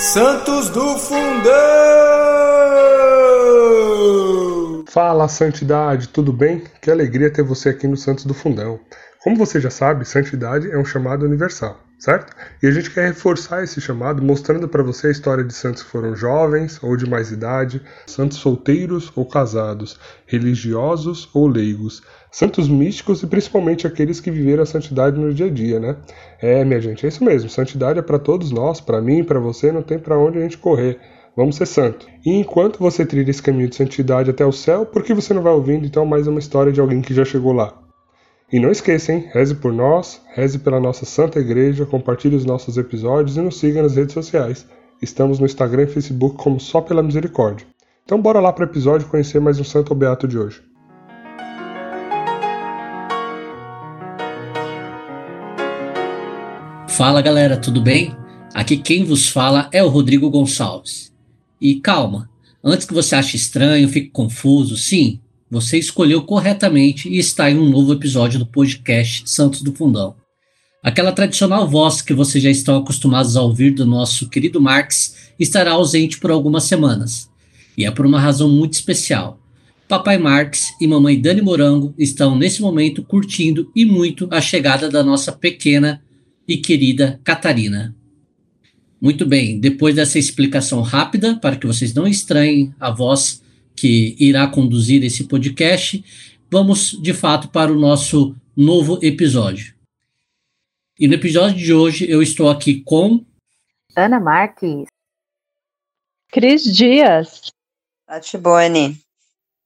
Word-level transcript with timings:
Santos 0.00 0.70
do 0.70 0.96
Fundão! 0.96 1.50
Fala, 4.88 5.28
Santidade, 5.28 6.08
tudo 6.08 6.32
bem? 6.32 6.64
Que 6.80 6.90
alegria 6.90 7.30
ter 7.30 7.42
você 7.42 7.68
aqui 7.68 7.86
no 7.86 7.98
Santos 7.98 8.24
do 8.24 8.32
Fundão. 8.32 8.80
Como 9.22 9.36
você 9.36 9.60
já 9.60 9.68
sabe, 9.68 10.06
santidade 10.06 10.70
é 10.70 10.78
um 10.78 10.84
chamado 10.86 11.26
universal, 11.26 11.78
certo? 11.98 12.34
E 12.62 12.66
a 12.66 12.70
gente 12.70 12.90
quer 12.90 13.08
reforçar 13.08 13.62
esse 13.62 13.78
chamado 13.78 14.22
mostrando 14.22 14.66
para 14.66 14.82
você 14.82 15.08
a 15.08 15.10
história 15.10 15.44
de 15.44 15.52
santos 15.52 15.82
que 15.82 15.90
foram 15.90 16.16
jovens 16.16 16.82
ou 16.82 16.96
de 16.96 17.06
mais 17.06 17.30
idade, 17.30 17.82
santos 18.06 18.38
solteiros 18.38 19.12
ou 19.14 19.26
casados, 19.26 20.00
religiosos 20.24 21.28
ou 21.34 21.46
leigos, 21.46 22.02
santos 22.30 22.68
místicos 22.68 23.22
e 23.22 23.26
principalmente 23.26 23.86
aqueles 23.86 24.20
que 24.20 24.30
viveram 24.30 24.62
a 24.62 24.66
santidade 24.66 25.18
no 25.18 25.32
dia 25.34 25.46
a 25.46 25.50
dia, 25.50 25.80
né? 25.80 25.96
É, 26.40 26.64
minha 26.64 26.80
gente, 26.80 27.04
é 27.04 27.08
isso 27.08 27.24
mesmo. 27.24 27.50
Santidade 27.50 27.98
é 27.98 28.02
para 28.02 28.18
todos 28.18 28.50
nós, 28.50 28.80
para 28.80 29.00
mim, 29.00 29.24
para 29.24 29.40
você, 29.40 29.72
não 29.72 29.82
tem 29.82 29.98
para 29.98 30.18
onde 30.18 30.38
a 30.38 30.42
gente 30.42 30.58
correr. 30.58 30.98
Vamos 31.36 31.56
ser 31.56 31.66
santo. 31.66 32.06
E 32.24 32.32
enquanto 32.32 32.78
você 32.78 33.04
trilha 33.06 33.30
esse 33.30 33.42
caminho 33.42 33.68
de 33.68 33.76
santidade 33.76 34.30
até 34.30 34.44
o 34.44 34.52
céu, 34.52 34.84
por 34.84 35.02
que 35.02 35.14
você 35.14 35.32
não 35.32 35.42
vai 35.42 35.52
ouvindo 35.52 35.86
então 35.86 36.04
mais 36.04 36.26
uma 36.26 36.38
história 36.38 36.72
de 36.72 36.80
alguém 36.80 37.00
que 37.00 37.14
já 37.14 37.24
chegou 37.24 37.52
lá? 37.52 37.74
E 38.52 38.58
não 38.58 38.70
esqueça, 38.70 39.12
hein? 39.12 39.28
Reze 39.32 39.54
por 39.54 39.72
nós, 39.72 40.20
reze 40.34 40.58
pela 40.58 40.80
nossa 40.80 41.04
Santa 41.04 41.38
Igreja, 41.38 41.86
compartilhe 41.86 42.34
os 42.34 42.44
nossos 42.44 42.76
episódios 42.76 43.36
e 43.36 43.40
nos 43.40 43.60
siga 43.60 43.80
nas 43.80 43.94
redes 43.94 44.12
sociais. 44.12 44.66
Estamos 45.00 45.38
no 45.38 45.46
Instagram 45.46 45.84
e 45.84 45.86
Facebook 45.86 46.36
como 46.36 46.58
Só 46.58 46.80
Pela 46.80 47.02
Misericórdia. 47.02 47.66
Então 48.04 48.20
bora 48.20 48.40
lá 48.40 48.52
para 48.52 48.66
o 48.66 48.68
episódio 48.68 49.06
conhecer 49.06 49.40
mais 49.40 49.60
um 49.60 49.64
santo 49.64 49.94
beato 49.94 50.26
de 50.26 50.36
hoje. 50.36 50.69
Fala 56.90 57.22
galera, 57.22 57.56
tudo 57.56 57.80
bem? 57.80 58.14
Aqui 58.52 58.76
quem 58.76 59.04
vos 59.04 59.28
fala 59.28 59.70
é 59.72 59.82
o 59.82 59.88
Rodrigo 59.88 60.28
Gonçalves. 60.28 61.12
E 61.60 61.76
calma, 61.76 62.28
antes 62.62 62.84
que 62.84 62.92
você 62.92 63.14
ache 63.14 63.36
estranho, 63.36 63.88
fique 63.88 64.10
confuso, 64.10 64.76
sim, 64.76 65.20
você 65.48 65.78
escolheu 65.78 66.20
corretamente 66.22 67.08
e 67.08 67.16
está 67.16 67.48
em 67.48 67.56
um 67.56 67.70
novo 67.70 67.92
episódio 67.92 68.40
do 68.40 68.44
podcast 68.44 69.22
Santos 69.30 69.62
do 69.62 69.72
Fundão. 69.72 70.16
Aquela 70.82 71.12
tradicional 71.12 71.66
voz 71.66 72.02
que 72.02 72.12
vocês 72.12 72.42
já 72.42 72.50
estão 72.50 72.78
acostumados 72.78 73.36
a 73.36 73.42
ouvir 73.42 73.70
do 73.70 73.86
nosso 73.86 74.28
querido 74.28 74.60
Marx 74.60 75.30
estará 75.38 75.72
ausente 75.72 76.18
por 76.18 76.32
algumas 76.32 76.64
semanas. 76.64 77.30
E 77.78 77.86
é 77.86 77.90
por 77.90 78.04
uma 78.04 78.20
razão 78.20 78.48
muito 78.48 78.74
especial. 78.74 79.38
Papai 79.88 80.18
Marx 80.18 80.72
e 80.80 80.88
mamãe 80.88 81.20
Dani 81.20 81.40
Morango 81.40 81.94
estão 81.96 82.36
nesse 82.36 82.60
momento 82.60 83.02
curtindo 83.02 83.70
e 83.76 83.86
muito 83.86 84.26
a 84.30 84.40
chegada 84.40 84.90
da 84.90 85.04
nossa 85.04 85.30
pequena 85.30 86.02
e 86.46 86.56
querida 86.56 87.20
Catarina. 87.24 87.94
Muito 89.00 89.24
bem, 89.24 89.58
depois 89.58 89.94
dessa 89.94 90.18
explicação 90.18 90.82
rápida, 90.82 91.36
para 91.36 91.56
que 91.56 91.66
vocês 91.66 91.94
não 91.94 92.06
estranhem 92.06 92.74
a 92.78 92.90
voz 92.90 93.42
que 93.74 94.14
irá 94.18 94.46
conduzir 94.46 95.02
esse 95.02 95.24
podcast, 95.24 96.04
vamos 96.50 97.00
de 97.00 97.14
fato 97.14 97.48
para 97.48 97.72
o 97.72 97.78
nosso 97.78 98.36
novo 98.54 98.98
episódio. 99.02 99.74
E 100.98 101.08
no 101.08 101.14
episódio 101.14 101.56
de 101.56 101.72
hoje 101.72 102.10
eu 102.10 102.22
estou 102.22 102.50
aqui 102.50 102.82
com 102.82 103.24
Ana 103.96 104.20
Marques, 104.20 104.84
Cris 106.30 106.62
Dias, 106.64 107.50
Tati 108.06 108.36
Boni. 108.36 108.98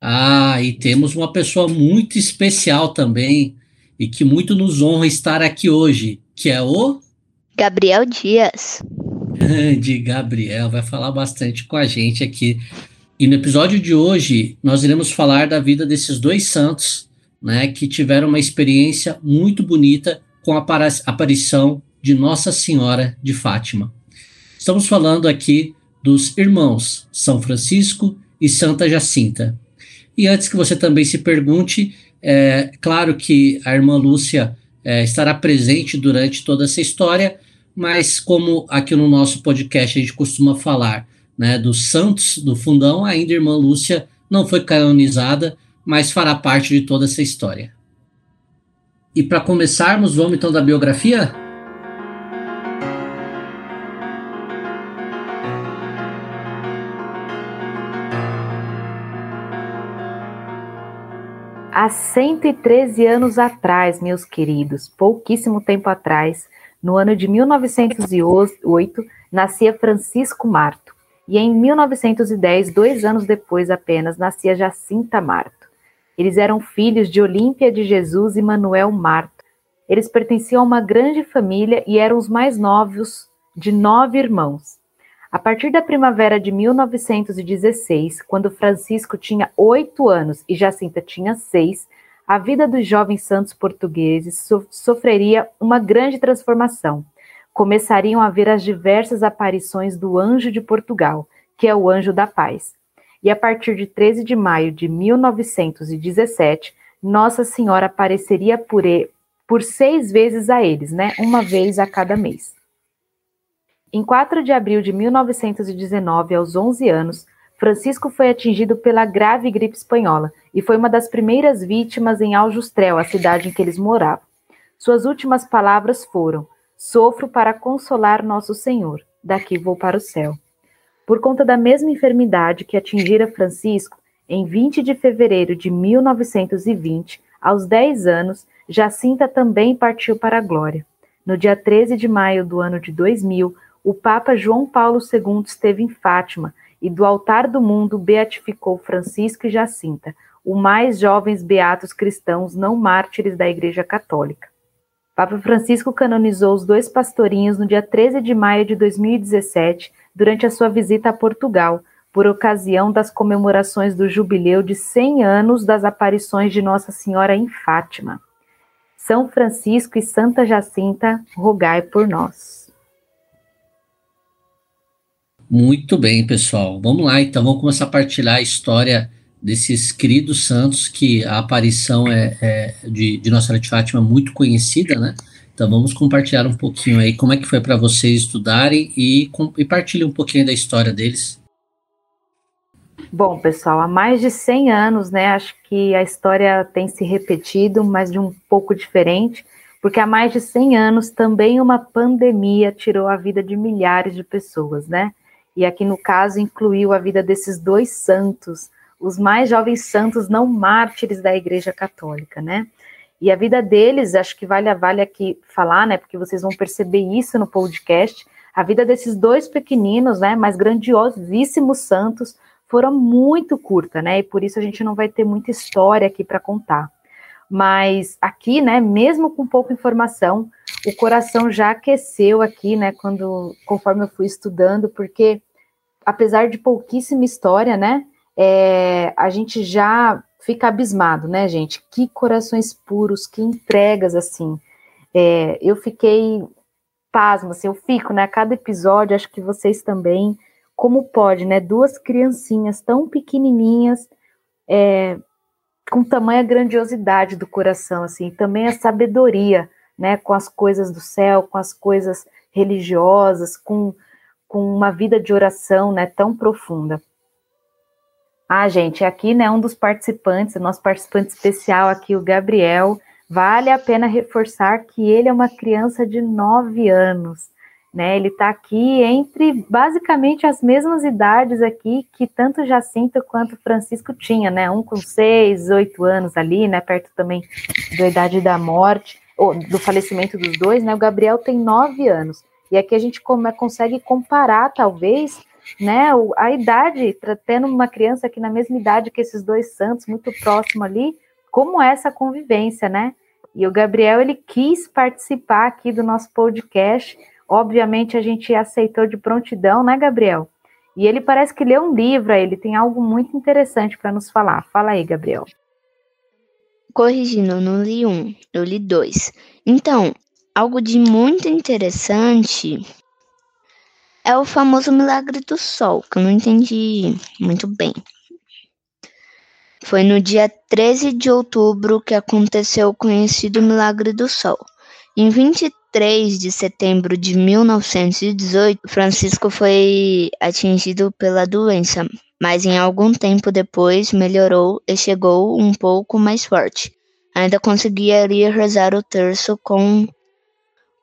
Ah, 0.01 0.63
e 0.63 0.75
temos 0.75 1.17
uma 1.17 1.33
pessoa 1.33 1.67
muito 1.67 2.19
especial 2.19 2.95
também 2.95 3.57
e 3.99 4.07
que 4.07 4.25
muito 4.25 4.55
nos 4.55 4.81
honra 4.81 5.07
estar 5.07 5.43
aqui 5.43 5.69
hoje, 5.69 6.21
que 6.35 6.51
é 6.51 6.61
o 6.61 7.01
Gabriel 7.57 8.05
Dias. 8.05 8.83
Grande 9.37 9.99
Gabriel, 9.99 10.71
vai 10.71 10.83
falar 10.83 11.11
bastante 11.13 11.65
com 11.65 11.77
a 11.77 11.87
gente 11.87 12.23
aqui. 12.23 12.59
E 13.19 13.27
no 13.27 13.35
episódio 13.35 13.79
de 13.79 13.95
hoje, 13.95 14.57
nós 14.63 14.83
iremos 14.83 15.13
falar 15.13 15.47
da 15.47 15.61
vida 15.61 15.87
desses 15.87 16.19
dois 16.19 16.47
santos, 16.47 17.09
né, 17.41 17.69
que 17.69 17.87
tiveram 17.87 18.29
uma 18.29 18.39
experiência 18.39 19.19
muito 19.23 19.63
bonita 19.63 20.21
com 20.43 20.53
a 20.57 20.67
aparição 21.07 21.83
de 22.03 22.15
Nossa 22.15 22.53
Senhora 22.53 23.17
de 23.23 23.33
Fátima. 23.33 23.93
Estamos 24.59 24.87
falando 24.87 25.29
aqui 25.29 25.75
dos 26.03 26.37
irmãos 26.37 27.07
São 27.13 27.41
Francisco 27.41 28.17
e 28.41 28.49
Santa 28.49 28.89
Jacinta. 28.89 29.59
E 30.17 30.27
antes 30.27 30.49
que 30.49 30.57
você 30.57 30.77
também 30.77 31.05
se 31.05 31.19
pergunte, 31.19 31.95
é 32.23 32.71
claro 32.81 33.17
que 33.17 33.61
a 33.65 33.75
irmã 33.75 33.97
Lúcia 33.97 34.57
é, 34.85 35.03
estará 35.03 35.35
presente 35.35 35.97
durante 35.97 36.45
toda 36.45 36.65
essa 36.65 36.81
história, 36.81 37.39
mas 37.75 38.21
como 38.21 38.67
aqui 38.69 38.95
no 38.95 39.09
nosso 39.09 39.43
podcast 39.43 39.99
a 39.99 40.03
gente 40.03 40.13
costuma 40.13 40.55
falar 40.55 41.09
né, 41.37 41.59
dos 41.59 41.87
santos 41.87 42.39
do 42.39 42.55
fundão, 42.55 43.05
ainda 43.05 43.33
a 43.33 43.37
irmã 43.37 43.57
Lúcia 43.57 44.07
não 44.31 44.47
foi 44.47 44.63
canonizada, 44.63 45.57
mas 45.85 46.13
fará 46.13 46.35
parte 46.35 46.69
de 46.69 46.83
toda 46.87 47.05
essa 47.05 47.23
história. 47.23 47.73
E 49.15 49.23
para 49.23 49.41
começarmos, 49.41 50.15
vamos 50.15 50.35
então 50.35 50.51
da 50.51 50.61
biografia? 50.61 51.44
Há 61.77 61.89
113 61.89 63.05
anos 63.05 63.37
atrás, 63.37 64.01
meus 64.01 64.25
queridos, 64.25 64.89
pouquíssimo 64.89 65.61
tempo 65.61 65.91
atrás, 65.91 66.49
no 66.81 66.97
ano 66.97 67.17
de 67.17 67.27
1908, 67.27 69.05
nascia 69.33 69.75
Francisco 69.77 70.47
Marto. 70.47 70.95
E 71.27 71.37
em 71.37 71.53
1910, 71.53 72.73
dois 72.73 73.05
anos 73.05 73.27
depois 73.27 73.71
apenas, 73.71 74.17
nascia 74.17 74.55
Jacinta 74.55 75.21
Marto. 75.21 75.67
Eles 76.17 76.37
eram 76.37 76.61
filhos 76.61 77.11
de 77.11 77.21
Olímpia 77.21 77.73
de 77.73 77.83
Jesus 77.83 78.37
e 78.37 78.43
Manuel 78.43 78.93
Marto. 78.93 79.43
Eles 79.89 80.07
pertenciam 80.07 80.63
a 80.63 80.65
uma 80.65 80.81
grande 80.81 81.25
família 81.25 81.83
e 81.89 81.99
eram 81.99 82.17
os 82.17 82.29
mais 82.29 82.57
novos 82.57 83.29
de 83.57 83.73
nove 83.73 84.17
irmãos. 84.17 84.79
A 85.35 85.39
partir 85.41 85.73
da 85.73 85.83
primavera 85.83 86.39
de 86.39 86.53
1916, 86.53 88.23
quando 88.23 88.53
Francisco 88.53 89.19
tinha 89.19 89.51
oito 89.57 90.09
anos 90.09 90.45
e 90.49 90.55
Jacinta 90.55 91.01
tinha 91.01 91.35
seis, 91.35 91.89
a 92.25 92.39
vida 92.39 92.69
dos 92.69 92.87
jovens 92.87 93.25
santos 93.25 93.53
portugueses 93.53 94.39
so 94.39 94.65
sofreria 94.71 95.49
uma 95.59 95.81
grande 95.81 96.21
transformação. 96.21 97.05
Começariam 97.53 98.21
a 98.21 98.31
ver 98.31 98.49
as 98.49 98.63
diversas 98.63 99.25
aparições 99.25 99.97
do 99.97 100.21
anjo 100.21 100.53
de 100.53 100.61
Portugal, 100.61 101.29
que 101.59 101.67
é 101.67 101.75
o 101.75 101.91
anjo 101.91 102.13
da 102.13 102.29
paz. 102.29 102.73
E 103.21 103.29
a 103.29 103.35
partir 103.35 103.75
de 103.75 103.89
13 103.89 104.23
de 104.23 104.37
maio 104.37 104.71
de 104.71 104.87
1917, 104.87 106.73
Nossa 107.03 107.43
Senhora 107.43 107.87
apareceria 107.87 108.57
por, 108.57 108.85
por 109.49 109.65
seis 109.65 110.13
vezes 110.13 110.49
a 110.49 110.63
eles, 110.63 110.93
né? 110.93 111.13
Uma 111.19 111.43
vez 111.43 111.81
a 111.81 111.89
cada 111.89 112.17
mês. 112.17 112.55
Em 113.95 114.03
4 114.03 114.43
de 114.43 114.51
abril 114.51 114.83
de 114.83 114.93
1919, 114.93 116.35
aos 116.35 116.57
11 116.57 116.89
anos, 116.89 117.25
Francisco 117.57 118.11
foi 118.11 118.29
atingido 118.29 118.75
pela 118.75 119.05
grave 119.05 119.49
gripe 119.53 119.77
espanhola 119.77 120.33
e 120.53 120.61
foi 120.61 120.77
uma 120.77 120.91
das 120.91 121.07
primeiras 121.07 121.63
vítimas 121.63 122.21
em 122.21 122.35
Aljustrel, 122.35 122.99
a 122.99 123.05
cidade 123.05 123.49
em 123.49 123.53
que 123.53 123.63
eles 123.63 123.79
moravam. 123.79 124.25
Suas 124.77 125.05
últimas 125.05 125.47
palavras 125.49 126.05
foram: 126.07 126.45
Sofro 126.77 127.29
para 127.29 127.55
consolar 127.55 128.25
nosso 128.25 128.53
Senhor, 128.53 129.01
daqui 129.23 129.57
vou 129.57 129.77
para 129.77 129.97
o 129.97 130.01
céu. 130.01 130.35
Por 131.07 131.21
conta 131.21 131.45
da 131.45 131.57
mesma 131.57 131.93
enfermidade 131.93 132.65
que 132.65 132.77
atingira 132.77 133.31
Francisco, 133.31 133.97
em 134.29 134.45
20 134.45 134.83
de 134.83 134.97
fevereiro 134.97 135.55
de 135.55 135.71
1920, 135.71 137.23
aos 137.41 137.65
10 137.65 138.09
anos, 138.09 138.45
Jacinta 138.69 139.29
também 139.29 139.77
partiu 139.77 140.19
para 140.19 140.39
a 140.39 140.41
glória. 140.41 140.85
No 141.25 141.39
dia 141.39 141.55
13 141.55 141.97
de 141.97 142.09
maio 142.09 142.45
do 142.45 142.61
ano 142.61 142.81
de 142.81 142.91
2000, 142.91 143.55
o 143.85 143.93
Papa 143.93 144.35
João 144.35 144.65
Paulo 144.65 144.99
II 144.99 145.43
esteve 145.45 145.83
em 145.83 145.91
Fátima 145.91 146.55
e 146.81 146.89
do 146.89 147.05
altar 147.05 147.47
do 147.47 147.61
mundo 147.61 147.99
beatificou 147.99 148.79
Francisco 148.79 149.47
e 149.47 149.51
Jacinta, 149.51 150.15
os 150.43 150.61
mais 150.61 150.99
jovens 150.99 151.43
beatos 151.43 151.93
cristãos 151.93 152.55
não 152.55 152.77
mártires 152.77 153.37
da 153.37 153.47
Igreja 153.47 153.85
Católica. 153.85 154.49
Papa 155.15 155.39
Francisco 155.39 155.93
canonizou 155.93 156.55
os 156.55 156.65
dois 156.65 156.89
pastorinhos 156.89 157.59
no 157.59 157.67
dia 157.67 157.83
13 157.83 158.23
de 158.23 158.35
maio 158.35 158.65
de 158.65 158.75
2017, 158.75 159.93
durante 160.15 160.47
a 160.47 160.51
sua 160.51 160.69
visita 160.69 161.11
a 161.11 161.13
Portugal, 161.13 161.83
por 162.11 162.27
ocasião 162.27 162.91
das 162.91 163.11
comemorações 163.11 163.95
do 163.95 164.09
jubileu 164.09 164.63
de 164.63 164.75
100 164.75 165.25
anos 165.25 165.65
das 165.65 165.85
aparições 165.85 166.53
de 166.53 166.63
Nossa 166.63 166.91
Senhora 166.91 167.37
em 167.37 167.49
Fátima. 167.49 168.21
São 168.97 169.29
Francisco 169.29 169.99
e 169.99 170.03
Santa 170.03 170.47
Jacinta, 170.47 171.21
rogai 171.37 171.83
por 171.83 172.09
nós. 172.09 172.64
Muito 175.51 175.99
bem, 175.99 176.27
pessoal. 176.27 176.81
Vamos 176.81 177.05
lá, 177.05 177.21
então. 177.21 177.45
Vamos 177.45 177.61
começar 177.61 177.85
a 177.85 177.89
partilhar 177.89 178.37
a 178.37 178.43
história 178.43 179.11
desses 179.41 179.93
queridos 179.93 180.47
santos, 180.47 180.89
que 180.89 181.23
a 181.25 181.39
aparição 181.39 182.09
é, 182.09 182.37
é 182.41 182.75
de, 182.89 183.19
de 183.19 183.31
Nossa 183.31 183.49
Senhora 183.49 183.61
de 183.61 183.69
Fátima 183.69 184.01
muito 184.01 184.33
conhecida, 184.33 184.99
né? 184.99 185.15
Então 185.55 185.71
vamos 185.71 185.93
compartilhar 185.93 186.47
um 186.47 186.57
pouquinho 186.57 186.99
aí 186.99 187.15
como 187.15 187.33
é 187.33 187.37
que 187.37 187.47
foi 187.47 187.61
para 187.61 187.77
vocês 187.77 188.23
estudarem 188.23 188.91
e, 188.97 189.31
e 189.59 189.65
partilhe 189.65 190.05
um 190.05 190.11
pouquinho 190.11 190.47
da 190.47 190.53
história 190.53 190.93
deles. 190.93 191.41
Bom, 193.13 193.39
pessoal, 193.39 193.81
há 193.81 193.87
mais 193.87 194.21
de 194.21 194.31
100 194.31 194.73
anos, 194.73 195.11
né? 195.11 195.27
Acho 195.27 195.55
que 195.69 195.95
a 195.95 196.03
história 196.03 196.65
tem 196.65 196.89
se 196.89 197.05
repetido, 197.05 197.85
mas 197.85 198.11
de 198.11 198.19
um 198.19 198.35
pouco 198.49 198.75
diferente, 198.75 199.45
porque 199.81 200.01
há 200.01 200.07
mais 200.07 200.33
de 200.33 200.41
100 200.41 200.77
anos 200.77 201.11
também 201.11 201.61
uma 201.61 201.79
pandemia 201.79 202.73
tirou 202.73 203.07
a 203.07 203.17
vida 203.17 203.43
de 203.43 203.55
milhares 203.57 204.15
de 204.15 204.25
pessoas, 204.25 204.89
né? 204.89 205.13
E 205.57 205.65
aqui 205.65 205.85
no 205.85 205.97
caso 205.97 206.41
incluiu 206.41 206.93
a 206.93 206.99
vida 206.99 207.23
desses 207.23 207.59
dois 207.59 207.91
santos, 207.91 208.71
os 208.99 209.19
mais 209.19 209.49
jovens 209.49 209.85
santos 209.85 210.29
não 210.29 210.47
mártires 210.47 211.21
da 211.21 211.35
Igreja 211.37 211.73
Católica, 211.73 212.41
né? 212.41 212.67
E 213.21 213.31
a 213.31 213.37
vida 213.37 213.63
deles, 213.63 214.15
acho 214.15 214.37
que 214.37 214.47
vale, 214.47 214.73
vale 214.75 215.01
aqui 215.01 215.39
falar, 215.49 215.87
né? 215.87 215.97
Porque 215.97 216.19
vocês 216.19 216.43
vão 216.43 216.51
perceber 216.51 217.01
isso 217.17 217.39
no 217.39 217.47
podcast. 217.47 218.27
A 218.55 218.63
vida 218.63 218.85
desses 218.85 219.17
dois 219.17 219.49
pequeninos, 219.49 220.21
né? 220.21 220.37
Mas 220.37 220.57
grandiosíssimos 220.57 221.79
santos 221.79 222.37
foram 222.67 222.93
muito 222.93 223.57
curta, 223.57 224.03
né? 224.03 224.19
E 224.19 224.23
por 224.23 224.43
isso 224.43 224.59
a 224.59 224.63
gente 224.63 224.83
não 224.83 224.95
vai 224.95 225.09
ter 225.09 225.25
muita 225.25 225.51
história 225.51 226.07
aqui 226.07 226.25
para 226.25 226.41
contar. 226.41 226.91
Mas 227.51 228.17
aqui, 228.21 228.61
né, 228.61 228.81
mesmo 228.81 229.31
com 229.31 229.47
pouca 229.47 229.73
informação, 229.73 230.51
o 230.87 230.95
coração 230.97 231.51
já 231.51 231.71
aqueceu 231.71 232.43
aqui, 232.43 232.77
né, 232.77 232.93
quando 232.93 233.55
conforme 233.67 234.05
eu 234.05 234.09
fui 234.09 234.27
estudando, 234.27 234.89
porque 234.89 235.41
apesar 236.05 236.49
de 236.49 236.59
pouquíssima 236.59 237.25
história, 237.25 237.77
né, 237.77 238.05
é, 238.37 239.13
a 239.17 239.31
gente 239.31 239.63
já 239.63 240.23
fica 240.41 240.69
abismado, 240.69 241.27
né, 241.27 241.49
gente? 241.49 241.83
Que 241.91 242.09
corações 242.09 242.75
puros, 242.75 243.27
que 243.27 243.41
entregas 243.41 244.15
assim. 244.15 244.59
É, 245.15 245.59
eu 245.63 245.75
fiquei 245.77 246.43
pasmo, 247.11 247.53
assim, 247.53 247.69
eu 247.69 247.75
fico, 247.75 248.13
né? 248.13 248.25
A 248.25 248.29
cada 248.29 248.55
episódio, 248.55 249.17
acho 249.17 249.31
que 249.31 249.41
vocês 249.41 249.83
também 249.83 250.37
como 250.77 251.05
pode, 251.05 251.47
né? 251.47 251.61
Duas 251.61 251.97
criancinhas 251.99 252.81
tão 252.81 253.09
pequenininhas, 253.09 254.09
é, 254.69 255.19
com 255.91 256.03
tamanha 256.03 256.43
grandiosidade 256.43 257.37
do 257.37 257.47
coração, 257.47 258.03
assim, 258.05 258.31
também 258.31 258.67
a 258.67 258.73
sabedoria, 258.73 259.69
né? 259.99 260.17
Com 260.17 260.33
as 260.33 260.49
coisas 260.49 260.91
do 260.91 261.01
céu, 261.01 261.43
com 261.43 261.59
as 261.59 261.73
coisas 261.73 262.27
religiosas, 262.51 263.57
com, 263.57 263.95
com 264.49 264.75
uma 264.75 264.91
vida 264.91 265.21
de 265.21 265.33
oração, 265.33 265.93
né? 265.93 266.07
Tão 266.07 266.37
profunda. 266.37 267.01
Ah, 268.49 268.69
gente, 268.69 269.05
aqui, 269.05 269.35
né? 269.35 269.51
Um 269.51 269.61
dos 269.61 269.75
participantes, 269.75 270.55
nosso 270.57 270.83
participante 270.83 271.31
especial 271.31 271.89
aqui, 271.89 272.15
o 272.15 272.23
Gabriel. 272.23 272.99
Vale 273.29 273.71
a 273.71 273.79
pena 273.79 274.07
reforçar 274.07 274.85
que 274.85 275.11
ele 275.11 275.29
é 275.29 275.33
uma 275.33 275.49
criança 275.49 276.07
de 276.07 276.21
nove 276.21 276.89
anos 276.89 277.54
né? 277.95 278.17
Ele 278.17 278.29
está 278.29 278.49
aqui 278.49 279.03
entre 279.03 279.65
basicamente 279.71 280.47
as 280.47 280.61
mesmas 280.61 281.05
idades 281.05 281.63
aqui 281.63 282.07
que 282.13 282.27
tanto 282.27 282.67
Jacinto 282.67 283.23
quanto 283.23 283.57
Francisco 283.57 284.13
tinha, 284.13 284.51
né? 284.51 284.71
Um 284.71 284.83
com 284.83 284.97
seis, 284.97 285.71
oito 285.71 286.05
anos 286.05 286.37
ali, 286.37 286.67
né? 286.67 286.81
Perto 286.81 287.11
também 287.15 287.43
da 287.97 288.09
idade 288.09 288.41
da 288.41 288.59
morte, 288.59 289.23
ou 289.37 289.55
do 289.55 289.79
falecimento 289.79 290.37
dos 290.37 290.59
dois, 290.59 290.83
né? 290.83 290.95
O 290.95 290.99
Gabriel 290.99 291.39
tem 291.39 291.57
nove 291.57 292.09
anos. 292.09 292.45
E 292.71 292.77
aqui 292.77 292.95
a 292.95 292.99
gente 292.99 293.21
come, 293.21 293.53
consegue 293.53 294.01
comparar, 294.01 294.71
talvez, 294.71 295.45
né? 295.81 296.11
A 296.37 296.51
idade, 296.51 297.17
tendo 297.47 297.67
uma 297.67 297.87
criança 297.87 298.27
aqui 298.27 298.41
na 298.41 298.51
mesma 298.51 298.77
idade 298.77 299.11
que 299.11 299.21
esses 299.21 299.43
dois 299.43 299.75
santos, 299.75 300.07
muito 300.07 300.33
próximo 300.41 300.83
ali, 300.83 301.17
como 301.51 301.81
é 301.81 301.93
essa 301.93 302.11
convivência, 302.11 302.89
né? 302.89 303.15
E 303.55 303.67
o 303.67 303.71
Gabriel, 303.71 304.21
ele 304.21 304.35
quis 304.35 304.89
participar 304.89 305.69
aqui 305.69 305.93
do 305.93 306.03
nosso 306.03 306.29
podcast, 306.33 307.17
Obviamente 307.49 308.17
a 308.17 308.23
gente 308.23 308.55
aceitou 308.55 309.07
de 309.07 309.17
prontidão, 309.17 309.83
né, 309.83 309.97
Gabriel? 309.97 310.49
E 310.97 311.07
ele 311.07 311.21
parece 311.21 311.53
que 311.53 311.65
leu 311.65 311.83
um 311.83 311.95
livro, 311.95 312.33
ele 312.33 312.57
tem 312.57 312.77
algo 312.77 313.03
muito 313.03 313.37
interessante 313.37 313.99
para 313.99 314.13
nos 314.13 314.31
falar. 314.31 314.65
Fala 314.73 314.93
aí, 314.93 315.05
Gabriel. 315.05 315.45
Corrigindo, 316.93 317.61
não 317.61 317.83
li 317.83 318.07
um, 318.07 318.35
eu 318.53 318.63
li 318.63 318.79
dois. 318.79 319.33
Então, 319.67 320.15
algo 320.55 320.81
de 320.81 320.99
muito 320.99 321.49
interessante 321.49 322.87
é 324.25 324.39
o 324.39 324.45
famoso 324.45 324.93
milagre 324.93 325.41
do 325.41 325.59
sol, 325.59 326.03
que 326.09 326.19
eu 326.19 326.23
não 326.23 326.31
entendi 326.31 327.17
muito 327.41 327.67
bem. 327.67 327.93
Foi 329.85 330.03
no 330.03 330.19
dia 330.19 330.49
13 330.49 331.13
de 331.13 331.31
outubro 331.31 332.01
que 332.01 332.15
aconteceu 332.15 332.89
o 332.89 332.95
conhecido 332.95 333.61
milagre 333.61 334.15
do 334.15 334.29
sol. 334.29 334.57
Em 335.15 335.29
23 335.29 335.71
3 335.95 336.41
de 336.41 336.51
setembro 336.51 337.17
de 337.17 337.39
1918, 337.39 338.81
Francisco 338.89 339.49
foi 339.49 340.29
atingido 340.41 341.13
pela 341.13 341.47
doença, 341.47 342.05
mas 342.43 342.67
em 342.67 342.77
algum 342.77 343.13
tempo 343.13 343.53
depois 343.53 344.13
melhorou 344.13 344.83
e 344.89 344.97
chegou 344.97 345.57
um 345.57 345.73
pouco 345.73 346.19
mais 346.19 346.45
forte. 346.45 346.93
Ainda 347.33 347.61
conseguiria 347.61 348.51
rezar 348.51 348.93
o 348.93 349.05
terço 349.05 349.57
com, 349.63 350.05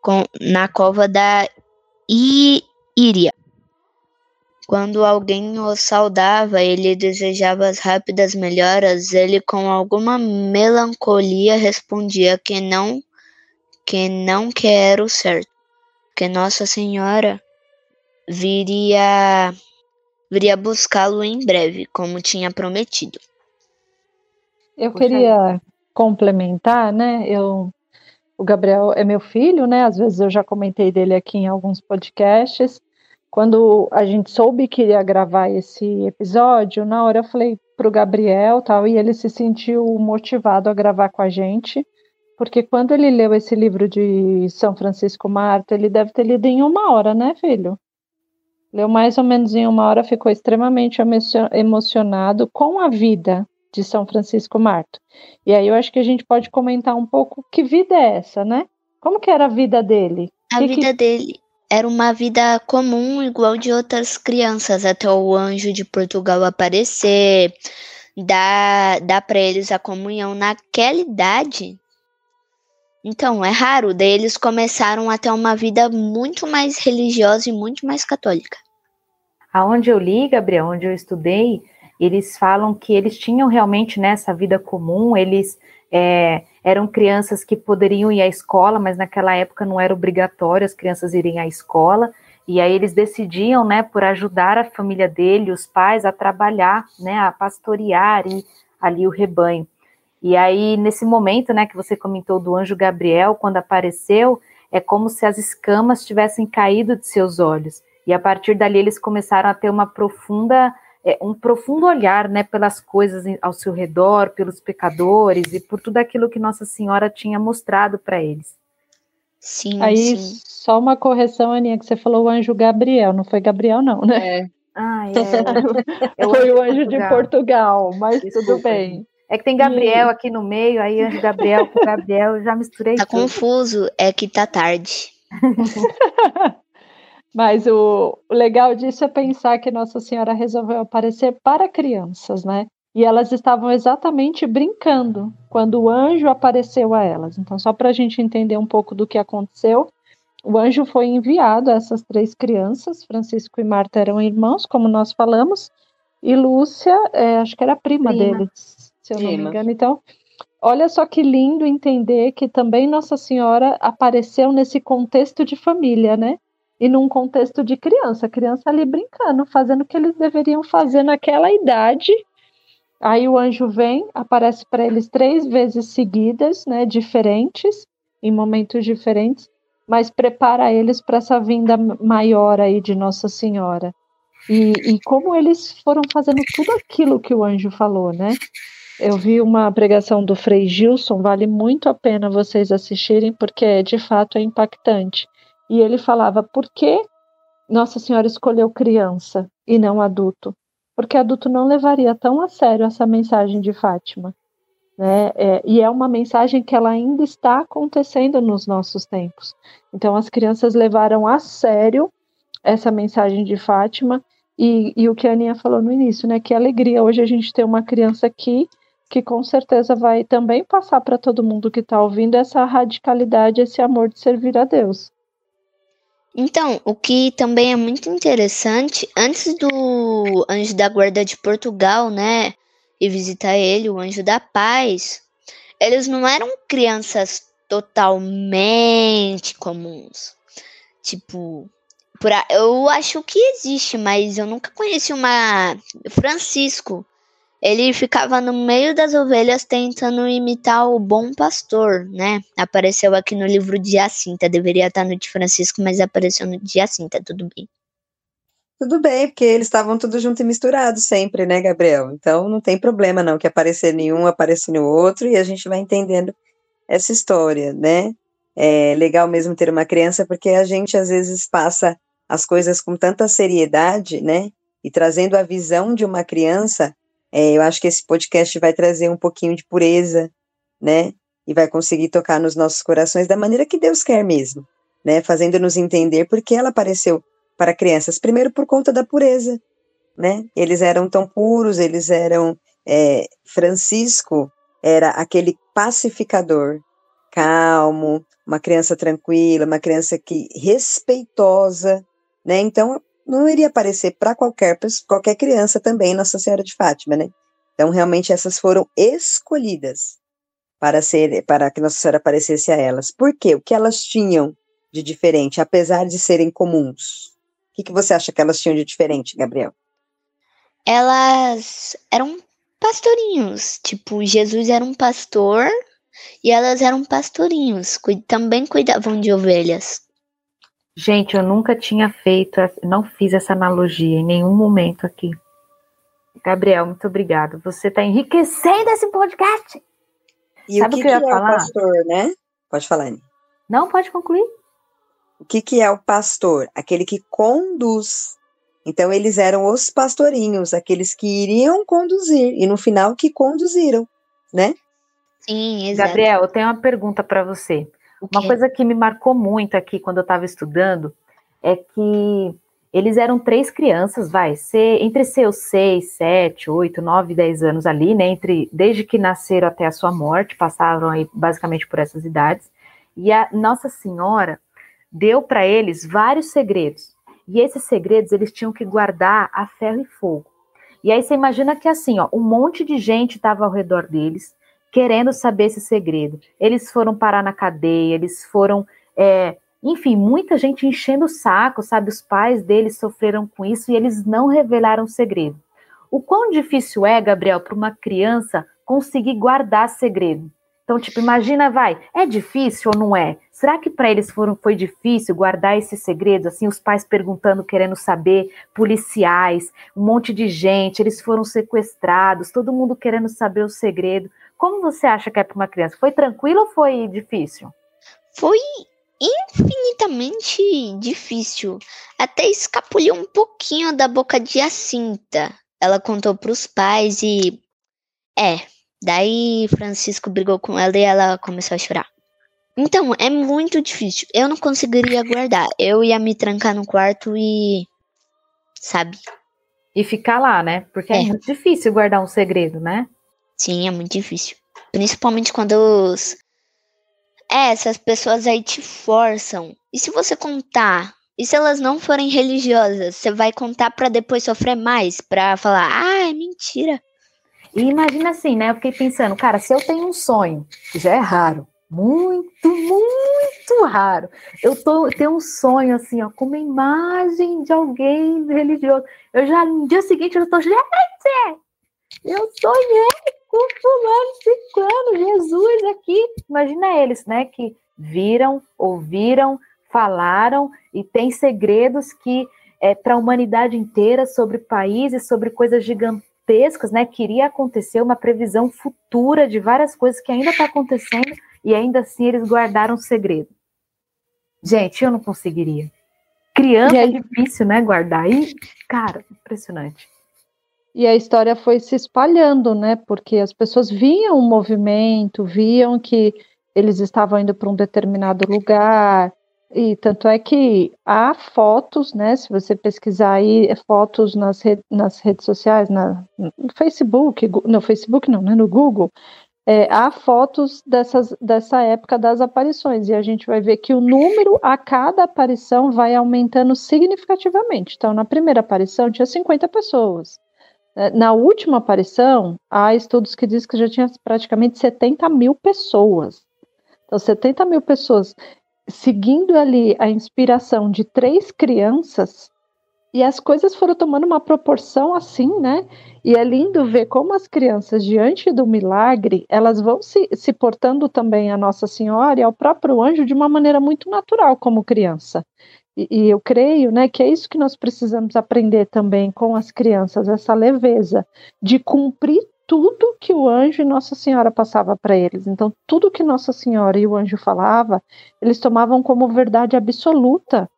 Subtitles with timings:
[0.02, 1.48] com na cova da
[2.10, 3.34] Íria.
[4.68, 12.38] Quando alguém o saudava e lhe desejava as rápidas melhoras, ele com alguma melancolia respondia
[12.38, 13.02] que não
[13.86, 15.50] que não quero certo,
[16.16, 17.42] que Nossa Senhora
[18.28, 19.54] viria
[20.30, 23.20] viria buscá-lo em breve, como tinha prometido.
[24.78, 25.62] Eu queria
[25.94, 27.26] complementar, né?
[27.28, 27.70] Eu,
[28.38, 29.84] o Gabriel é meu filho, né?
[29.84, 32.82] Às vezes eu já comentei dele aqui em alguns podcasts.
[33.30, 38.62] Quando a gente soube que iria gravar esse episódio, na hora eu falei pro Gabriel,
[38.62, 41.86] tal, e ele se sentiu motivado a gravar com a gente
[42.42, 46.64] porque quando ele leu esse livro de São Francisco Marto, ele deve ter lido em
[46.64, 47.78] uma hora, né, filho?
[48.74, 51.00] Leu mais ou menos em uma hora, ficou extremamente
[51.54, 55.00] emocionado com a vida de São Francisco Marto.
[55.46, 58.44] E aí eu acho que a gente pode comentar um pouco que vida é essa,
[58.44, 58.66] né?
[59.00, 60.32] Como que era a vida dele?
[60.52, 60.94] A que vida que...
[60.94, 67.54] dele era uma vida comum, igual de outras crianças, até o anjo de Portugal aparecer,
[68.18, 70.34] dar, dar para eles a comunhão.
[70.34, 71.80] Naquela idade,
[73.04, 77.86] então, é raro, daí eles começaram a ter uma vida muito mais religiosa e muito
[77.86, 78.58] mais católica.
[79.52, 81.62] Aonde eu li, Gabriel, onde eu estudei,
[82.00, 85.58] eles falam que eles tinham realmente nessa né, vida comum, eles
[85.92, 90.74] é, eram crianças que poderiam ir à escola, mas naquela época não era obrigatório as
[90.74, 92.12] crianças irem à escola,
[92.48, 97.20] e aí eles decidiam, né, por ajudar a família dele, os pais, a trabalhar, né,
[97.20, 98.24] a pastorear
[98.80, 99.68] ali o rebanho.
[100.22, 104.40] E aí, nesse momento, né, que você comentou do anjo Gabriel, quando apareceu,
[104.72, 107.82] é como se as escamas tivessem caído de seus olhos.
[108.06, 110.74] E a partir dali eles começaram a ter uma profunda,
[111.04, 115.98] é, um profundo olhar, né, pelas coisas ao seu redor, pelos pecadores e por tudo
[115.98, 118.56] aquilo que Nossa Senhora tinha mostrado para eles.
[119.40, 120.40] Sim, Aí, sim.
[120.46, 124.40] só uma correção, Aninha, que você falou o anjo Gabriel, não foi Gabriel, não, né?
[124.40, 124.50] É.
[124.76, 125.14] Ah, é.
[126.24, 129.06] foi o anjo de Portugal, mas Desculpa, tudo bem.
[129.32, 132.98] É que tem Gabriel aqui no meio, aí anjo Gabriel com Gabriel, já misturei.
[132.98, 133.22] Tá tudo.
[133.22, 135.14] confuso, é que tá tarde.
[137.34, 142.68] Mas o, o legal disso é pensar que Nossa Senhora resolveu aparecer para crianças, né?
[142.94, 147.38] E elas estavam exatamente brincando quando o anjo apareceu a elas.
[147.38, 149.88] Então, só para a gente entender um pouco do que aconteceu,
[150.44, 153.06] o anjo foi enviado a essas três crianças.
[153.06, 155.72] Francisco e Marta eram irmãos, como nós falamos,
[156.22, 158.38] e Lúcia, é, acho que era prima, prima.
[158.38, 158.81] deles,
[159.18, 159.72] se eu não me engano.
[159.72, 160.00] Então,
[160.62, 166.38] olha só que lindo entender que também Nossa Senhora apareceu nesse contexto de família, né?
[166.80, 171.52] E num contexto de criança, criança ali brincando, fazendo o que eles deveriam fazer naquela
[171.52, 172.12] idade
[173.02, 177.88] Aí o anjo vem, aparece para eles três vezes seguidas, né, diferentes,
[178.22, 179.50] em momentos diferentes,
[179.88, 183.92] mas prepara eles para essa vinda maior aí de Nossa Senhora.
[184.48, 188.36] E, e, como eles foram fazendo tudo aquilo que o anjo falou, né?
[189.02, 193.98] Eu vi uma pregação do Frei Gilson, vale muito a pena vocês assistirem, porque de
[193.98, 195.28] fato é impactante.
[195.70, 197.02] E ele falava: por que
[197.70, 200.56] Nossa Senhora escolheu criança e não adulto?
[201.02, 204.36] porque adulto não levaria tão a sério essa mensagem de Fátima.
[204.96, 205.32] Né?
[205.36, 209.56] É, e é uma mensagem que ela ainda está acontecendo nos nossos tempos.
[209.92, 212.12] Então, as crianças levaram a sério
[212.64, 214.24] essa mensagem de Fátima
[214.58, 216.40] e, e o que a Aninha falou no início, né?
[216.40, 218.70] Que alegria hoje a gente ter uma criança aqui
[219.12, 223.82] que com certeza vai também passar para todo mundo que está ouvindo essa radicalidade, esse
[223.82, 225.12] amor de servir a Deus.
[226.34, 232.54] Então, o que também é muito interessante, antes do anjo da guarda de Portugal, né,
[233.02, 235.22] e visitar ele, o anjo da paz,
[235.78, 240.38] eles não eram crianças totalmente comuns.
[241.04, 241.70] Tipo,
[242.50, 245.76] eu acho que existe, mas eu nunca conheci uma
[246.10, 247.06] Francisco
[247.62, 252.42] ele ficava no meio das ovelhas tentando imitar o bom pastor, né?
[252.58, 256.74] Apareceu aqui no livro de Jacinta, deveria estar no de Francisco, mas apareceu no de
[256.74, 257.70] Jacinta, tudo bem.
[258.80, 262.10] Tudo bem, porque eles estavam tudo junto e misturados sempre, né, Gabriel?
[262.12, 265.78] Então não tem problema não que aparecer nenhum, aparecer no outro e a gente vai
[265.78, 266.34] entendendo
[266.88, 268.12] essa história, né?
[268.56, 271.96] É legal mesmo ter uma criança porque a gente às vezes passa
[272.28, 274.50] as coisas com tanta seriedade, né?
[274.84, 276.96] E trazendo a visão de uma criança,
[277.32, 280.30] é, eu acho que esse podcast vai trazer um pouquinho de pureza,
[280.82, 281.14] né?
[281.48, 284.68] E vai conseguir tocar nos nossos corações da maneira que Deus quer mesmo,
[285.04, 285.22] né?
[285.22, 287.24] Fazendo-nos entender porque ela apareceu
[287.58, 288.20] para crianças.
[288.20, 289.60] Primeiro, por conta da pureza,
[290.18, 290.46] né?
[290.56, 292.58] Eles eram tão puros, eles eram.
[292.88, 294.52] É, Francisco
[294.84, 296.80] era aquele pacificador,
[297.32, 302.04] calmo, uma criança tranquila, uma criança que respeitosa,
[302.44, 302.60] né?
[302.60, 307.30] Então, não iria aparecer para qualquer, qualquer criança também Nossa Senhora de Fátima, né?
[307.74, 310.18] Então, realmente, essas foram escolhidas
[310.78, 313.10] para ser, para que Nossa Senhora aparecesse a elas.
[313.10, 313.56] Por quê?
[313.56, 314.56] O que elas tinham
[314.92, 317.32] de diferente, apesar de serem comuns?
[317.72, 319.74] O que, que você acha que elas tinham de diferente, Gabriel?
[320.86, 322.38] Elas eram
[322.82, 323.80] pastorinhos.
[323.82, 325.70] Tipo, Jesus era um pastor
[326.44, 327.98] e elas eram pastorinhos.
[328.28, 330.02] Também cuidavam de ovelhas.
[330.96, 335.32] Gente, eu nunca tinha feito, não fiz essa analogia em nenhum momento aqui.
[336.44, 337.62] Gabriel, muito obrigado.
[337.64, 339.82] Você está enriquecendo esse podcast.
[340.68, 341.50] E Sabe o que, que, que é falar?
[341.50, 342.34] o pastor, né?
[342.70, 343.22] Pode falar, Anne.
[343.70, 344.46] Não, pode concluir.
[345.40, 346.68] O que, que é o pastor?
[346.76, 348.38] Aquele que conduz.
[348.86, 354.08] Então, eles eram os pastorinhos, aqueles que iriam conduzir, e no final que conduziram,
[354.54, 354.74] né?
[355.42, 356.10] Sim, exato.
[356.10, 357.88] Gabriel, eu tenho uma pergunta para você.
[358.22, 361.14] Uma coisa que me marcou muito aqui quando eu estava estudando
[361.64, 362.56] é que
[362.94, 368.14] eles eram três crianças, vai, ser, entre seus seis, sete, oito, nove, dez anos ali,
[368.14, 372.70] né, entre, desde que nasceram até a sua morte, passaram aí basicamente por essas idades,
[373.16, 374.60] e a Nossa Senhora
[375.12, 377.16] deu para eles vários segredos,
[377.48, 380.46] e esses segredos eles tinham que guardar a ferro e fogo.
[381.04, 384.54] E aí você imagina que assim, ó, um monte de gente estava ao redor deles,
[384.92, 386.40] querendo saber esse segredo.
[386.60, 392.10] Eles foram parar na cadeia, eles foram, é, enfim, muita gente enchendo o saco, sabe?
[392.10, 395.58] Os pais deles sofreram com isso e eles não revelaram o segredo.
[396.10, 400.52] O quão difícil é, Gabriel, para uma criança conseguir guardar segredo?
[400.84, 403.38] Então, tipo, imagina, vai, é difícil ou não é?
[403.50, 406.50] Será que para eles foram, foi difícil guardar esse segredo?
[406.50, 412.74] Assim, os pais perguntando, querendo saber, policiais, um monte de gente, eles foram sequestrados, todo
[412.74, 414.30] mundo querendo saber o segredo.
[414.62, 415.98] Como você acha que é para uma criança?
[416.00, 417.74] Foi tranquilo ou foi difícil?
[418.38, 418.60] Foi
[419.20, 420.62] infinitamente
[421.00, 421.80] difícil.
[422.20, 425.52] Até escapuliu um pouquinho da boca de Jacinta.
[425.82, 427.60] Ela contou para os pais e.
[428.38, 428.60] É,
[429.04, 432.06] Daí Francisco brigou com ela e ela começou a chorar.
[432.78, 434.28] Então, é muito difícil.
[434.32, 435.68] Eu não conseguiria guardar.
[435.80, 437.88] Eu ia me trancar no quarto e.
[438.80, 439.18] Sabe?
[439.96, 440.86] E ficar lá, né?
[440.94, 443.08] Porque é, é muito difícil guardar um segredo, né?
[443.62, 444.58] Sim, é muito difícil.
[444.92, 446.36] Principalmente quando os.
[447.52, 449.76] É, essas pessoas aí te forçam.
[449.94, 451.14] E se você contar?
[451.38, 455.22] E se elas não forem religiosas, você vai contar para depois sofrer mais?
[455.22, 457.00] Pra falar, ah, é mentira.
[457.76, 458.72] E imagina assim, né?
[458.72, 463.86] Eu fiquei pensando, cara, se eu tenho um sonho, que já é raro, muito, muito
[463.86, 464.28] raro.
[464.64, 469.06] Eu tô, tenho um sonho assim, ó, com uma imagem de alguém religioso.
[469.32, 470.74] Eu já no dia seguinte eu tô, gente,
[472.24, 476.26] eu sonhei com fulano ciclano, Jesus aqui.
[476.50, 479.60] Imagina eles, né, que viram, ouviram,
[479.92, 482.48] falaram e tem segredos que
[482.80, 487.06] é para a humanidade inteira sobre países, sobre coisas gigantescas, né?
[487.06, 492.28] Queria acontecer uma previsão futura de várias coisas que ainda está acontecendo e ainda assim
[492.28, 493.50] eles guardaram o segredo.
[494.64, 495.92] Gente, eu não conseguiria.
[496.56, 498.30] Criança aí, é difícil, né, guardar.
[498.30, 498.56] E,
[498.88, 500.08] cara, impressionante.
[500.94, 502.96] E a história foi se espalhando, né?
[502.96, 506.34] Porque as pessoas viam o movimento, viam que
[506.76, 509.34] eles estavam indo para um determinado lugar.
[509.74, 512.36] E tanto é que há fotos, né?
[512.36, 518.30] Se você pesquisar aí, é fotos nas, nas redes sociais, na, no Facebook, no Facebook
[518.30, 518.54] não, né?
[518.54, 519.10] No Google,
[519.66, 524.02] é, há fotos dessas, dessa época das aparições, e a gente vai ver que o
[524.02, 527.96] número a cada aparição vai aumentando significativamente.
[527.96, 530.40] Então, na primeira aparição tinha 50 pessoas.
[530.96, 536.44] É, na última aparição, há estudos que dizem que já tinha praticamente 70 mil pessoas.
[537.06, 538.36] Então, 70 mil pessoas
[538.90, 542.52] seguindo ali a inspiração de três crianças,
[543.14, 545.86] e as coisas foram tomando uma proporção assim, né?
[546.24, 551.10] E é lindo ver como as crianças, diante do milagre, elas vão se, se portando
[551.10, 555.46] também a Nossa Senhora e ao próprio anjo de uma maneira muito natural como criança.
[555.96, 559.72] E, e eu creio, né, que é isso que nós precisamos aprender também com as
[559.72, 561.26] crianças, essa leveza
[561.62, 565.46] de cumprir tudo que o anjo e Nossa Senhora passava para eles.
[565.46, 568.02] Então, tudo que Nossa Senhora e o anjo falava,
[568.42, 570.70] eles tomavam como verdade absoluta.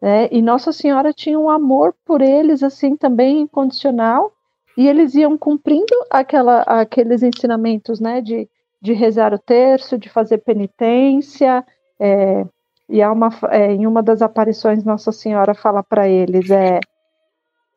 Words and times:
Né? 0.00 0.28
E 0.30 0.40
Nossa 0.40 0.70
Senhora 0.70 1.12
tinha 1.12 1.36
um 1.36 1.50
amor 1.50 1.92
por 2.04 2.22
eles, 2.22 2.62
assim, 2.62 2.96
também 2.96 3.40
incondicional, 3.40 4.32
e 4.76 4.86
eles 4.86 5.16
iam 5.16 5.36
cumprindo 5.36 5.94
aquela, 6.08 6.62
aqueles 6.62 7.22
ensinamentos, 7.22 7.98
né, 7.98 8.20
de, 8.20 8.48
de 8.80 8.92
rezar 8.92 9.34
o 9.34 9.38
terço, 9.38 9.98
de 9.98 10.08
fazer 10.08 10.38
penitência, 10.38 11.64
é, 11.98 12.44
e 12.88 13.02
há 13.02 13.10
uma, 13.10 13.30
é, 13.50 13.72
em 13.72 13.86
uma 13.86 14.02
das 14.02 14.22
aparições 14.22 14.84
Nossa 14.84 15.12
Senhora 15.12 15.54
fala 15.54 15.82
para 15.82 16.08
eles, 16.08 16.50
é, 16.50 16.80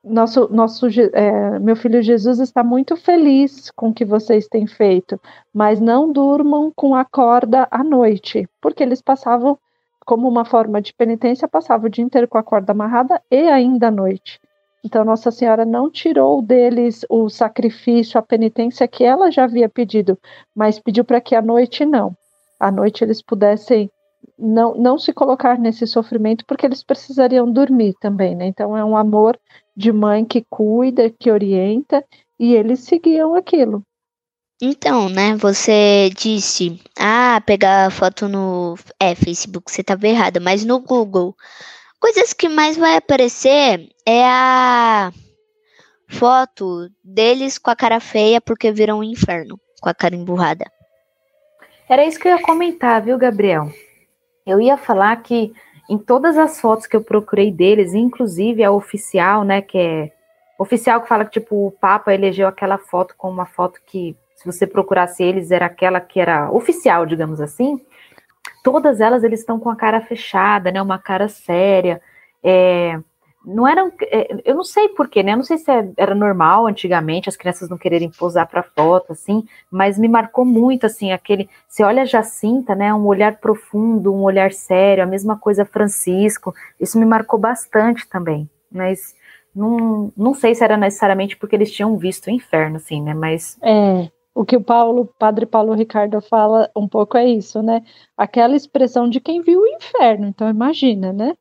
nosso, 0.04 0.48
nosso, 0.52 0.88
é, 1.14 1.60
meu 1.60 1.76
filho 1.76 2.02
Jesus 2.02 2.40
está 2.40 2.64
muito 2.64 2.96
feliz 2.96 3.70
com 3.72 3.90
o 3.90 3.94
que 3.94 4.06
vocês 4.06 4.48
têm 4.48 4.66
feito, 4.66 5.20
mas 5.54 5.80
não 5.80 6.12
durmam 6.12 6.72
com 6.76 6.96
a 6.96 7.04
corda 7.04 7.68
à 7.70 7.84
noite, 7.84 8.48
porque 8.62 8.84
eles 8.84 9.02
passavam, 9.02 9.58
como 10.06 10.28
uma 10.28 10.46
forma 10.46 10.82
de 10.82 10.94
penitência, 10.94 11.48
passavam 11.48 11.88
o 11.88 11.90
dia 11.90 12.04
inteiro 12.04 12.28
com 12.28 12.38
a 12.38 12.44
corda 12.44 12.72
amarrada 12.72 13.22
e 13.30 13.48
ainda 13.50 13.88
à 13.88 13.92
noite. 13.92 14.40
Então, 14.84 15.04
Nossa 15.04 15.32
Senhora 15.32 15.66
não 15.66 15.92
tirou 15.92 16.42
deles 16.42 17.06
o 17.10 17.28
sacrifício, 17.30 18.18
a 18.18 18.22
penitência 18.22 18.88
que 18.88 19.04
ela 19.04 19.30
já 19.30 19.44
havia 19.44 19.68
pedido, 19.68 20.18
mas 20.56 20.80
pediu 20.80 21.04
para 21.04 21.20
que 21.20 21.36
à 21.36 21.42
noite 21.42 21.86
não. 21.86 22.16
À 22.60 22.72
noite 22.72 23.04
eles 23.04 23.22
pudessem 23.22 23.92
não, 24.38 24.76
não 24.76 24.98
se 24.98 25.14
colocar 25.14 25.58
nesse 25.58 25.86
sofrimento, 25.88 26.46
porque 26.46 26.66
eles 26.66 26.84
precisariam 26.84 27.52
dormir 27.52 27.96
também, 28.00 28.36
né? 28.36 28.46
Então, 28.48 28.76
é 28.76 28.84
um 28.84 28.96
amor 28.96 29.40
de 29.76 29.92
mãe 29.92 30.26
que 30.26 30.46
cuida, 30.50 31.10
que 31.10 31.32
orienta, 31.32 32.04
e 32.40 32.54
eles 32.54 32.82
seguiam 32.82 33.36
aquilo. 33.36 33.82
Então, 34.62 35.08
né, 35.08 35.36
você 35.36 36.10
disse, 36.16 36.82
ah, 37.00 37.42
pegar 37.46 37.92
foto 37.92 38.28
no 38.28 38.76
é, 39.00 39.14
Facebook, 39.14 39.72
você 39.72 39.82
estava 39.82 40.08
errada, 40.08 40.40
mas 40.40 40.66
no 40.66 40.80
Google 40.80 41.36
Coisas 42.00 42.32
que 42.32 42.48
mais 42.48 42.78
vai 42.78 42.96
aparecer 42.96 43.90
é 44.06 44.24
a 44.24 45.12
foto 46.08 46.90
deles 47.04 47.58
com 47.58 47.72
a 47.72 47.76
cara 47.76 48.00
feia 48.00 48.40
porque 48.40 48.72
viram 48.72 49.00
um 49.00 49.04
inferno, 49.04 49.60
com 49.82 49.90
a 49.90 49.96
cara 49.96 50.16
emburrada. 50.16 50.66
Era 51.90 52.06
isso 52.06 52.20
que 52.20 52.28
eu 52.28 52.38
ia 52.38 52.42
comentar, 52.42 53.02
viu, 53.02 53.18
Gabriel? 53.18 53.72
Eu 54.48 54.60
ia 54.62 54.78
falar 54.78 55.16
que 55.18 55.54
em 55.90 55.98
todas 55.98 56.38
as 56.38 56.60
fotos 56.60 56.88
que 56.88 56.96
eu 56.96 57.04
procurei 57.04 57.52
deles, 57.52 57.94
inclusive 57.94 58.64
a 58.64 58.72
oficial, 58.72 59.44
né, 59.44 59.62
que 59.62 59.78
é 59.78 60.12
oficial 60.58 61.02
que 61.02 61.08
fala 61.08 61.26
que 61.26 61.40
tipo 61.40 61.68
o 61.68 61.72
Papa 61.72 62.14
elegeu 62.14 62.48
aquela 62.48 62.78
foto 62.78 63.14
como 63.18 63.34
uma 63.34 63.46
foto 63.46 63.80
que 63.86 64.16
se 64.36 64.46
você 64.46 64.66
procurasse 64.66 65.24
eles 65.24 65.52
era 65.52 65.68
aquela 65.68 66.00
que 66.00 66.20
era 66.20 66.52
oficial, 66.52 67.06
digamos 67.06 67.40
assim 67.40 67.80
todas 68.64 69.00
elas 69.00 69.24
eles 69.24 69.40
estão 69.40 69.60
com 69.60 69.70
a 69.70 69.76
cara 69.78 70.02
fechada, 70.02 70.72
né? 70.72 70.82
Uma 70.82 71.00
cara 71.00 71.30
séria. 71.30 72.02
É, 72.44 73.00
não 73.46 73.68
eram, 73.68 73.92
é, 74.02 74.42
eu 74.44 74.56
não 74.56 74.64
sei 74.64 74.90
porquê, 74.90 75.24
né? 75.24 75.34
Eu 75.34 75.38
não 75.38 75.44
sei 75.44 75.58
se 75.58 75.72
é, 75.72 75.90
era 75.98 76.14
normal 76.14 76.68
antigamente 76.68 77.30
as 77.30 77.38
crianças 77.38 77.70
não 77.70 77.78
quererem 77.78 78.10
posar 78.10 78.48
para 78.48 78.64
foto, 78.64 79.14
assim, 79.14 79.44
mas 79.72 79.98
me 79.98 80.08
marcou 80.08 80.44
muito, 80.44 80.86
assim, 80.86 81.12
aquele. 81.12 81.50
Você 81.68 81.84
olha 81.84 82.06
Jacinta, 82.06 82.76
né? 82.76 82.94
Um 82.94 83.06
olhar 83.06 83.38
profundo, 83.38 84.14
um 84.14 84.24
olhar 84.24 84.52
sério, 84.52 85.04
a 85.04 85.08
mesma 85.08 85.38
coisa 85.38 85.66
Francisco. 85.66 86.54
Isso 86.80 87.00
me 87.00 87.06
marcou 87.06 87.40
bastante 87.40 88.08
também, 88.10 88.50
mas 88.72 89.16
não, 89.56 90.12
não 90.16 90.34
sei 90.34 90.54
se 90.54 90.64
era 90.64 90.76
necessariamente 90.76 91.38
porque 91.38 91.56
eles 91.56 91.72
tinham 91.72 91.98
visto 91.98 92.28
o 92.28 92.32
inferno, 92.32 92.78
assim, 92.78 93.02
né? 93.02 93.14
Mas. 93.14 93.58
É 93.62 94.10
o 94.38 94.46
que 94.46 94.56
o 94.56 94.62
Paulo, 94.62 95.12
Padre 95.18 95.48
Paulo 95.48 95.74
Ricardo 95.74 96.22
fala 96.22 96.70
um 96.78 96.88
pouco 96.88 97.18
é 97.18 97.28
isso, 97.28 97.60
né? 97.64 97.82
Aquela 98.16 98.56
expressão 98.56 99.10
de 99.10 99.20
quem 99.20 99.42
viu 99.42 99.62
o 99.62 99.68
inferno. 99.68 100.28
Então 100.28 100.48
imagina, 100.48 101.12
né? 101.12 101.34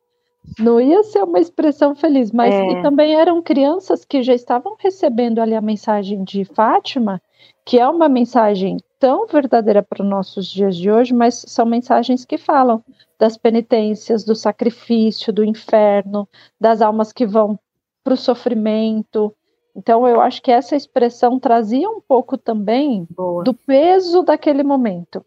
Não 0.59 0.79
ia 0.81 1.03
ser 1.03 1.23
uma 1.23 1.39
expressão 1.39 1.95
feliz, 1.95 2.31
mas 2.31 2.53
é. 2.53 2.81
também 2.81 3.15
eram 3.15 3.41
crianças 3.41 4.03
que 4.03 4.23
já 4.23 4.33
estavam 4.33 4.75
recebendo 4.79 5.39
ali 5.39 5.55
a 5.55 5.61
mensagem 5.61 6.23
de 6.23 6.45
Fátima, 6.45 7.21
que 7.65 7.79
é 7.79 7.87
uma 7.87 8.09
mensagem 8.09 8.77
tão 8.99 9.27
verdadeira 9.27 9.83
para 9.83 10.01
os 10.01 10.09
nossos 10.09 10.47
dias 10.47 10.75
de 10.75 10.89
hoje, 10.89 11.13
mas 11.13 11.45
são 11.47 11.65
mensagens 11.65 12.25
que 12.25 12.37
falam 12.37 12.83
das 13.19 13.37
penitências, 13.37 14.23
do 14.23 14.35
sacrifício, 14.35 15.31
do 15.31 15.43
inferno, 15.43 16.27
das 16.59 16.81
almas 16.81 17.11
que 17.11 17.25
vão 17.25 17.59
para 18.03 18.13
o 18.13 18.17
sofrimento, 18.17 19.33
então, 19.77 20.07
eu 20.07 20.19
acho 20.19 20.41
que 20.41 20.51
essa 20.51 20.75
expressão 20.75 21.39
trazia 21.39 21.87
um 21.87 22.01
pouco 22.01 22.35
também 22.35 23.07
Boa. 23.11 23.43
do 23.43 23.53
peso 23.53 24.23
daquele 24.23 24.63
momento. 24.63 25.23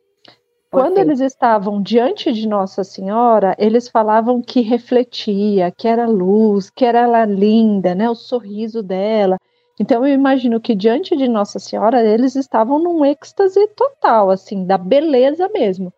Quando 0.70 0.98
eles 0.98 1.20
estavam 1.20 1.83
diante 1.83 2.33
de 2.33 2.46
Nossa 2.46 2.85
Senhora, 2.85 3.56
eles 3.59 3.88
falavam 3.88 4.40
que 4.40 4.61
refletia, 4.61 5.70
que 5.70 5.88
era 5.88 6.06
luz, 6.06 6.70
que 6.70 6.85
era 6.85 7.00
ela 7.00 7.24
linda, 7.24 7.92
né, 7.92 8.09
o 8.09 8.14
sorriso 8.14 8.80
dela. 8.80 9.37
Então 9.80 10.06
eu 10.06 10.14
imagino 10.14 10.61
que 10.61 10.74
diante 10.74 11.16
de 11.16 11.26
Nossa 11.26 11.59
Senhora 11.59 12.04
eles 12.04 12.37
estavam 12.37 12.78
num 12.78 13.04
êxtase 13.04 13.66
total, 13.74 14.30
assim, 14.30 14.64
da 14.64 14.78
beleza 14.78 15.48
mesmo. 15.48 15.92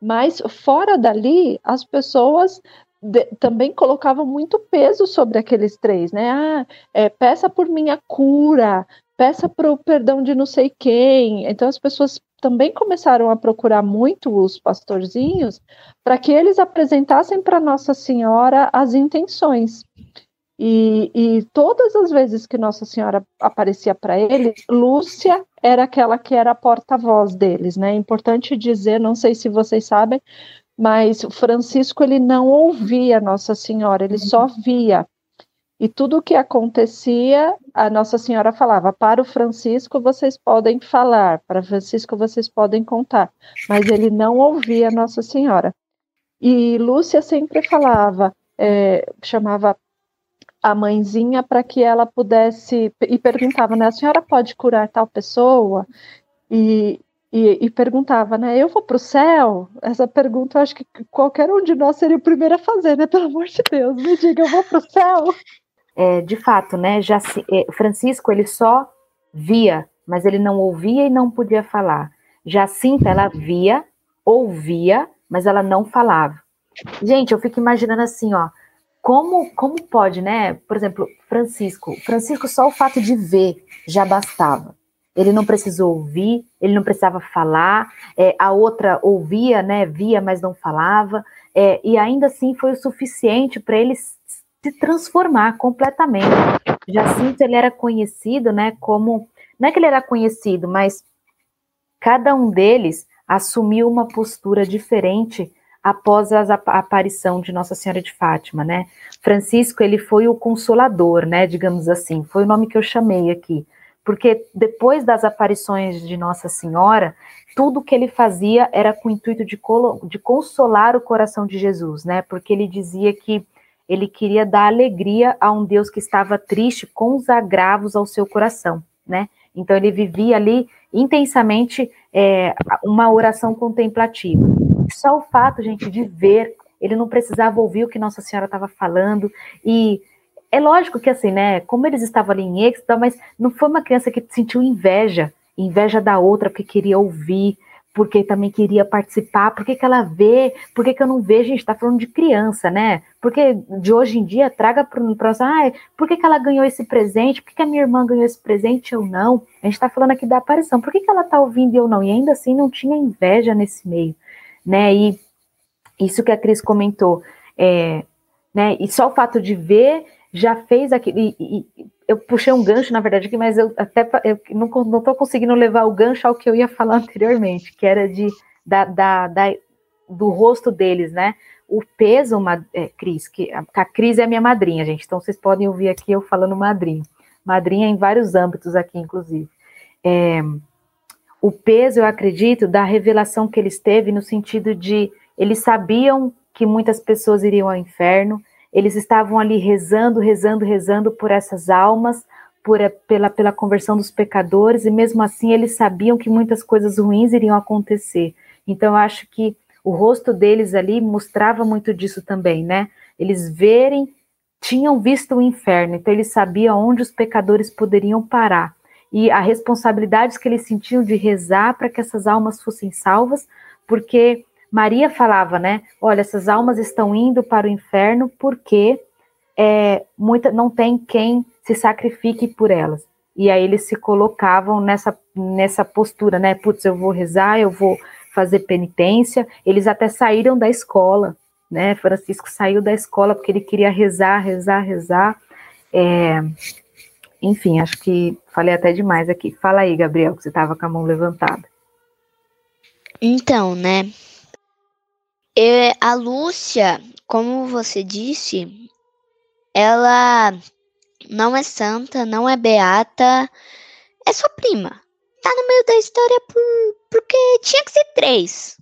Mas 0.00 0.42
fora 0.48 0.98
dali, 0.98 1.58
as 1.64 1.84
pessoas 1.84 2.60
de, 3.00 3.24
também 3.40 3.72
colocavam 3.72 4.26
muito 4.26 4.58
peso 4.58 5.06
sobre 5.06 5.38
aqueles 5.38 5.76
três, 5.78 6.12
né? 6.12 6.30
Ah, 6.30 6.66
é, 6.92 7.08
peça 7.08 7.48
por 7.48 7.68
minha 7.68 7.98
cura, 8.06 8.86
peça 9.16 9.48
para 9.48 9.70
o 9.72 9.78
perdão 9.78 10.22
de 10.22 10.34
não 10.34 10.46
sei 10.46 10.70
quem. 10.78 11.46
Então 11.46 11.68
as 11.68 11.78
pessoas 11.78 12.20
também 12.40 12.72
começaram 12.72 13.30
a 13.30 13.36
procurar 13.36 13.82
muito 13.82 14.34
os 14.34 14.58
pastorzinhos 14.58 15.60
para 16.04 16.18
que 16.18 16.32
eles 16.32 16.58
apresentassem 16.58 17.42
para 17.42 17.60
Nossa 17.60 17.94
Senhora 17.94 18.70
as 18.72 18.94
intenções. 18.94 19.82
E, 20.60 21.10
e, 21.14 21.44
todas 21.52 21.94
as 21.94 22.10
vezes 22.10 22.44
que 22.44 22.58
Nossa 22.58 22.84
Senhora 22.84 23.22
aparecia 23.40 23.94
para 23.94 24.18
eles, 24.18 24.54
Lúcia 24.68 25.44
era 25.62 25.84
aquela 25.84 26.18
que 26.18 26.34
era 26.34 26.50
a 26.50 26.54
porta-voz 26.54 27.36
deles, 27.36 27.76
né? 27.76 27.94
Importante 27.94 28.56
dizer, 28.56 28.98
não 28.98 29.14
sei 29.14 29.36
se 29.36 29.48
vocês 29.48 29.84
sabem, 29.84 30.20
mas 30.76 31.22
Francisco 31.30 32.02
ele 32.02 32.18
não 32.18 32.48
ouvia 32.48 33.20
Nossa 33.20 33.54
Senhora, 33.54 34.04
ele 34.04 34.18
só 34.18 34.48
via. 34.64 35.06
E 35.80 35.88
tudo 35.88 36.18
o 36.18 36.22
que 36.22 36.34
acontecia, 36.34 37.54
a 37.72 37.88
Nossa 37.88 38.18
Senhora 38.18 38.52
falava: 38.52 38.92
para 38.92 39.22
o 39.22 39.24
Francisco 39.24 40.00
vocês 40.00 40.36
podem 40.36 40.80
falar, 40.80 41.40
para 41.46 41.62
Francisco 41.62 42.16
vocês 42.16 42.48
podem 42.48 42.82
contar, 42.82 43.32
mas 43.68 43.88
ele 43.88 44.10
não 44.10 44.38
ouvia 44.38 44.90
Nossa 44.90 45.22
Senhora. 45.22 45.74
E 46.40 46.78
Lúcia 46.78 47.22
sempre 47.22 47.62
falava, 47.62 48.34
é, 48.56 49.04
chamava 49.22 49.76
a 50.62 50.74
mãezinha 50.74 51.42
para 51.42 51.62
que 51.62 51.82
ela 51.82 52.06
pudesse 52.06 52.92
e 53.00 53.18
perguntava, 53.18 53.76
né? 53.76 53.86
A 53.86 53.92
senhora 53.92 54.20
pode 54.22 54.56
curar 54.56 54.88
tal 54.88 55.06
pessoa? 55.06 55.86
E, 56.50 57.00
e, 57.32 57.66
e 57.66 57.70
perguntava, 57.70 58.36
né? 58.38 58.58
Eu 58.58 58.68
vou 58.68 58.82
para 58.82 58.96
o 58.96 58.98
céu? 58.98 59.68
Essa 59.82 60.08
pergunta 60.08 60.58
eu 60.58 60.62
acho 60.62 60.74
que 60.74 60.84
qualquer 61.10 61.50
um 61.50 61.62
de 61.62 61.74
nós 61.74 61.96
seria 61.96 62.16
o 62.16 62.20
primeiro 62.20 62.54
a 62.56 62.58
fazer, 62.58 62.96
né? 62.96 63.06
Pelo 63.06 63.26
amor 63.26 63.46
de 63.46 63.62
Deus, 63.70 63.96
me 63.96 64.16
diga, 64.16 64.42
eu 64.42 64.48
vou 64.48 64.64
para 64.64 64.78
o 64.78 64.90
céu? 64.90 65.24
É, 66.00 66.20
de 66.20 66.36
fato, 66.36 66.76
né? 66.76 67.02
Já 67.02 67.18
se, 67.18 67.44
é, 67.50 67.66
Francisco 67.72 68.30
ele 68.30 68.46
só 68.46 68.88
via, 69.34 69.84
mas 70.06 70.24
ele 70.24 70.38
não 70.38 70.56
ouvia 70.56 71.04
e 71.04 71.10
não 71.10 71.28
podia 71.28 71.64
falar. 71.64 72.12
Jacinta 72.46 73.08
ela 73.08 73.26
via, 73.26 73.84
ouvia, 74.24 75.08
mas 75.28 75.44
ela 75.44 75.60
não 75.60 75.84
falava. 75.84 76.40
Gente, 77.02 77.32
eu 77.32 77.40
fico 77.40 77.58
imaginando 77.58 78.02
assim, 78.02 78.32
ó, 78.32 78.48
como 79.02 79.50
como 79.56 79.82
pode, 79.82 80.22
né? 80.22 80.54
Por 80.68 80.76
exemplo, 80.76 81.04
Francisco, 81.28 81.96
Francisco 82.06 82.46
só 82.46 82.68
o 82.68 82.72
fato 82.72 83.00
de 83.02 83.16
ver 83.16 83.56
já 83.88 84.04
bastava. 84.04 84.76
Ele 85.16 85.32
não 85.32 85.44
precisou 85.44 85.96
ouvir, 85.96 86.44
ele 86.60 86.74
não 86.74 86.84
precisava 86.84 87.18
falar, 87.18 87.90
é, 88.16 88.36
a 88.38 88.52
outra 88.52 89.00
ouvia, 89.02 89.64
né, 89.64 89.84
via, 89.84 90.20
mas 90.20 90.40
não 90.40 90.54
falava, 90.54 91.24
é, 91.52 91.80
e 91.82 91.98
ainda 91.98 92.28
assim 92.28 92.54
foi 92.54 92.70
o 92.70 92.76
suficiente 92.76 93.58
para 93.58 93.76
ele 93.76 93.94
se 94.62 94.72
transformar 94.78 95.56
completamente. 95.56 96.26
Jacinto, 96.88 97.42
ele 97.42 97.54
era 97.54 97.70
conhecido, 97.70 98.52
né, 98.52 98.76
como, 98.80 99.28
não 99.58 99.68
é 99.68 99.72
que 99.72 99.78
ele 99.78 99.86
era 99.86 100.02
conhecido, 100.02 100.66
mas 100.66 101.04
cada 102.00 102.34
um 102.34 102.50
deles 102.50 103.06
assumiu 103.26 103.88
uma 103.88 104.08
postura 104.08 104.66
diferente 104.66 105.52
após 105.82 106.32
a 106.32 106.54
aparição 106.66 107.40
de 107.40 107.52
Nossa 107.52 107.74
Senhora 107.74 108.02
de 108.02 108.12
Fátima, 108.12 108.64
né? 108.64 108.86
Francisco, 109.22 109.82
ele 109.82 109.96
foi 109.96 110.26
o 110.26 110.34
consolador, 110.34 111.24
né, 111.24 111.46
digamos 111.46 111.88
assim, 111.88 112.24
foi 112.24 112.42
o 112.42 112.46
nome 112.46 112.66
que 112.66 112.76
eu 112.76 112.82
chamei 112.82 113.30
aqui 113.30 113.66
porque 114.08 114.46
depois 114.54 115.04
das 115.04 115.22
aparições 115.22 116.00
de 116.00 116.16
Nossa 116.16 116.48
Senhora, 116.48 117.14
tudo 117.54 117.82
que 117.82 117.94
ele 117.94 118.08
fazia 118.08 118.66
era 118.72 118.94
com 118.94 119.10
o 119.10 119.12
intuito 119.12 119.44
de, 119.44 119.60
de 120.04 120.18
consolar 120.18 120.96
o 120.96 121.00
coração 121.02 121.46
de 121.46 121.58
Jesus, 121.58 122.06
né? 122.06 122.22
Porque 122.22 122.54
ele 122.54 122.66
dizia 122.66 123.12
que 123.12 123.46
ele 123.88 124.06
queria 124.06 124.44
dar 124.44 124.66
alegria 124.66 125.36
a 125.40 125.50
um 125.50 125.64
Deus 125.64 125.88
que 125.88 125.98
estava 125.98 126.38
triste 126.38 126.86
com 126.86 127.16
os 127.16 127.28
agravos 127.28 127.96
ao 127.96 128.04
seu 128.04 128.26
coração, 128.26 128.82
né? 129.06 129.28
Então 129.54 129.76
ele 129.76 129.90
vivia 129.90 130.36
ali 130.36 130.68
intensamente 130.92 131.90
é, 132.12 132.54
uma 132.84 133.10
oração 133.10 133.54
contemplativa. 133.54 134.42
Só 134.92 135.18
o 135.18 135.22
fato, 135.22 135.62
gente, 135.62 135.90
de 135.90 136.04
ver, 136.04 136.54
ele 136.80 136.96
não 136.96 137.08
precisava 137.08 137.60
ouvir 137.60 137.84
o 137.84 137.88
que 137.88 137.98
Nossa 137.98 138.20
Senhora 138.20 138.46
estava 138.46 138.68
falando 138.68 139.30
e 139.64 140.00
é 140.50 140.60
lógico 140.60 141.00
que 141.00 141.10
assim, 141.10 141.30
né? 141.30 141.60
Como 141.60 141.86
eles 141.86 142.02
estavam 142.02 142.32
ali 142.32 142.42
em 142.42 142.64
êxtase, 142.64 143.00
mas 143.00 143.18
não 143.38 143.50
foi 143.50 143.68
uma 143.68 143.82
criança 143.82 144.10
que 144.10 144.24
sentiu 144.30 144.62
inveja, 144.62 145.32
inveja 145.56 146.00
da 146.00 146.18
outra 146.18 146.48
porque 146.48 146.64
queria 146.64 146.98
ouvir, 146.98 147.58
porque 147.98 148.22
também 148.22 148.48
queria 148.48 148.84
participar, 148.84 149.50
por 149.50 149.64
que, 149.64 149.74
que 149.74 149.84
ela 149.84 150.02
vê, 150.02 150.54
por 150.72 150.84
que, 150.84 150.94
que 150.94 151.02
eu 151.02 151.06
não 151.08 151.20
vejo, 151.20 151.40
a 151.40 151.48
gente 151.48 151.58
está 151.58 151.74
falando 151.74 151.98
de 151.98 152.06
criança, 152.06 152.70
né? 152.70 153.02
Porque 153.20 153.54
de 153.80 153.92
hoje 153.92 154.20
em 154.20 154.24
dia, 154.24 154.48
traga 154.48 154.84
para 154.84 155.02
nós, 155.02 155.40
ah, 155.40 155.72
por 155.96 156.06
que, 156.06 156.16
que 156.16 156.24
ela 156.24 156.38
ganhou 156.38 156.64
esse 156.64 156.84
presente, 156.84 157.42
por 157.42 157.48
que, 157.48 157.56
que 157.56 157.62
a 157.62 157.66
minha 157.66 157.82
irmã 157.82 158.06
ganhou 158.06 158.24
esse 158.24 158.38
presente 158.38 158.94
ou 158.94 159.04
não? 159.04 159.42
A 159.60 159.66
gente 159.66 159.74
está 159.74 159.88
falando 159.88 160.12
aqui 160.12 160.26
da 160.26 160.36
aparição, 160.36 160.80
por 160.80 160.92
que, 160.92 161.00
que 161.00 161.10
ela 161.10 161.22
está 161.22 161.40
ouvindo 161.40 161.74
e 161.74 161.76
eu 161.76 161.88
não? 161.88 162.00
E 162.00 162.08
ainda 162.08 162.30
assim 162.30 162.54
não 162.54 162.70
tinha 162.70 162.96
inveja 162.96 163.52
nesse 163.52 163.88
meio, 163.88 164.14
né? 164.64 164.94
E 164.94 165.18
isso 165.98 166.22
que 166.22 166.30
a 166.30 166.36
Cris 166.36 166.62
comentou, 166.62 167.20
é, 167.58 168.04
né? 168.54 168.76
E 168.78 168.86
só 168.86 169.08
o 169.08 169.12
fato 169.12 169.42
de 169.42 169.56
ver 169.56 170.04
já 170.32 170.56
fez 170.56 170.92
aquele. 170.92 171.36
E, 171.38 171.66
eu 172.06 172.16
puxei 172.16 172.52
um 172.52 172.64
gancho, 172.64 172.92
na 172.92 173.00
verdade, 173.00 173.26
aqui, 173.26 173.36
mas 173.36 173.58
eu 173.58 173.74
até 173.76 174.08
eu 174.24 174.40
não 174.50 174.66
estou 174.66 175.14
conseguindo 175.14 175.54
levar 175.54 175.84
o 175.84 175.92
gancho 175.92 176.26
ao 176.26 176.34
que 176.34 176.48
eu 176.48 176.54
ia 176.54 176.68
falar 176.68 176.96
anteriormente, 177.02 177.74
que 177.76 177.86
era 177.86 178.08
de 178.08 178.28
da, 178.64 178.84
da, 178.84 179.28
da 179.28 179.54
do 180.08 180.30
rosto 180.30 180.70
deles, 180.70 181.12
né? 181.12 181.34
O 181.68 181.82
peso, 181.98 182.38
uma, 182.38 182.66
é, 182.72 182.88
Cris, 182.88 183.28
que 183.28 183.52
a, 183.52 183.62
a 183.74 183.84
Cris 183.84 184.18
é 184.18 184.26
minha 184.26 184.40
madrinha, 184.40 184.84
gente, 184.86 185.04
então 185.04 185.20
vocês 185.20 185.36
podem 185.36 185.68
ouvir 185.68 185.90
aqui 185.90 186.12
eu 186.12 186.22
falando 186.22 186.56
madrinha. 186.56 187.02
Madrinha 187.44 187.88
em 187.88 187.96
vários 187.96 188.34
âmbitos 188.34 188.74
aqui, 188.74 188.98
inclusive. 188.98 189.48
É, 190.02 190.40
o 191.40 191.52
peso, 191.52 192.00
eu 192.00 192.04
acredito, 192.04 192.66
da 192.66 192.84
revelação 192.84 193.46
que 193.46 193.60
eles 193.60 193.78
teve 193.78 194.10
no 194.10 194.22
sentido 194.22 194.74
de 194.74 195.12
eles 195.36 195.58
sabiam 195.58 196.32
que 196.52 196.66
muitas 196.66 196.98
pessoas 196.98 197.44
iriam 197.44 197.68
ao 197.68 197.76
inferno, 197.76 198.42
eles 198.72 198.96
estavam 198.96 199.38
ali 199.38 199.56
rezando, 199.56 200.20
rezando, 200.20 200.64
rezando 200.64 201.10
por 201.10 201.30
essas 201.30 201.68
almas, 201.68 202.24
por, 202.62 202.78
pela, 203.06 203.30
pela 203.30 203.52
conversão 203.52 203.96
dos 203.96 204.10
pecadores, 204.10 204.84
e 204.84 204.90
mesmo 204.90 205.22
assim 205.22 205.52
eles 205.52 205.76
sabiam 205.76 206.18
que 206.18 206.28
muitas 206.28 206.62
coisas 206.62 206.98
ruins 206.98 207.32
iriam 207.32 207.56
acontecer. 207.56 208.34
Então, 208.66 208.92
eu 208.92 208.96
acho 208.96 209.26
que 209.30 209.56
o 209.82 209.90
rosto 209.90 210.34
deles 210.34 210.74
ali 210.74 211.00
mostrava 211.00 211.64
muito 211.64 211.94
disso 211.94 212.20
também, 212.20 212.62
né? 212.62 212.90
Eles 213.18 213.48
verem, 213.50 214.14
tinham 214.60 215.00
visto 215.00 215.36
o 215.36 215.42
inferno, 215.42 215.94
então 215.94 216.12
eles 216.12 216.30
sabiam 216.30 216.78
onde 216.78 217.00
os 217.00 217.10
pecadores 217.10 217.70
poderiam 217.70 218.20
parar. 218.20 218.74
E 219.10 219.30
a 219.30 219.40
responsabilidade 219.40 220.38
que 220.38 220.46
eles 220.46 220.66
sentiam 220.66 221.02
de 221.02 221.16
rezar 221.16 221.78
para 221.78 221.88
que 221.88 222.00
essas 222.00 222.26
almas 222.26 222.62
fossem 222.62 222.90
salvas, 222.90 223.48
porque 223.86 224.44
Maria 224.70 225.08
falava, 225.08 225.58
né? 225.58 225.82
Olha, 226.00 226.20
essas 226.20 226.48
almas 226.48 226.78
estão 226.78 227.14
indo 227.14 227.42
para 227.42 227.66
o 227.66 227.70
inferno 227.70 228.30
porque 228.38 229.00
é, 229.56 230.04
muita, 230.16 230.52
não 230.52 230.68
tem 230.70 230.98
quem 230.98 231.44
se 231.64 231.74
sacrifique 231.74 232.46
por 232.46 232.70
elas. 232.70 233.02
E 233.36 233.50
aí 233.50 233.62
eles 233.62 233.84
se 233.84 233.96
colocavam 233.96 234.80
nessa, 234.80 235.16
nessa 235.34 235.84
postura, 235.84 236.38
né? 236.38 236.54
Putz, 236.54 236.84
eu 236.84 236.96
vou 236.96 237.10
rezar, 237.10 237.58
eu 237.58 237.70
vou 237.70 237.96
fazer 238.34 238.60
penitência. 238.60 239.46
Eles 239.64 239.86
até 239.86 240.08
saíram 240.08 240.58
da 240.58 240.68
escola, 240.68 241.36
né? 241.70 241.94
Francisco 241.94 242.50
saiu 242.50 242.82
da 242.82 242.92
escola 242.92 243.34
porque 243.34 243.52
ele 243.52 243.60
queria 243.60 243.90
rezar, 243.90 244.38
rezar, 244.38 244.80
rezar. 244.80 245.36
É, 245.92 246.42
enfim, 247.40 247.80
acho 247.80 247.98
que 247.98 248.36
falei 248.52 248.74
até 248.74 248.92
demais 248.92 249.28
aqui. 249.28 249.56
Fala 249.62 249.82
aí, 249.82 249.96
Gabriel, 249.96 250.36
que 250.36 250.42
você 250.42 250.48
estava 250.48 250.74
com 250.74 250.86
a 250.86 250.88
mão 250.88 251.04
levantada. 251.04 251.62
Então, 253.20 253.74
né? 253.74 254.10
E 255.60 255.92
a 256.00 256.14
Lúcia, 256.14 257.02
como 257.26 257.66
você 257.66 258.04
disse, 258.04 258.88
ela 259.74 260.56
não 261.28 261.56
é 261.56 261.64
santa, 261.64 262.24
não 262.24 262.48
é 262.48 262.56
beata, 262.56 263.50
é 264.24 264.32
sua 264.32 264.48
prima. 264.50 265.02
Tá 265.42 265.50
no 265.56 265.66
meio 265.66 265.84
da 265.84 265.96
história 265.96 266.40
por, 266.46 266.62
porque 267.10 267.36
tinha 267.64 267.82
que 267.82 267.90
ser 267.90 268.04
três. 268.14 268.76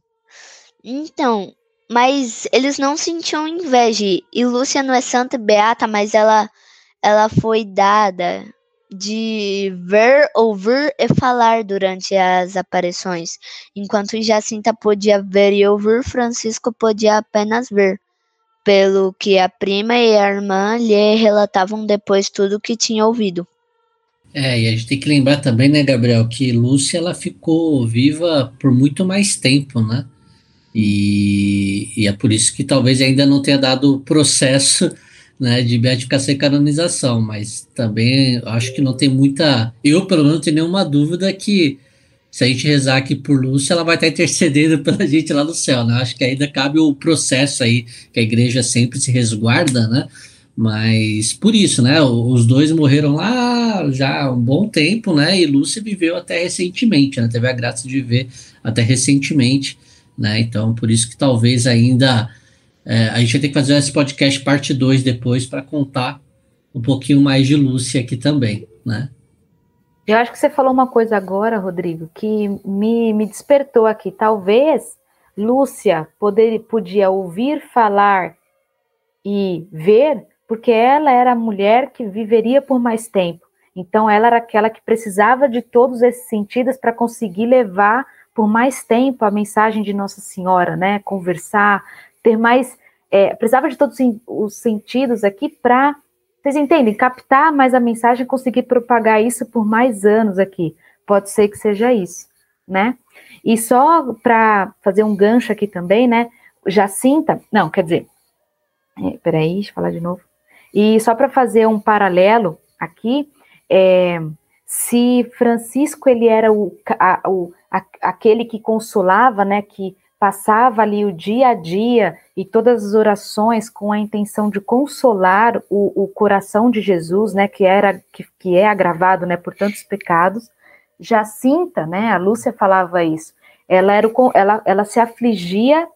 Então, 0.85 1.51
mas 1.91 2.47
eles 2.53 2.77
não 2.77 2.95
sentiam 2.95 3.49
inveja. 3.49 4.05
E 4.31 4.45
Lúcia 4.45 4.83
não 4.83 4.93
é 4.93 5.01
santa 5.01 5.39
beata, 5.39 5.87
mas 5.87 6.13
ela 6.13 6.47
ela 7.03 7.31
foi 7.31 7.65
dada 7.65 8.45
de 8.91 9.73
ver, 9.85 10.29
ouvir 10.35 10.95
e 10.99 11.09
falar 11.15 11.65
durante 11.65 12.15
as 12.15 12.57
aparições. 12.57 13.39
Enquanto 13.75 14.21
Jacinta 14.23 14.73
podia 14.73 15.23
ver 15.23 15.53
e 15.53 15.67
ouvir, 15.67 16.05
Francisco 16.05 16.73
podia 16.73 17.19
apenas 17.19 17.69
ver, 17.69 18.01
pelo 18.65 19.15
que 19.19 19.39
a 19.39 19.49
prima 19.49 19.95
e 19.97 20.17
a 20.17 20.31
irmã 20.31 20.77
lhe 20.77 21.15
relatavam 21.17 21.87
depois 21.87 22.31
tudo 22.31 22.57
o 22.57 22.61
que 22.61 22.77
tinha 22.77 23.07
ouvido. 23.07 23.47
É, 24.33 24.61
e 24.61 24.69
a 24.69 24.71
gente 24.71 24.87
tem 24.87 25.01
que 25.01 25.09
lembrar 25.09 25.39
também, 25.39 25.69
né, 25.69 25.83
Gabriel, 25.83 26.29
que 26.29 26.53
Lúcia 26.53 26.99
ela 26.99 27.15
ficou 27.15 27.87
viva 27.87 28.53
por 28.59 28.71
muito 28.71 29.05
mais 29.05 29.37
tempo, 29.37 29.81
né? 29.81 30.05
E, 30.75 31.91
e 31.97 32.07
é 32.07 32.13
por 32.13 32.31
isso 32.31 32.55
que 32.55 32.63
talvez 32.63 33.01
ainda 33.01 33.25
não 33.25 33.41
tenha 33.41 33.57
dado 33.57 34.01
processo 34.01 34.95
né, 35.39 35.63
de 35.63 35.79
beatificação 35.79 36.35
e 36.35 36.39
canonização, 36.39 37.21
mas 37.21 37.69
também 37.75 38.41
acho 38.45 38.75
que 38.75 38.81
não 38.81 38.95
tem 38.95 39.09
muita. 39.09 39.73
Eu, 39.85 40.07
pelo 40.07 40.23
menos, 40.23 40.37
não 40.37 40.41
tenho 40.41 40.57
nenhuma 40.57 40.85
dúvida 40.85 41.33
que 41.33 41.79
se 42.31 42.45
a 42.45 42.47
gente 42.47 42.67
rezar 42.67 42.99
aqui 42.99 43.15
por 43.15 43.43
Lúcia, 43.43 43.73
ela 43.73 43.85
vai 43.85 43.95
estar 43.95 44.09
intercedendo 44.09 44.81
pela 44.85 45.07
gente 45.07 45.33
lá 45.33 45.45
no 45.45 45.55
céu, 45.55 45.85
né? 45.85 45.95
Acho 45.95 46.17
que 46.17 46.25
ainda 46.25 46.47
cabe 46.47 46.79
o 46.79 46.95
processo 46.95 47.63
aí, 47.63 47.87
que 48.13 48.21
a 48.21 48.23
igreja 48.23 48.63
sempre 48.63 49.01
se 49.01 49.11
resguarda, 49.11 49.89
né? 49.89 50.07
Mas 50.57 51.35
por 51.35 51.55
isso, 51.55 51.83
né? 51.83 52.01
Os 52.01 52.47
dois 52.47 52.73
morreram 52.73 53.15
lá 53.15 53.91
já 53.91 54.25
há 54.25 54.33
um 54.33 54.41
bom 54.41 54.69
tempo, 54.69 55.15
né? 55.15 55.41
E 55.41 55.47
Lúcia 55.47 55.83
viveu 55.83 56.17
até 56.17 56.43
recentemente, 56.43 57.21
né? 57.21 57.29
Teve 57.29 57.47
a 57.47 57.53
graça 57.53 57.87
de 57.87 57.95
viver 57.95 58.29
até 58.65 58.81
recentemente, 58.81 59.79
né? 60.17 60.41
Então, 60.41 60.75
por 60.75 60.91
isso 60.91 61.11
que 61.11 61.17
talvez 61.17 61.67
ainda 61.67 62.31
é, 62.87 63.09
a 63.09 63.19
gente 63.19 63.33
vai 63.33 63.41
ter 63.41 63.49
que 63.49 63.55
fazer 63.55 63.77
esse 63.77 63.93
podcast 63.93 64.41
parte 64.45 64.73
2 64.73 65.03
depois 65.03 65.45
para 65.45 65.61
contar 65.61 66.21
um 66.73 66.81
pouquinho 66.81 67.21
mais 67.21 67.47
de 67.47 67.57
Lúcia 67.57 68.01
aqui 68.01 68.17
também, 68.17 68.69
né? 68.85 69.11
Eu 70.07 70.17
acho 70.19 70.31
que 70.31 70.39
você 70.39 70.49
falou 70.49 70.73
uma 70.73 70.87
coisa 70.87 71.17
agora, 71.17 71.59
Rodrigo, 71.59 72.09
que 72.15 72.49
me, 72.65 73.13
me 73.13 73.27
despertou 73.27 73.87
aqui. 73.87 74.13
Talvez 74.13 74.97
Lúcia 75.37 76.07
poder, 76.17 76.61
podia 76.61 77.11
ouvir 77.11 77.61
falar 77.61 78.37
e 79.25 79.67
ver 79.73 80.25
porque 80.47 80.71
ela 80.71 81.11
era 81.11 81.33
a 81.33 81.35
mulher 81.35 81.91
que 81.91 82.07
viveria 82.07 82.63
por 82.63 82.79
mais 82.79 83.09
tempo. 83.09 83.45
Então, 83.75 84.09
ela 84.09 84.29
era 84.29 84.37
aquela 84.37 84.71
que 84.71 84.81
precisava 84.81 85.49
de 85.49 85.61
todos 85.61 86.03
esses 86.03 86.29
sentidos 86.29 86.77
para 86.77 86.93
conseguir 86.93 87.47
levar 87.47 88.07
por 88.33 88.47
mais 88.47 88.85
tempo 88.85 89.25
a 89.25 89.31
mensagem 89.31 89.83
de 89.83 89.93
Nossa 89.93 90.21
Senhora, 90.21 90.77
né? 90.77 91.01
Conversar, 91.01 91.83
ter 92.27 92.37
mais. 92.37 92.77
É, 93.09 93.33
precisava 93.37 93.69
de 93.69 93.79
todos 93.79 93.97
os 94.27 94.57
sentidos 94.57 95.23
aqui 95.23 95.49
para. 95.49 95.95
Vocês 96.43 96.57
entendem? 96.57 96.95
Captar 96.95 97.53
mais 97.53 97.73
a 97.73 97.81
mensagem 97.81 98.27
conseguir 98.27 98.65
propagar 98.65 99.23
isso 99.23 99.47
por 99.47 99.65
mais 99.65 100.05
anos 100.05 100.39
aqui. 100.39 100.77
Pode 101.07 101.31
ser 101.31 101.49
que 101.49 101.57
seja 101.57 101.93
isso, 101.93 102.27
né? 102.67 102.97
E 103.45 103.57
só 103.57 104.13
para 104.15 104.75
fazer 104.83 105.05
um 105.05 105.15
gancho 105.15 105.53
aqui 105.53 105.69
também, 105.69 106.09
né? 106.09 106.29
Jacinta, 106.67 107.41
não, 107.53 107.71
quer 107.71 107.85
dizer, 107.85 108.07
é, 109.05 109.19
peraí, 109.19 109.55
deixa 109.55 109.71
eu 109.71 109.75
falar 109.75 109.91
de 109.91 110.01
novo. 110.01 110.21
E 110.75 110.99
só 111.01 111.15
para 111.15 111.29
fazer 111.29 111.67
um 111.67 111.79
paralelo 111.79 112.59
aqui, 112.79 113.29
é, 113.71 114.21
se 114.65 115.31
Francisco 115.39 116.09
ele 116.09 116.27
era 116.27 116.53
o, 116.53 116.77
a, 116.99 117.21
o 117.29 117.53
a, 117.71 117.85
aquele 118.03 118.45
que 118.45 118.59
consolava, 118.59 119.45
né, 119.45 119.63
que 119.63 119.97
passava 120.19 120.83
ali 120.83 121.05
o 121.05 121.13
dia 121.13 121.49
a 121.49 121.55
dia 121.55 122.17
e 122.37 122.45
todas 122.45 122.85
as 122.85 122.95
orações 122.95 123.69
com 123.69 123.93
a 123.93 123.99
intenção 123.99 124.49
de 124.49 124.61
consolar 124.61 125.63
o, 125.69 126.05
o 126.05 126.09
coração 126.09 126.71
de 126.71 126.81
Jesus, 126.81 127.35
né, 127.35 127.47
que 127.47 127.65
era 127.65 128.01
que, 128.13 128.27
que 128.39 128.57
é 128.57 128.67
agravado, 128.67 129.27
né, 129.27 129.37
por 129.37 129.55
tantos 129.55 129.83
pecados. 129.83 130.51
Jacinta, 130.99 131.87
né, 131.87 132.11
a 132.13 132.17
Lúcia 132.17 132.53
falava 132.53 133.05
isso. 133.05 133.35
Ela 133.69 133.93
era 133.93 134.09
o, 134.09 134.31
ela, 134.35 134.63
ela 134.65 134.85
se 134.85 134.99
afligia 134.99 135.87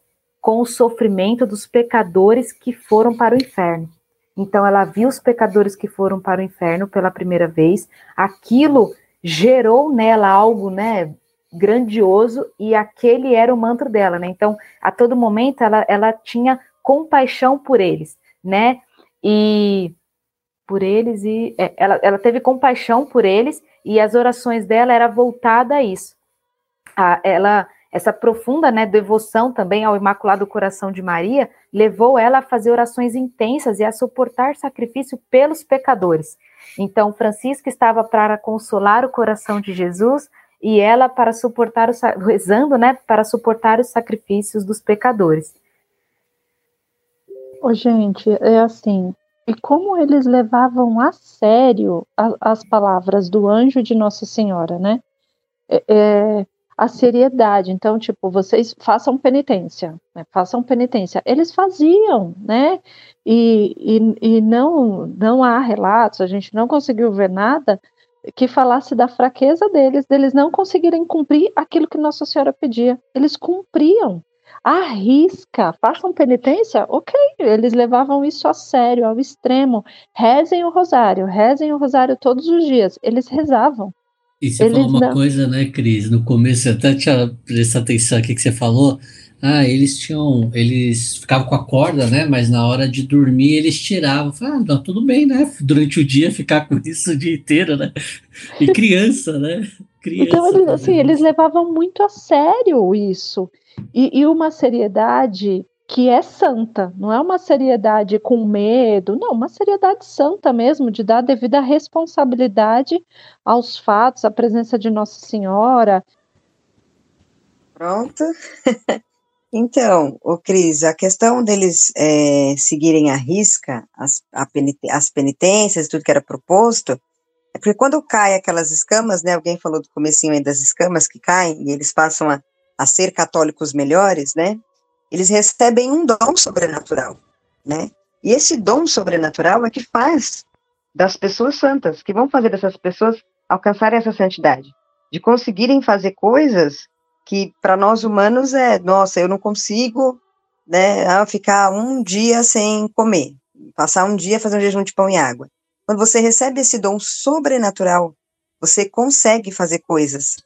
com 0.40 0.60
o 0.60 0.66
sofrimento 0.66 1.46
dos 1.46 1.66
pecadores 1.66 2.52
que 2.52 2.72
foram 2.72 3.16
para 3.16 3.34
o 3.34 3.38
inferno. 3.38 3.88
Então 4.36 4.66
ela 4.66 4.84
viu 4.84 5.08
os 5.08 5.18
pecadores 5.18 5.76
que 5.76 5.88
foram 5.88 6.20
para 6.20 6.40
o 6.40 6.44
inferno 6.44 6.88
pela 6.88 7.10
primeira 7.10 7.46
vez. 7.46 7.88
Aquilo 8.16 8.94
gerou 9.22 9.92
nela 9.92 10.28
algo, 10.28 10.70
né, 10.70 11.14
grandioso 11.52 12.46
e 12.58 12.74
aquele 12.74 13.34
era 13.34 13.52
o 13.52 13.56
mantra 13.56 13.88
dela, 13.88 14.18
né? 14.18 14.26
Então, 14.28 14.56
a 14.80 14.92
todo 14.92 15.16
momento 15.16 15.62
ela, 15.62 15.84
ela 15.88 16.12
tinha 16.12 16.60
compaixão 16.82 17.58
por 17.58 17.80
eles, 17.80 18.18
né? 18.42 18.80
E 19.22 19.92
por 20.66 20.82
eles 20.82 21.24
e 21.24 21.54
é, 21.58 21.74
ela, 21.76 21.98
ela 22.02 22.18
teve 22.18 22.40
compaixão 22.40 23.04
por 23.04 23.24
eles 23.24 23.62
e 23.84 23.98
as 23.98 24.14
orações 24.14 24.66
dela 24.66 24.92
era 24.92 25.08
voltada 25.08 25.76
a 25.76 25.82
isso. 25.82 26.14
A, 26.96 27.20
ela 27.24 27.68
essa 27.92 28.12
profunda 28.12 28.70
né, 28.70 28.86
devoção 28.86 29.52
também 29.52 29.84
ao 29.84 29.96
Imaculado 29.96 30.46
Coração 30.46 30.92
de 30.92 31.02
Maria 31.02 31.50
levou 31.72 32.16
ela 32.16 32.38
a 32.38 32.42
fazer 32.42 32.70
orações 32.70 33.16
intensas 33.16 33.80
e 33.80 33.84
a 33.84 33.90
suportar 33.90 34.54
sacrifício 34.54 35.18
pelos 35.28 35.64
pecadores. 35.64 36.38
Então, 36.78 37.12
Francisca 37.12 37.68
estava 37.68 38.04
para 38.04 38.38
consolar 38.38 39.04
o 39.04 39.08
coração 39.08 39.60
de 39.60 39.72
Jesus 39.72 40.30
e 40.62 40.78
ela 40.78 41.08
para 41.08 41.32
suportar 41.32 41.90
o 41.90 42.20
rezando, 42.20 42.76
né, 42.76 42.98
para 43.06 43.24
suportar 43.24 43.80
os 43.80 43.88
sacrifícios 43.88 44.64
dos 44.64 44.80
pecadores. 44.80 45.54
Ô, 47.62 47.72
gente, 47.74 48.30
é 48.40 48.58
assim, 48.60 49.14
e 49.46 49.54
como 49.60 49.96
eles 49.98 50.26
levavam 50.26 51.00
a 51.00 51.12
sério 51.12 52.06
a, 52.16 52.34
as 52.40 52.64
palavras 52.64 53.28
do 53.28 53.48
anjo 53.48 53.82
de 53.82 53.94
Nossa 53.94 54.24
Senhora, 54.24 54.78
né? 54.78 55.02
É, 55.68 55.82
é, 55.88 56.46
a 56.76 56.88
seriedade. 56.88 57.70
Então, 57.70 57.98
tipo, 57.98 58.30
vocês 58.30 58.74
façam 58.78 59.18
penitência, 59.18 59.94
né? 60.14 60.24
façam 60.30 60.62
penitência. 60.62 61.22
Eles 61.26 61.52
faziam, 61.52 62.34
né? 62.40 62.80
E, 63.26 63.74
e, 64.22 64.36
e 64.36 64.40
não, 64.40 65.06
não 65.06 65.44
há 65.44 65.58
relatos, 65.58 66.20
a 66.20 66.26
gente 66.26 66.54
não 66.54 66.66
conseguiu 66.66 67.12
ver 67.12 67.28
nada 67.28 67.80
que 68.34 68.46
falasse 68.48 68.94
da 68.94 69.08
fraqueza 69.08 69.68
deles, 69.70 70.06
deles 70.06 70.32
não 70.32 70.50
conseguirem 70.50 71.04
cumprir 71.04 71.50
aquilo 71.56 71.88
que 71.88 71.98
Nossa 71.98 72.24
Senhora 72.24 72.52
pedia. 72.52 72.98
Eles 73.14 73.36
cumpriam. 73.36 74.22
Arrisca, 74.62 75.74
façam 75.80 76.12
penitência, 76.12 76.84
ok. 76.88 77.14
Eles 77.38 77.72
levavam 77.72 78.24
isso 78.24 78.46
a 78.46 78.52
sério, 78.52 79.06
ao 79.06 79.18
extremo. 79.18 79.84
Rezem 80.14 80.64
o 80.64 80.70
rosário, 80.70 81.24
rezem 81.24 81.72
o 81.72 81.78
rosário 81.78 82.16
todos 82.20 82.46
os 82.46 82.64
dias. 82.64 82.98
Eles 83.02 83.26
rezavam. 83.28 83.92
E 84.40 84.50
você 84.50 84.64
Eles 84.64 84.76
falou 84.76 84.90
uma 84.90 85.00
não... 85.00 85.12
coisa, 85.12 85.46
né, 85.46 85.66
Cris? 85.66 86.10
No 86.10 86.24
começo, 86.24 86.68
até 86.68 86.94
tinha 86.94 87.28
prestado 87.44 87.82
atenção 87.82 88.18
aqui 88.18 88.34
que 88.34 88.40
você 88.40 88.52
falou. 88.52 88.98
Ah, 89.42 89.64
eles 89.64 89.98
tinham. 89.98 90.50
Eles 90.52 91.16
ficavam 91.16 91.46
com 91.46 91.54
a 91.54 91.64
corda, 91.64 92.06
né? 92.06 92.26
Mas 92.26 92.50
na 92.50 92.66
hora 92.66 92.86
de 92.86 93.02
dormir 93.02 93.54
eles 93.54 93.80
tiravam. 93.80 94.32
Falei, 94.32 94.54
ah, 94.54 94.64
não, 94.66 94.82
tudo 94.82 95.04
bem, 95.04 95.24
né? 95.24 95.50
Durante 95.60 95.98
o 95.98 96.04
dia 96.04 96.30
ficar 96.30 96.68
com 96.68 96.80
isso 96.84 97.12
o 97.12 97.16
dia 97.16 97.34
inteiro, 97.34 97.76
né? 97.76 97.92
E 98.60 98.66
criança, 98.66 99.38
né? 99.38 99.66
Criança, 100.02 100.30
então, 100.30 100.48
eles, 100.48 100.68
assim, 100.68 100.98
eles 100.98 101.20
levavam 101.20 101.72
muito 101.72 102.02
a 102.02 102.08
sério 102.08 102.94
isso. 102.94 103.50
E, 103.94 104.20
e 104.20 104.26
uma 104.26 104.50
seriedade 104.50 105.64
que 105.86 106.08
é 106.08 106.22
santa, 106.22 106.92
não 106.96 107.12
é 107.12 107.20
uma 107.20 107.36
seriedade 107.36 108.18
com 108.20 108.44
medo, 108.46 109.18
não, 109.18 109.32
uma 109.32 109.48
seriedade 109.48 110.04
santa 110.04 110.52
mesmo, 110.52 110.88
de 110.88 111.02
dar 111.02 111.20
devida 111.20 111.60
responsabilidade 111.60 113.04
aos 113.44 113.76
fatos, 113.76 114.24
à 114.24 114.30
presença 114.30 114.78
de 114.78 114.88
Nossa 114.88 115.18
Senhora. 115.26 116.04
Pronto. 117.74 118.22
então, 119.52 120.16
o 120.22 120.38
Cris, 120.38 120.84
a 120.84 120.94
questão 120.94 121.42
deles 121.42 121.92
é, 121.96 122.54
seguirem 122.56 123.10
à 123.10 123.16
risca 123.16 123.84
as, 123.96 124.22
as 124.90 125.10
penitências, 125.10 125.88
tudo 125.88 126.04
que 126.04 126.10
era 126.10 126.22
proposto, 126.22 126.92
é 127.52 127.58
porque 127.58 127.74
quando 127.74 128.00
cai 128.00 128.34
aquelas 128.34 128.70
escamas, 128.70 129.22
né, 129.22 129.34
alguém 129.34 129.58
falou 129.58 129.82
do 129.82 129.88
comecinho 129.90 130.32
aí 130.32 130.42
das 130.42 130.60
escamas 130.60 131.08
que 131.08 131.18
caem, 131.18 131.64
e 131.66 131.72
eles 131.72 131.92
passam 131.92 132.30
a, 132.30 132.40
a 132.78 132.86
ser 132.86 133.10
católicos 133.10 133.72
melhores, 133.72 134.34
né, 134.36 134.56
eles 135.10 135.28
recebem 135.28 135.90
um 135.90 136.06
dom 136.06 136.36
sobrenatural, 136.36 137.18
né? 137.66 137.90
E 138.22 138.32
esse 138.32 138.56
dom 138.56 138.86
sobrenatural 138.86 139.66
é 139.66 139.70
que 139.70 139.82
faz 139.82 140.44
das 140.94 141.16
pessoas 141.16 141.56
santas, 141.56 142.02
que 142.02 142.12
vão 142.12 142.28
fazer 142.28 142.50
dessas 142.50 142.76
pessoas 142.76 143.16
alcançarem 143.48 143.98
essa 143.98 144.12
santidade, 144.12 144.70
de 145.12 145.18
conseguirem 145.18 145.82
fazer 145.82 146.12
coisas 146.12 146.88
que 147.26 147.52
para 147.60 147.76
nós 147.76 148.04
humanos 148.04 148.54
é, 148.54 148.78
nossa, 148.78 149.20
eu 149.20 149.28
não 149.28 149.38
consigo, 149.38 150.20
né, 150.66 151.06
ah, 151.06 151.26
ficar 151.26 151.72
um 151.72 152.02
dia 152.02 152.42
sem 152.42 152.88
comer, 152.88 153.34
passar 153.74 154.04
um 154.04 154.16
dia 154.16 154.40
fazendo 154.40 154.60
um 154.60 154.64
jejum 154.64 154.82
de 154.82 154.94
pão 154.94 155.08
e 155.08 155.16
água. 155.16 155.48
Quando 155.86 155.98
você 155.98 156.20
recebe 156.20 156.60
esse 156.60 156.78
dom 156.78 156.98
sobrenatural, 157.00 158.14
você 158.60 158.88
consegue 158.88 159.50
fazer 159.50 159.80
coisas 159.80 160.36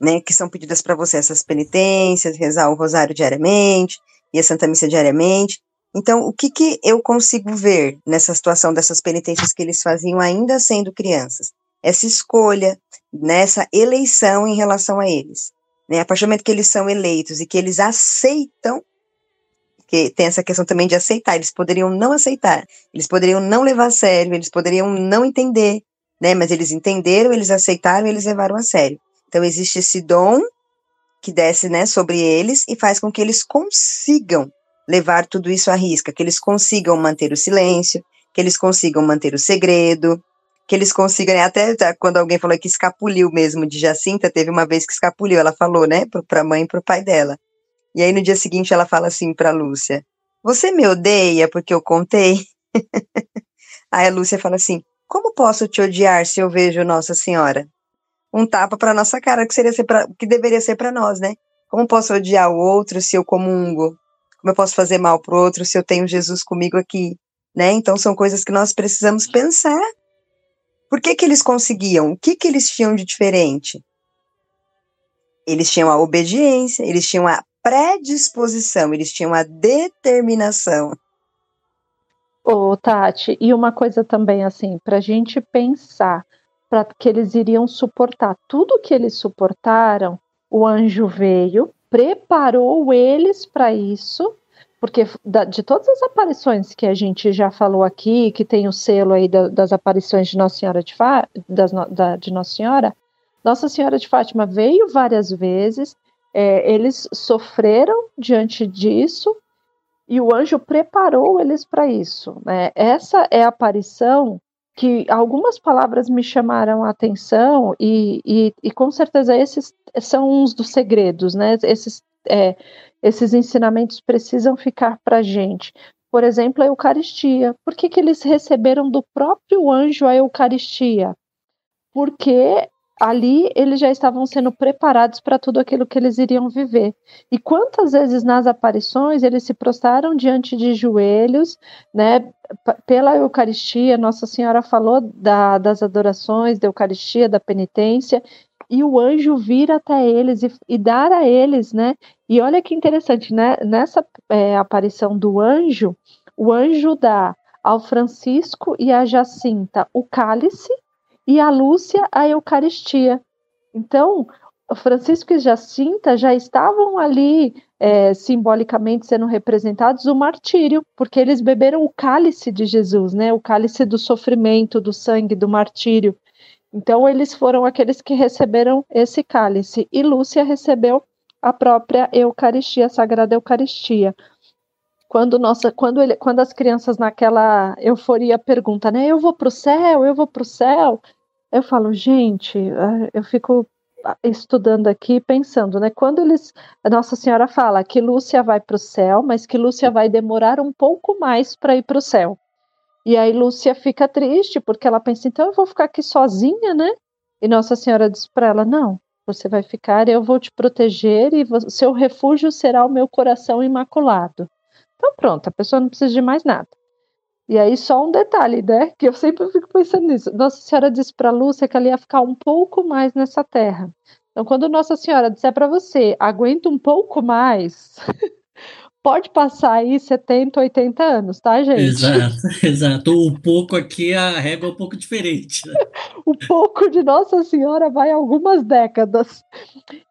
né, 0.00 0.20
que 0.20 0.32
são 0.32 0.48
pedidas 0.48 0.82
para 0.82 0.94
você, 0.94 1.16
essas 1.16 1.42
penitências, 1.42 2.36
rezar 2.36 2.68
o 2.68 2.74
rosário 2.74 3.14
diariamente 3.14 3.98
e 4.32 4.38
a 4.38 4.42
Santa 4.42 4.66
Missa 4.66 4.88
diariamente. 4.88 5.60
Então, 5.96 6.20
o 6.20 6.32
que, 6.32 6.50
que 6.50 6.78
eu 6.82 7.00
consigo 7.00 7.54
ver 7.54 7.98
nessa 8.06 8.34
situação 8.34 8.74
dessas 8.74 9.00
penitências 9.00 9.52
que 9.52 9.62
eles 9.62 9.80
faziam 9.80 10.18
ainda 10.18 10.58
sendo 10.58 10.92
crianças? 10.92 11.52
Essa 11.82 12.06
escolha, 12.06 12.78
nessa 13.12 13.66
eleição 13.72 14.46
em 14.46 14.56
relação 14.56 14.98
a 14.98 15.08
eles. 15.08 15.52
Né? 15.88 16.00
A 16.00 16.04
partir 16.04 16.24
do 16.24 16.28
momento 16.28 16.44
que 16.44 16.50
eles 16.50 16.68
são 16.68 16.88
eleitos 16.88 17.40
e 17.40 17.46
que 17.46 17.58
eles 17.58 17.78
aceitam, 17.78 18.82
que 19.86 20.10
tem 20.10 20.26
essa 20.26 20.42
questão 20.42 20.64
também 20.64 20.86
de 20.86 20.94
aceitar, 20.94 21.36
eles 21.36 21.52
poderiam 21.52 21.90
não 21.90 22.12
aceitar, 22.12 22.66
eles 22.92 23.06
poderiam 23.06 23.40
não 23.40 23.62
levar 23.62 23.86
a 23.86 23.90
sério, 23.90 24.34
eles 24.34 24.48
poderiam 24.48 24.88
não 24.88 25.24
entender, 25.24 25.82
né? 26.20 26.34
Mas 26.34 26.50
eles 26.50 26.70
entenderam, 26.70 27.32
eles 27.32 27.50
aceitaram, 27.50 28.06
eles 28.06 28.24
levaram 28.24 28.56
a 28.56 28.62
sério. 28.62 28.98
Então 29.28 29.44
existe 29.44 29.78
esse 29.80 30.00
dom 30.00 30.40
que 31.20 31.32
desce, 31.32 31.70
né, 31.70 31.86
sobre 31.86 32.20
eles 32.20 32.64
e 32.68 32.76
faz 32.76 33.00
com 33.00 33.10
que 33.10 33.20
eles 33.20 33.42
consigam 33.42 34.50
levar 34.86 35.26
tudo 35.26 35.50
isso 35.50 35.70
à 35.70 35.74
risca, 35.74 36.12
que 36.12 36.22
eles 36.22 36.38
consigam 36.38 36.96
manter 36.98 37.32
o 37.32 37.36
silêncio, 37.36 38.04
que 38.34 38.40
eles 38.40 38.58
consigam 38.58 39.02
manter 39.02 39.32
o 39.32 39.38
segredo, 39.38 40.22
que 40.66 40.74
eles 40.74 40.92
consigam, 40.92 41.34
né, 41.34 41.42
até 41.42 41.76
quando 41.98 42.16
alguém 42.16 42.38
falou 42.38 42.58
que 42.58 42.68
escapuliu 42.68 43.30
mesmo 43.30 43.66
de 43.66 43.78
Jacinta, 43.78 44.30
teve 44.30 44.50
uma 44.50 44.66
vez 44.66 44.86
que 44.86 44.92
escapuliu, 44.92 45.38
ela 45.38 45.52
falou, 45.52 45.86
né, 45.86 46.04
para 46.26 46.40
a 46.40 46.44
mãe 46.44 46.62
e 46.62 46.66
para 46.66 46.80
o 46.80 46.82
pai 46.82 47.02
dela. 47.02 47.38
E 47.94 48.02
aí 48.02 48.12
no 48.12 48.22
dia 48.22 48.34
seguinte 48.34 48.74
ela 48.74 48.86
fala 48.86 49.06
assim 49.06 49.32
para 49.32 49.52
Lúcia: 49.52 50.04
Você 50.42 50.72
me 50.72 50.86
odeia 50.86 51.48
porque 51.48 51.72
eu 51.72 51.80
contei? 51.80 52.44
aí 53.90 54.08
a 54.08 54.10
Lúcia 54.10 54.38
fala 54.38 54.56
assim: 54.56 54.82
Como 55.06 55.32
posso 55.32 55.68
te 55.68 55.80
odiar 55.80 56.26
se 56.26 56.40
eu 56.40 56.50
vejo 56.50 56.82
Nossa 56.82 57.14
Senhora? 57.14 57.68
Um 58.32 58.44
tapa 58.44 58.76
para 58.76 58.92
nossa 58.92 59.20
cara 59.20 59.46
que 59.46 59.54
seria 59.54 59.72
ser 59.72 59.84
pra, 59.84 60.08
que 60.18 60.26
deveria 60.26 60.60
ser 60.60 60.74
para 60.74 60.90
nós, 60.90 61.20
né? 61.20 61.34
Como 61.70 61.86
posso 61.86 62.12
odiar 62.14 62.50
o 62.50 62.56
outro 62.56 63.00
se 63.00 63.16
eu 63.16 63.24
comungo? 63.24 63.96
Como 64.40 64.50
eu 64.50 64.54
posso 64.56 64.74
fazer 64.74 64.98
mal 64.98 65.20
pro 65.20 65.36
outro 65.36 65.64
se 65.64 65.78
eu 65.78 65.84
tenho 65.84 66.08
Jesus 66.08 66.42
comigo 66.42 66.76
aqui? 66.76 67.16
Né? 67.54 67.70
Então 67.70 67.96
são 67.96 68.16
coisas 68.16 68.42
que 68.42 68.50
nós 68.50 68.72
precisamos 68.72 69.28
pensar 69.28 69.80
por 70.94 71.00
que, 71.00 71.16
que 71.16 71.24
eles 71.24 71.42
conseguiam? 71.42 72.12
O 72.12 72.16
que, 72.16 72.36
que 72.36 72.46
eles 72.46 72.70
tinham 72.70 72.94
de 72.94 73.04
diferente? 73.04 73.84
Eles 75.44 75.68
tinham 75.68 75.90
a 75.90 75.98
obediência, 75.98 76.84
eles 76.84 77.08
tinham 77.08 77.26
a 77.26 77.42
predisposição, 77.60 78.94
eles 78.94 79.12
tinham 79.12 79.34
a 79.34 79.42
determinação. 79.42 80.92
Ô, 82.44 82.76
Tati, 82.76 83.36
e 83.40 83.52
uma 83.52 83.72
coisa 83.72 84.04
também, 84.04 84.44
assim, 84.44 84.78
para 84.84 84.98
a 84.98 85.00
gente 85.00 85.40
pensar 85.40 86.24
para 86.70 86.84
que 86.84 87.08
eles 87.08 87.34
iriam 87.34 87.66
suportar 87.66 88.36
tudo 88.46 88.80
que 88.80 88.94
eles 88.94 89.14
suportaram, 89.14 90.16
o 90.48 90.64
anjo 90.64 91.08
veio, 91.08 91.74
preparou 91.90 92.92
eles 92.92 93.44
para 93.44 93.74
isso 93.74 94.32
porque 94.84 95.06
de 95.48 95.62
todas 95.62 95.88
as 95.88 96.02
aparições 96.02 96.74
que 96.74 96.86
a 96.86 96.92
gente 96.92 97.32
já 97.32 97.50
falou 97.50 97.82
aqui, 97.82 98.30
que 98.32 98.44
tem 98.44 98.68
o 98.68 98.72
selo 98.72 99.14
aí 99.14 99.26
da, 99.26 99.48
das 99.48 99.72
aparições 99.72 100.28
de 100.28 100.36
Nossa 100.36 100.56
Senhora 100.58 100.82
de, 100.82 100.94
Fá, 100.94 101.26
de 102.20 102.30
Nossa 102.30 102.54
Senhora, 102.54 102.94
Nossa 103.42 103.66
Senhora 103.66 103.98
de 103.98 104.06
Fátima 104.06 104.44
veio 104.44 104.92
várias 104.92 105.30
vezes, 105.30 105.96
é, 106.34 106.70
eles 106.70 107.08
sofreram 107.14 108.08
diante 108.18 108.66
disso 108.66 109.34
e 110.06 110.20
o 110.20 110.34
anjo 110.34 110.58
preparou 110.58 111.40
eles 111.40 111.64
para 111.64 111.86
isso. 111.86 112.36
Né? 112.44 112.70
Essa 112.74 113.26
é 113.30 113.42
a 113.42 113.48
aparição 113.48 114.38
que 114.76 115.06
algumas 115.08 115.58
palavras 115.58 116.10
me 116.10 116.22
chamaram 116.22 116.84
a 116.84 116.90
atenção 116.90 117.74
e, 117.80 118.20
e, 118.22 118.52
e 118.62 118.70
com 118.70 118.90
certeza 118.90 119.34
esses 119.34 119.72
são 119.98 120.28
uns 120.28 120.52
dos 120.52 120.68
segredos, 120.68 121.34
né? 121.34 121.56
Esses 121.62 122.02
é, 122.28 122.56
esses 123.02 123.34
ensinamentos 123.34 124.00
precisam 124.00 124.56
ficar 124.56 124.98
para 125.04 125.18
a 125.18 125.22
gente. 125.22 125.72
Por 126.10 126.24
exemplo, 126.24 126.62
a 126.62 126.66
Eucaristia. 126.66 127.54
Por 127.64 127.74
que, 127.74 127.88
que 127.88 128.00
eles 128.00 128.22
receberam 128.22 128.90
do 128.90 129.04
próprio 129.12 129.70
anjo 129.70 130.06
a 130.06 130.14
Eucaristia? 130.14 131.14
Porque 131.92 132.68
ali 133.00 133.50
eles 133.54 133.80
já 133.80 133.90
estavam 133.90 134.24
sendo 134.24 134.52
preparados 134.52 135.20
para 135.20 135.38
tudo 135.38 135.58
aquilo 135.58 135.86
que 135.86 135.98
eles 135.98 136.18
iriam 136.18 136.48
viver. 136.48 136.94
E 137.30 137.38
quantas 137.38 137.92
vezes 137.92 138.22
nas 138.22 138.46
aparições 138.46 139.22
eles 139.22 139.42
se 139.42 139.52
prostraram 139.52 140.14
diante 140.14 140.56
de 140.56 140.74
joelhos, 140.74 141.58
né? 141.92 142.32
Pela 142.86 143.16
Eucaristia, 143.16 143.98
Nossa 143.98 144.26
Senhora 144.26 144.62
falou 144.62 145.00
da, 145.00 145.58
das 145.58 145.82
adorações, 145.82 146.58
da 146.58 146.68
Eucaristia, 146.68 147.28
da 147.28 147.40
penitência, 147.40 148.22
e 148.68 148.82
o 148.82 148.98
anjo 148.98 149.36
vir 149.36 149.70
até 149.70 150.06
eles 150.08 150.42
e, 150.42 150.52
e, 150.68 150.78
dar 150.78 151.12
a 151.12 151.26
eles, 151.26 151.72
né? 151.72 151.94
E 152.28 152.40
olha 152.40 152.62
que 152.62 152.74
interessante, 152.74 153.32
né? 153.32 153.56
Nessa 153.64 154.04
é, 154.28 154.56
aparição 154.56 155.16
do 155.18 155.40
anjo, 155.40 155.96
o 156.36 156.52
anjo 156.52 156.94
dá 156.94 157.34
ao 157.62 157.80
Francisco 157.80 158.76
e 158.78 158.92
a 158.92 159.04
Jacinta 159.04 159.88
o 159.92 160.04
cálice 160.04 160.72
e 161.26 161.40
a 161.40 161.50
Lúcia 161.50 162.06
a 162.12 162.28
Eucaristia. 162.28 163.20
Então, 163.74 164.26
Francisco 164.74 165.32
e 165.32 165.38
Jacinta 165.38 166.16
já 166.16 166.34
estavam 166.34 166.98
ali 166.98 167.54
é, 167.78 168.14
simbolicamente 168.14 169.06
sendo 169.06 169.26
representados 169.26 170.06
o 170.06 170.14
martírio, 170.14 170.82
porque 170.96 171.20
eles 171.20 171.40
beberam 171.40 171.84
o 171.84 171.92
cálice 171.94 172.50
de 172.50 172.64
Jesus, 172.64 173.12
né? 173.12 173.32
O 173.32 173.40
cálice 173.40 173.84
do 173.84 173.98
sofrimento, 173.98 174.80
do 174.80 174.92
sangue, 174.92 175.34
do 175.34 175.48
martírio. 175.48 176.16
Então, 176.74 177.08
eles 177.08 177.32
foram 177.32 177.64
aqueles 177.64 178.02
que 178.02 178.14
receberam 178.14 178.84
esse 178.90 179.22
cálice, 179.22 179.86
e 179.92 180.02
Lúcia 180.02 180.42
recebeu 180.42 181.04
a 181.40 181.52
própria 181.52 182.08
Eucaristia, 182.12 182.86
a 182.86 182.88
Sagrada 182.88 183.32
Eucaristia. 183.36 184.12
Quando, 185.08 185.38
nossa, 185.38 185.70
quando, 185.70 186.02
ele, 186.02 186.16
quando 186.16 186.40
as 186.40 186.52
crianças 186.52 186.98
naquela 186.98 187.76
euforia 187.78 188.36
perguntam, 188.36 188.90
né, 188.90 189.06
eu 189.06 189.20
vou 189.20 189.32
para 189.32 189.46
o 189.46 189.52
céu, 189.52 190.04
eu 190.04 190.16
vou 190.16 190.26
para 190.26 190.42
o 190.42 190.44
céu, 190.44 191.00
eu 191.52 191.62
falo, 191.62 191.92
gente, 191.92 192.58
ah, 192.72 193.08
eu 193.14 193.22
fico 193.22 193.64
estudando 194.24 194.88
aqui, 194.88 195.20
pensando, 195.20 195.78
né? 195.78 195.90
Quando 195.90 196.22
eles, 196.22 196.52
Nossa 196.90 197.14
Senhora 197.14 197.46
fala 197.46 197.84
que 197.84 198.00
Lúcia 198.00 198.42
vai 198.42 198.60
para 198.60 198.76
o 198.76 198.78
céu, 198.78 199.22
mas 199.22 199.46
que 199.46 199.56
Lúcia 199.56 199.90
vai 199.90 200.08
demorar 200.08 200.60
um 200.60 200.72
pouco 200.72 201.18
mais 201.20 201.54
para 201.54 201.76
ir 201.76 201.82
para 201.82 201.98
o 201.98 202.02
céu. 202.02 202.36
E 203.04 203.16
aí 203.16 203.32
Lúcia 203.32 203.74
fica 203.74 204.08
triste, 204.08 204.60
porque 204.60 204.86
ela 204.86 205.00
pensa, 205.00 205.28
então 205.28 205.46
eu 205.46 205.52
vou 205.52 205.66
ficar 205.66 205.84
aqui 205.84 206.02
sozinha, 206.02 206.72
né? 206.74 206.90
E 207.42 207.48
Nossa 207.48 207.76
Senhora 207.76 208.08
diz 208.08 208.26
para 208.26 208.46
ela: 208.46 208.64
não, 208.64 208.98
você 209.26 209.48
vai 209.48 209.62
ficar, 209.62 210.08
eu 210.08 210.22
vou 210.22 210.38
te 210.38 210.50
proteger 210.50 211.32
e 211.34 211.44
seu 211.70 211.92
refúgio 211.92 212.50
será 212.50 212.84
o 212.84 212.90
meu 212.90 213.08
coração 213.08 213.62
imaculado. 213.62 214.48
Então 214.96 215.12
pronto, 215.16 215.48
a 215.48 215.52
pessoa 215.52 215.80
não 215.80 215.88
precisa 215.88 216.12
de 216.12 216.22
mais 216.22 216.44
nada. 216.44 216.68
E 217.48 217.58
aí 217.58 217.76
só 217.76 218.06
um 218.06 218.10
detalhe, 218.10 218.62
né? 218.62 218.92
Que 218.98 219.08
eu 219.08 219.12
sempre 219.12 219.46
fico 219.50 219.68
pensando 219.68 220.06
nisso. 220.06 220.34
Nossa 220.34 220.60
Senhora 220.60 220.90
disse 220.90 221.12
para 221.12 221.30
Lúcia 221.30 221.68
que 221.68 221.76
ela 221.76 221.88
ia 221.88 221.98
ficar 221.98 222.22
um 222.22 222.34
pouco 222.34 222.82
mais 222.82 223.12
nessa 223.12 223.44
terra. 223.44 223.90
Então, 224.30 224.44
quando 224.44 224.68
Nossa 224.68 224.96
Senhora 224.96 225.30
disser 225.30 225.52
para 225.52 225.68
você, 225.68 226.16
aguenta 226.18 226.68
um 226.68 226.78
pouco 226.78 227.22
mais, 227.22 227.96
pode 229.04 229.28
passar 229.28 229.72
aí 229.72 230.00
70, 230.00 230.58
80 230.58 231.04
anos, 231.04 231.38
tá, 231.38 231.62
gente? 231.62 231.82
Exato, 231.82 232.34
exato. 232.64 233.12
O 233.12 233.38
pouco 233.38 233.76
aqui, 233.76 234.14
a 234.14 234.40
régua 234.40 234.70
é 234.70 234.72
um 234.72 234.76
pouco 234.76 234.96
diferente. 234.96 235.68
Né? 235.68 235.74
o 236.24 236.34
pouco 236.34 236.88
de 236.88 237.02
Nossa 237.02 237.42
Senhora 237.44 237.90
vai 237.90 238.10
algumas 238.10 238.64
décadas. 238.64 239.44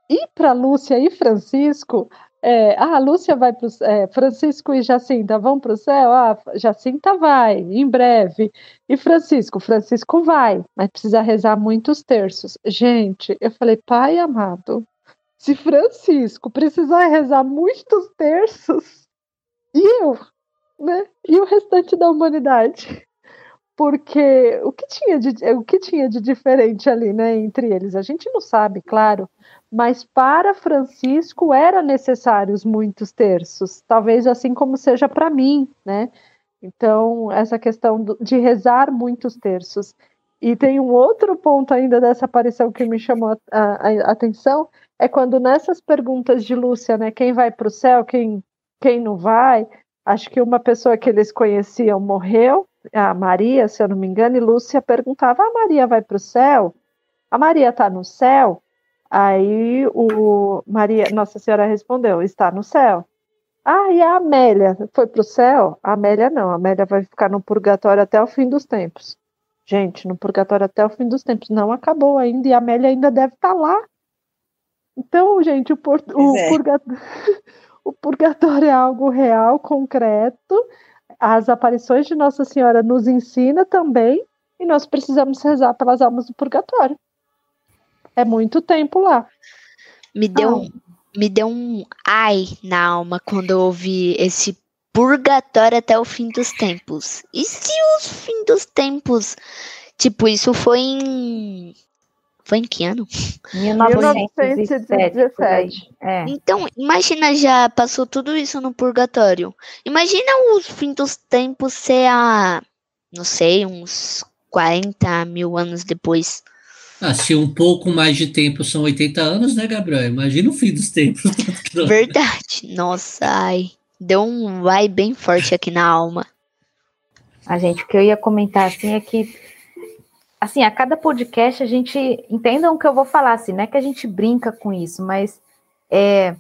E 0.08 0.27
para 0.36 0.53
Lúcia 0.53 0.99
e 0.99 1.10
Francisco, 1.10 2.08
é, 2.39 2.75
ah, 2.77 2.99
Lúcia 2.99 3.36
vai 3.36 3.51
para 3.51 3.67
é, 3.82 4.06
Francisco 4.08 4.75
e 4.75 4.84
Jacinta 4.84 5.39
vão 5.39 5.60
para 5.60 5.73
o 5.73 5.77
céu? 5.77 6.12
Ah, 6.12 6.38
Jacinta 6.53 7.17
vai, 7.17 7.58
em 7.58 7.89
breve. 7.89 8.51
E 8.88 8.95
Francisco? 8.95 9.60
Francisco 9.60 10.23
vai, 10.23 10.63
mas 10.75 10.89
precisa 10.89 11.21
rezar 11.21 11.60
muitos 11.60 12.03
terços. 12.03 12.60
Gente, 12.63 13.36
eu 13.41 13.49
falei, 13.49 13.79
pai 13.84 14.19
amado, 14.19 14.86
se 15.43 15.56
Francisco 15.56 16.49
precisar 16.49 17.08
rezar 17.08 17.43
muitos 17.43 18.08
terços, 18.15 19.10
e 19.75 20.01
eu, 20.01 20.17
né? 20.79 21.06
E 21.27 21.38
o 21.38 21.43
restante 21.43 21.97
da 21.97 22.10
humanidade? 22.10 23.06
Porque 23.75 24.62
o 24.63 24.71
que 24.71 24.88
tinha 24.88 25.19
de, 25.19 25.45
o 25.51 25.62
que 25.62 25.79
tinha 25.79 26.08
de 26.08 26.21
diferente 26.21 26.89
ali, 26.89 27.12
né, 27.12 27.36
entre 27.36 27.73
eles? 27.73 27.93
A 27.93 28.01
gente 28.01 28.29
não 28.32 28.39
sabe, 28.39 28.82
claro, 28.82 29.29
mas 29.69 30.06
para 30.06 30.53
Francisco 30.53 31.53
era 31.53 31.82
necessários 31.82 32.63
muitos 32.63 33.12
terços, 33.12 33.82
talvez 33.86 34.25
assim 34.25 34.53
como 34.53 34.77
seja 34.77 35.10
para 35.10 35.29
mim, 35.29 35.67
né? 35.84 36.10
Então, 36.62 37.29
essa 37.29 37.60
questão 37.60 38.06
de 38.21 38.38
rezar 38.38 38.89
muitos 38.89 39.36
terços. 39.36 39.93
E 40.41 40.56
tem 40.56 40.79
um 40.79 40.91
outro 40.91 41.36
ponto 41.36 41.73
ainda 41.73 41.99
dessa 41.99 42.23
aparição 42.25 42.71
que 42.71 42.86
me 42.86 42.97
chamou 42.97 43.29
a, 43.29 43.38
a, 43.51 43.89
a 43.89 44.12
atenção, 44.12 44.69
é 45.03 45.07
quando 45.09 45.37
nessas 45.37 45.81
perguntas 45.81 46.45
de 46.45 46.56
Lúcia, 46.56 46.97
né, 46.97 47.12
quem 47.12 47.33
vai 47.33 47.51
para 47.51 47.67
o 47.67 47.71
céu, 47.71 48.06
quem, 48.06 48.41
quem 48.79 49.01
não 49.01 49.17
vai, 49.17 49.67
acho 50.06 50.29
que 50.29 50.41
uma 50.41 50.60
pessoa 50.60 50.97
que 50.97 51.10
eles 51.10 51.29
conheciam 51.29 51.99
morreu, 51.99 52.65
a 52.93 53.13
Maria, 53.13 53.67
se 53.67 53.83
eu 53.83 53.89
não 53.89 53.97
me 53.97 54.08
engano, 54.08 54.37
e 54.37 54.39
Lúcia 54.39 54.81
perguntava: 54.81 55.43
a 55.43 55.51
Maria 55.51 55.85
vai 55.87 56.01
para 56.01 56.15
o 56.15 56.19
céu? 56.19 56.73
A 57.29 57.37
Maria 57.37 57.69
está 57.69 57.89
no 57.89 58.04
céu? 58.04 58.63
Aí 59.10 59.85
o 59.93 60.63
Maria, 60.65 61.06
Nossa 61.13 61.37
Senhora 61.37 61.65
respondeu: 61.65 62.21
está 62.21 62.49
no 62.49 62.63
céu. 62.63 63.06
Ah, 63.65 63.91
e 63.91 64.01
a 64.01 64.17
Amélia 64.17 64.77
foi 64.93 65.08
para 65.08 65.21
o 65.21 65.23
céu? 65.23 65.77
A 65.83 65.93
Amélia 65.93 66.29
não, 66.29 66.49
a 66.51 66.56
Amélia 66.56 66.85
vai 66.85 67.04
ficar 67.04 67.29
no 67.29 67.41
purgatório 67.41 68.04
até 68.04 68.21
o 68.21 68.27
fim 68.27 68.47
dos 68.49 68.65
tempos. 68.65 69.17
Gente, 69.65 70.08
no 70.08 70.17
purgatório 70.17 70.65
até 70.65 70.85
o 70.85 70.89
fim 70.89 71.08
dos 71.08 71.23
tempos. 71.23 71.49
Não 71.49 71.71
acabou 71.71 72.17
ainda, 72.17 72.47
e 72.47 72.54
a 72.54 72.58
Amélia 72.58 72.89
ainda 72.89 73.12
deve 73.12 73.33
estar 73.33 73.49
tá 73.49 73.54
lá. 73.54 73.83
Então, 74.98 75.41
gente, 75.41 75.73
o, 75.73 75.77
por, 75.77 76.04
o, 76.13 76.37
é. 76.37 76.50
purgatório, 76.50 77.02
o 77.83 77.94
purgatório 77.94 78.67
é 78.67 78.71
algo 78.71 79.10
real, 79.10 79.60
concreto. 79.60 80.56
As 81.19 81.50
aparições 81.50 82.06
de 82.06 82.15
Nossa 82.15 82.44
Senhora 82.46 82.83
nos 82.83 83.08
ensina 83.08 83.65
também. 83.65 84.23
e 84.60 84.65
nós 84.65 84.85
precisamos 84.85 85.41
rezar 85.41 85.73
pelas 85.73 86.02
almas 86.02 86.27
do 86.27 86.33
purgatório. 86.33 86.98
É 88.15 88.23
muito 88.23 88.62
tempo 88.62 89.00
lá. 89.00 89.27
Me 90.15 90.27
deu, 90.27 90.58
ah. 90.58 90.79
me 91.17 91.29
deu 91.29 91.48
um 91.48 91.83
ai 92.06 92.46
na 92.63 92.85
alma 92.85 93.19
quando 93.19 93.52
eu 93.52 93.60
ouvi 93.60 94.15
esse 94.19 94.56
purgatório 94.94 95.79
até 95.79 95.98
o 95.98 96.06
fim 96.06 96.29
dos 96.29 96.52
tempos. 96.52 97.23
E 97.33 97.44
se 97.44 97.71
os 97.98 98.08
fim 98.08 98.46
dos 98.46 98.65
tempos? 98.65 99.35
Tipo, 99.98 100.27
isso 100.27 100.54
foi 100.54 100.79
em. 100.79 101.73
Foi 102.46 102.58
em 102.58 102.63
que 102.63 102.83
ano? 102.83 103.08
1917. 103.54 105.89
É. 106.02 106.25
Então, 106.27 106.67
imagina, 106.77 107.33
já 107.33 107.69
passou 107.69 108.06
tudo 108.06 108.35
isso 108.35 108.60
no 108.60 108.73
purgatório. 108.73 109.56
Imagina 109.85 110.56
os 110.56 110.67
fim 110.67 110.94
dos 110.94 111.15
tempos 111.15 111.71
ser 111.73 112.08
a. 112.08 112.62
Não 113.12 113.23
sei, 113.23 113.65
uns 113.65 114.25
40 114.50 115.23
mil 115.25 115.58
anos 115.58 115.85
depois. 115.85 116.44
Ah, 117.00 117.13
se 117.13 117.35
um 117.35 117.54
pouco 117.54 117.89
mais 117.89 118.17
de 118.17 118.27
tempo 118.27 118.63
são 118.63 118.83
80 118.83 119.21
anos, 119.21 119.56
né, 119.56 119.67
Gabriel? 119.67 120.06
Imagina 120.06 120.50
o 120.50 120.54
fim 120.54 120.73
dos 120.73 120.89
tempos. 120.89 121.23
Verdade. 121.73 122.67
Nossa, 122.75 123.25
ai. 123.25 123.71
Deu 124.00 124.23
um 124.23 124.62
vai 124.62 124.87
bem 124.89 125.13
forte 125.13 125.56
aqui 125.56 125.71
na 125.71 125.85
alma. 125.85 126.25
A 127.46 127.58
gente, 127.58 127.83
o 127.83 127.87
que 127.87 127.98
eu 127.98 128.02
ia 128.02 128.17
comentar 128.17 128.67
assim 128.67 128.94
é 128.94 129.00
que 129.00 129.33
assim, 130.44 130.62
a 130.62 130.69
cada 130.69 130.98
podcast 130.98 131.63
a 131.63 131.65
gente 131.65 131.98
entendam 132.29 132.75
o 132.75 132.77
que 132.77 132.85
eu 132.85 132.94
vou 132.94 133.06
falar, 133.06 133.31
assim, 133.31 133.54
não 133.54 133.63
é 133.63 133.67
que 133.67 133.77
a 133.77 133.81
gente 133.81 134.06
brinca 134.06 134.52
com 134.52 134.73
isso, 134.73 135.02
mas 135.02 135.41
é, 135.89 136.35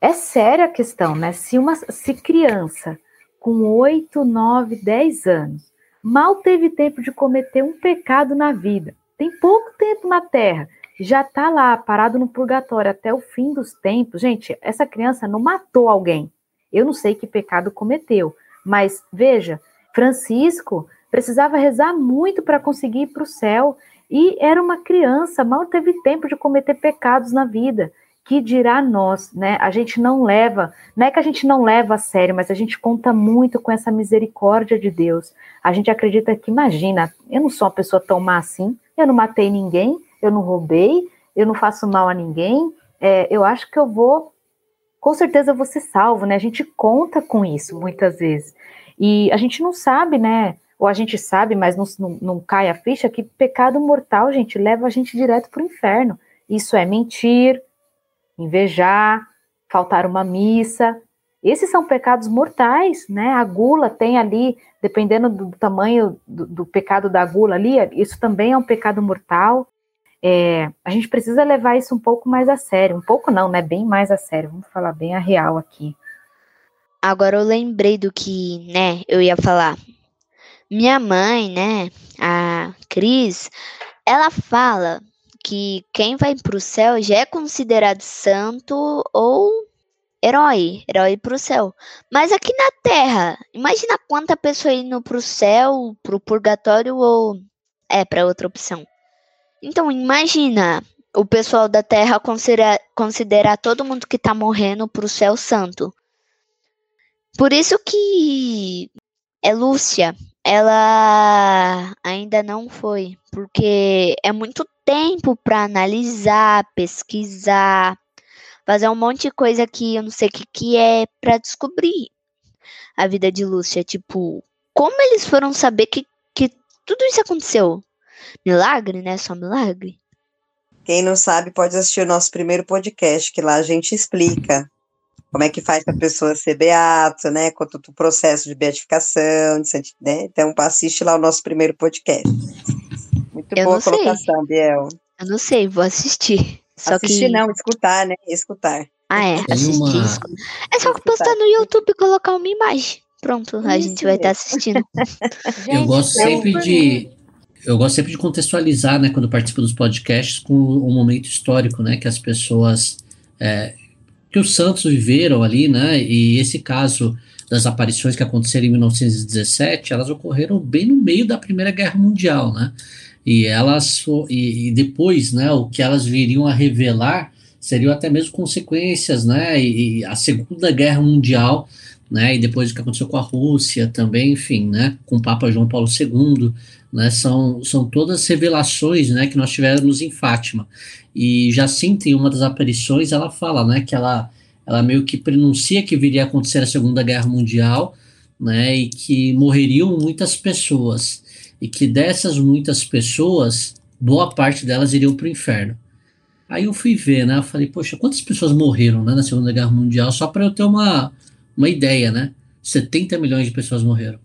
é 0.00 0.12
séria 0.14 0.64
a 0.64 0.68
questão, 0.68 1.14
né? 1.14 1.32
Se 1.32 1.58
uma 1.58 1.76
se 1.76 2.14
criança 2.14 2.98
com 3.38 3.62
8, 3.76 4.24
9, 4.24 4.76
10 4.76 5.26
anos 5.26 5.70
mal 6.02 6.36
teve 6.36 6.70
tempo 6.70 7.02
de 7.02 7.12
cometer 7.12 7.62
um 7.62 7.78
pecado 7.78 8.34
na 8.34 8.50
vida, 8.52 8.94
tem 9.18 9.30
pouco 9.38 9.72
tempo 9.76 10.08
na 10.08 10.22
Terra, 10.22 10.66
já 10.98 11.20
está 11.20 11.50
lá 11.50 11.76
parado 11.76 12.18
no 12.18 12.28
purgatório 12.28 12.90
até 12.90 13.12
o 13.12 13.20
fim 13.20 13.52
dos 13.52 13.74
tempos. 13.74 14.22
Gente, 14.22 14.56
essa 14.62 14.86
criança 14.86 15.28
não 15.28 15.38
matou 15.38 15.88
alguém. 15.90 16.32
Eu 16.72 16.86
não 16.86 16.94
sei 16.94 17.14
que 17.14 17.26
pecado 17.26 17.70
cometeu, 17.70 18.34
mas 18.64 19.04
veja, 19.12 19.60
Francisco 19.94 20.88
precisava 21.10 21.56
rezar 21.56 21.92
muito 21.94 22.42
para 22.42 22.60
conseguir 22.60 23.02
ir 23.02 23.06
para 23.08 23.22
o 23.22 23.26
céu 23.26 23.76
e 24.10 24.36
era 24.40 24.62
uma 24.62 24.78
criança, 24.78 25.44
mal 25.44 25.66
teve 25.66 25.92
tempo 26.02 26.28
de 26.28 26.36
cometer 26.36 26.74
pecados 26.74 27.32
na 27.32 27.44
vida. 27.44 27.92
Que 28.24 28.42
dirá 28.42 28.82
nós, 28.82 29.32
né? 29.32 29.56
A 29.58 29.70
gente 29.70 30.00
não 30.00 30.22
leva, 30.22 30.72
não 30.94 31.06
é 31.06 31.10
que 31.10 31.18
a 31.18 31.22
gente 31.22 31.46
não 31.46 31.62
leva 31.62 31.94
a 31.94 31.98
sério, 31.98 32.34
mas 32.34 32.50
a 32.50 32.54
gente 32.54 32.78
conta 32.78 33.10
muito 33.10 33.58
com 33.58 33.72
essa 33.72 33.90
misericórdia 33.90 34.78
de 34.78 34.90
Deus. 34.90 35.32
A 35.64 35.72
gente 35.72 35.90
acredita 35.90 36.36
que, 36.36 36.50
imagina, 36.50 37.12
eu 37.30 37.40
não 37.40 37.48
sou 37.48 37.66
uma 37.66 37.74
pessoa 37.74 38.02
tão 38.06 38.20
má 38.20 38.36
assim, 38.36 38.78
eu 38.98 39.06
não 39.06 39.14
matei 39.14 39.50
ninguém, 39.50 39.96
eu 40.20 40.30
não 40.30 40.42
roubei, 40.42 41.08
eu 41.34 41.46
não 41.46 41.54
faço 41.54 41.86
mal 41.86 42.06
a 42.06 42.12
ninguém, 42.12 42.70
é, 43.00 43.26
eu 43.30 43.44
acho 43.44 43.70
que 43.70 43.78
eu 43.78 43.86
vou 43.86 44.32
com 45.00 45.14
certeza 45.14 45.54
você 45.54 45.80
salvo, 45.80 46.26
né? 46.26 46.34
A 46.34 46.40
gente 46.40 46.64
conta 46.64 47.22
com 47.22 47.44
isso 47.44 47.78
muitas 47.78 48.18
vezes. 48.18 48.54
E 48.98 49.30
a 49.32 49.36
gente 49.36 49.62
não 49.62 49.72
sabe, 49.72 50.18
né? 50.18 50.56
Ou 50.78 50.86
a 50.86 50.92
gente 50.92 51.18
sabe, 51.18 51.54
mas 51.54 51.76
não, 51.76 51.84
não, 51.98 52.18
não 52.20 52.40
cai 52.40 52.68
a 52.68 52.74
ficha 52.74 53.08
que 53.08 53.22
pecado 53.22 53.80
mortal, 53.80 54.32
gente, 54.32 54.58
leva 54.58 54.86
a 54.86 54.90
gente 54.90 55.16
direto 55.16 55.50
para 55.50 55.62
o 55.62 55.66
inferno. 55.66 56.18
Isso 56.48 56.76
é 56.76 56.84
mentir, 56.84 57.60
invejar, 58.38 59.26
faltar 59.68 60.06
uma 60.06 60.22
missa. 60.22 61.00
Esses 61.42 61.70
são 61.70 61.86
pecados 61.86 62.28
mortais, 62.28 63.06
né? 63.08 63.32
A 63.32 63.44
gula 63.44 63.90
tem 63.90 64.18
ali, 64.18 64.56
dependendo 64.80 65.28
do 65.28 65.50
tamanho 65.58 66.20
do, 66.26 66.46
do 66.46 66.66
pecado 66.66 67.10
da 67.10 67.24
gula 67.24 67.56
ali, 67.56 67.76
isso 67.92 68.18
também 68.18 68.52
é 68.52 68.58
um 68.58 68.62
pecado 68.62 69.02
mortal. 69.02 69.66
É, 70.22 70.70
a 70.84 70.90
gente 70.90 71.08
precisa 71.08 71.44
levar 71.44 71.76
isso 71.76 71.94
um 71.94 71.98
pouco 71.98 72.28
mais 72.28 72.48
a 72.48 72.56
sério. 72.56 72.96
Um 72.96 73.02
pouco 73.02 73.30
não, 73.30 73.48
né? 73.48 73.62
Bem 73.62 73.84
mais 73.84 74.10
a 74.10 74.16
sério. 74.16 74.50
Vamos 74.50 74.66
falar 74.68 74.92
bem 74.92 75.14
a 75.14 75.18
real 75.18 75.58
aqui. 75.58 75.96
Agora 77.00 77.36
eu 77.36 77.44
lembrei 77.44 77.96
do 77.96 78.12
que, 78.12 78.72
né, 78.72 79.02
eu 79.06 79.22
ia 79.22 79.36
falar. 79.36 79.76
Minha 80.70 81.00
mãe, 81.00 81.50
né, 81.50 81.90
a 82.20 82.74
Cris, 82.90 83.50
ela 84.06 84.30
fala 84.30 85.00
que 85.42 85.84
quem 85.94 86.16
vai 86.16 86.34
para 86.36 86.56
o 86.56 86.60
céu 86.60 87.00
já 87.00 87.16
é 87.16 87.26
considerado 87.26 88.02
santo 88.02 89.02
ou 89.12 89.50
herói, 90.22 90.84
herói 90.86 91.16
para 91.16 91.34
o 91.34 91.38
céu. 91.38 91.74
Mas 92.12 92.32
aqui 92.32 92.52
na 92.52 92.70
Terra, 92.82 93.38
imagina 93.54 93.98
quanta 94.06 94.36
pessoa 94.36 94.74
indo 94.74 95.00
para 95.00 95.16
o 95.16 95.22
céu, 95.22 95.96
para 96.02 96.16
o 96.16 96.20
purgatório 96.20 96.96
ou 96.96 97.40
é 97.88 98.04
para 98.04 98.26
outra 98.26 98.46
opção. 98.46 98.86
Então, 99.62 99.90
imagina 99.90 100.82
o 101.16 101.24
pessoal 101.24 101.68
da 101.68 101.82
Terra 101.82 102.20
considerar, 102.20 102.78
considerar 102.94 103.56
todo 103.56 103.84
mundo 103.84 104.06
que 104.06 104.16
está 104.16 104.34
morrendo 104.34 104.86
para 104.86 105.06
o 105.06 105.08
céu 105.08 105.36
santo. 105.36 105.92
Por 107.36 107.52
isso 107.52 107.78
que 107.78 108.90
é 109.42 109.54
Lúcia, 109.54 110.14
ela 110.48 111.94
ainda 112.02 112.42
não 112.42 112.70
foi, 112.70 113.18
porque 113.30 114.16
é 114.24 114.32
muito 114.32 114.66
tempo 114.82 115.36
para 115.36 115.64
analisar, 115.64 116.66
pesquisar, 116.74 117.98
fazer 118.64 118.88
um 118.88 118.94
monte 118.94 119.24
de 119.24 119.30
coisa 119.30 119.66
que 119.66 119.96
eu 119.96 120.02
não 120.02 120.10
sei 120.10 120.28
o 120.28 120.30
que, 120.30 120.44
que 120.50 120.76
é 120.78 121.04
para 121.20 121.36
descobrir 121.36 122.08
a 122.96 123.06
vida 123.06 123.30
de 123.30 123.44
Lúcia. 123.44 123.84
Tipo, 123.84 124.42
como 124.72 124.96
eles 125.02 125.26
foram 125.26 125.52
saber 125.52 125.84
que, 125.84 126.06
que 126.34 126.48
tudo 126.86 127.04
isso 127.04 127.20
aconteceu? 127.20 127.84
Milagre, 128.42 129.02
né? 129.02 129.18
Só 129.18 129.34
milagre. 129.34 130.00
Quem 130.82 131.02
não 131.02 131.14
sabe 131.14 131.50
pode 131.50 131.76
assistir 131.76 132.00
o 132.00 132.06
nosso 132.06 132.30
primeiro 132.30 132.64
podcast, 132.64 133.30
que 133.34 133.42
lá 133.42 133.56
a 133.56 133.62
gente 133.62 133.94
explica 133.94 134.70
como 135.30 135.44
é 135.44 135.48
que 135.48 135.60
faz 135.60 135.84
para 135.84 135.94
a 135.94 135.98
pessoa 135.98 136.34
ser 136.34 136.56
beato, 136.56 137.30
né? 137.30 137.50
Quanto 137.50 137.80
o 137.88 137.92
processo 137.92 138.48
de 138.48 138.54
beatificação, 138.54 139.60
de, 139.60 139.94
né? 140.00 140.24
Então 140.24 140.52
assiste 140.58 141.04
lá 141.04 141.14
o 141.14 141.18
nosso 141.18 141.42
primeiro 141.42 141.74
podcast. 141.74 142.28
Muito 143.32 143.54
Eu 143.56 143.64
boa 143.64 143.80
colocação, 143.80 144.46
sei. 144.46 144.46
Biel. 144.46 144.88
Eu 145.20 145.26
não 145.26 145.38
sei, 145.38 145.68
vou 145.68 145.82
assistir. 145.82 146.60
Só 146.76 146.94
assistir 146.94 147.26
que... 147.26 147.32
não, 147.32 147.50
escutar, 147.50 148.06
né? 148.06 148.14
Escutar. 148.26 148.86
Ah, 149.08 149.24
é, 149.24 149.44
assistir. 149.50 149.76
Uma... 149.76 150.10
É 150.74 150.78
só 150.78 150.92
postar 150.94 151.34
no 151.34 151.44
YouTube 151.44 151.86
e 151.88 151.94
colocar 151.94 152.34
uma 152.36 152.48
imagem. 152.48 153.02
Pronto, 153.20 153.56
a 153.58 153.78
gente 153.78 154.04
vai 154.04 154.14
estar 154.14 154.28
tá 154.28 154.30
assistindo. 154.30 154.80
Eu 155.66 155.86
gosto 155.86 156.12
sempre 156.12 156.52
de, 156.60 157.10
eu 157.66 157.76
gosto 157.76 157.96
sempre 157.96 158.12
de 158.12 158.18
contextualizar, 158.18 159.00
né, 159.00 159.10
quando 159.10 159.28
participo 159.28 159.60
dos 159.60 159.72
podcasts, 159.72 160.38
com 160.38 160.54
o 160.54 160.88
um 160.88 160.94
momento 160.94 161.26
histórico, 161.26 161.82
né, 161.82 161.96
que 161.96 162.06
as 162.06 162.18
pessoas, 162.18 162.98
é, 163.40 163.74
que 164.30 164.38
os 164.38 164.54
santos 164.54 164.84
viveram 164.84 165.42
ali, 165.42 165.68
né, 165.68 166.02
e 166.02 166.38
esse 166.38 166.58
caso 166.58 167.16
das 167.50 167.66
aparições 167.66 168.14
que 168.14 168.22
aconteceram 168.22 168.66
em 168.66 168.70
1917, 168.70 169.92
elas 169.92 170.10
ocorreram 170.10 170.58
bem 170.58 170.86
no 170.86 170.96
meio 170.96 171.26
da 171.26 171.38
Primeira 171.38 171.70
Guerra 171.70 171.98
Mundial, 171.98 172.52
né, 172.52 172.72
e 173.24 173.46
elas, 173.46 174.04
e, 174.28 174.68
e 174.68 174.70
depois, 174.70 175.32
né, 175.32 175.50
o 175.50 175.66
que 175.66 175.82
elas 175.82 176.04
viriam 176.04 176.46
a 176.46 176.52
revelar 176.52 177.32
seriam 177.60 177.92
até 177.92 178.08
mesmo 178.08 178.32
consequências, 178.32 179.24
né, 179.24 179.60
e, 179.60 179.98
e 179.98 180.04
a 180.04 180.14
Segunda 180.14 180.70
Guerra 180.70 181.00
Mundial, 181.00 181.68
né, 182.10 182.36
e 182.36 182.38
depois 182.38 182.70
o 182.70 182.74
que 182.74 182.80
aconteceu 182.80 183.08
com 183.08 183.16
a 183.16 183.22
Rússia 183.22 183.86
também, 183.88 184.32
enfim, 184.32 184.68
né, 184.68 184.96
com 185.04 185.16
o 185.16 185.22
Papa 185.22 185.50
João 185.50 185.68
Paulo 185.68 185.88
II, 185.88 186.52
né, 186.92 187.10
são, 187.10 187.62
são 187.62 187.84
todas 187.84 188.26
revelações, 188.26 189.10
né, 189.10 189.26
que 189.26 189.36
nós 189.36 189.50
tivemos 189.50 190.00
em 190.00 190.10
Fátima. 190.10 190.66
E 191.14 191.50
Jacinta, 191.52 192.08
em 192.08 192.14
uma 192.14 192.30
das 192.30 192.42
aparições, 192.42 193.12
ela 193.12 193.30
fala, 193.30 193.66
né, 193.66 193.80
que 193.82 193.94
ela, 193.94 194.30
ela 194.66 194.82
meio 194.82 195.04
que 195.04 195.16
pronuncia 195.16 195.82
que 195.82 195.96
viria 195.96 196.24
a 196.24 196.26
acontecer 196.26 196.58
a 196.58 196.66
Segunda 196.66 197.02
Guerra 197.02 197.26
Mundial, 197.26 197.94
né, 198.40 198.74
e 198.74 198.88
que 198.88 199.32
morreriam 199.34 199.98
muitas 199.98 200.36
pessoas, 200.36 201.22
e 201.60 201.68
que 201.68 201.86
dessas 201.86 202.38
muitas 202.38 202.84
pessoas, 202.84 203.74
boa 204.00 204.34
parte 204.34 204.64
delas 204.64 204.94
iriam 204.94 205.14
para 205.14 205.26
o 205.26 205.28
inferno. 205.28 205.76
Aí 206.48 206.64
eu 206.64 206.72
fui 206.72 206.94
ver, 206.94 207.26
né, 207.26 207.38
eu 207.38 207.42
falei, 207.42 207.66
poxa, 207.66 207.96
quantas 207.96 208.22
pessoas 208.22 208.52
morreram, 208.52 209.04
né, 209.04 209.14
na 209.14 209.22
Segunda 209.22 209.52
Guerra 209.52 209.70
Mundial, 209.70 210.10
só 210.10 210.26
para 210.26 210.44
eu 210.44 210.50
ter 210.50 210.62
uma, 210.62 211.12
uma 211.54 211.68
ideia, 211.68 212.10
né, 212.10 212.32
70 212.62 213.18
milhões 213.18 213.46
de 213.46 213.52
pessoas 213.52 213.82
morreram. 213.82 214.18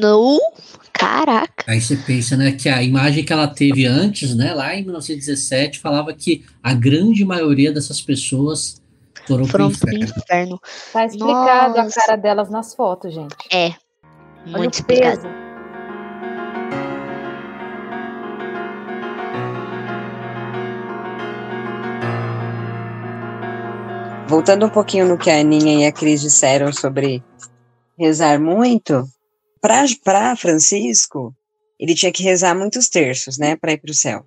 Não, 0.00 0.38
caraca. 0.98 1.64
Aí 1.66 1.80
você 1.80 1.96
pensa, 1.96 2.36
né, 2.36 2.52
que 2.52 2.68
a 2.68 2.82
imagem 2.82 3.24
que 3.24 3.32
ela 3.32 3.46
teve 3.46 3.86
antes, 3.86 4.34
né, 4.34 4.52
lá 4.52 4.74
em 4.74 4.82
1917, 4.82 5.78
falava 5.78 6.12
que 6.12 6.44
a 6.62 6.74
grande 6.74 7.24
maioria 7.24 7.72
dessas 7.72 8.02
pessoas 8.02 8.82
foram, 9.26 9.46
foram 9.46 9.70
pro 9.70 9.92
inferno. 9.92 10.06
pro 10.08 10.22
inferno. 10.22 10.60
Tá 10.92 11.04
explicado 11.06 11.76
Nossa. 11.76 12.00
a 12.00 12.02
cara 12.02 12.16
delas 12.16 12.50
nas 12.50 12.74
fotos, 12.74 13.14
gente. 13.14 13.36
É. 13.52 13.74
Muito 14.44 14.58
Olha 14.58 14.68
explicado. 14.70 15.20
Peso. 15.22 15.48
Voltando 24.26 24.66
um 24.66 24.70
pouquinho 24.70 25.08
no 25.08 25.16
que 25.16 25.30
a 25.30 25.40
Aninha 25.40 25.84
e 25.84 25.86
a 25.86 25.92
Cris 25.92 26.20
disseram 26.20 26.70
sobre 26.70 27.22
rezar 27.98 28.38
muito, 28.38 29.08
para 30.02 30.36
Francisco, 30.36 31.34
ele 31.78 31.94
tinha 31.94 32.12
que 32.12 32.22
rezar 32.22 32.54
muitos 32.54 32.88
terços, 32.88 33.38
né, 33.38 33.56
para 33.56 33.72
ir 33.72 33.78
para 33.78 33.90
o 33.90 33.94
céu. 33.94 34.24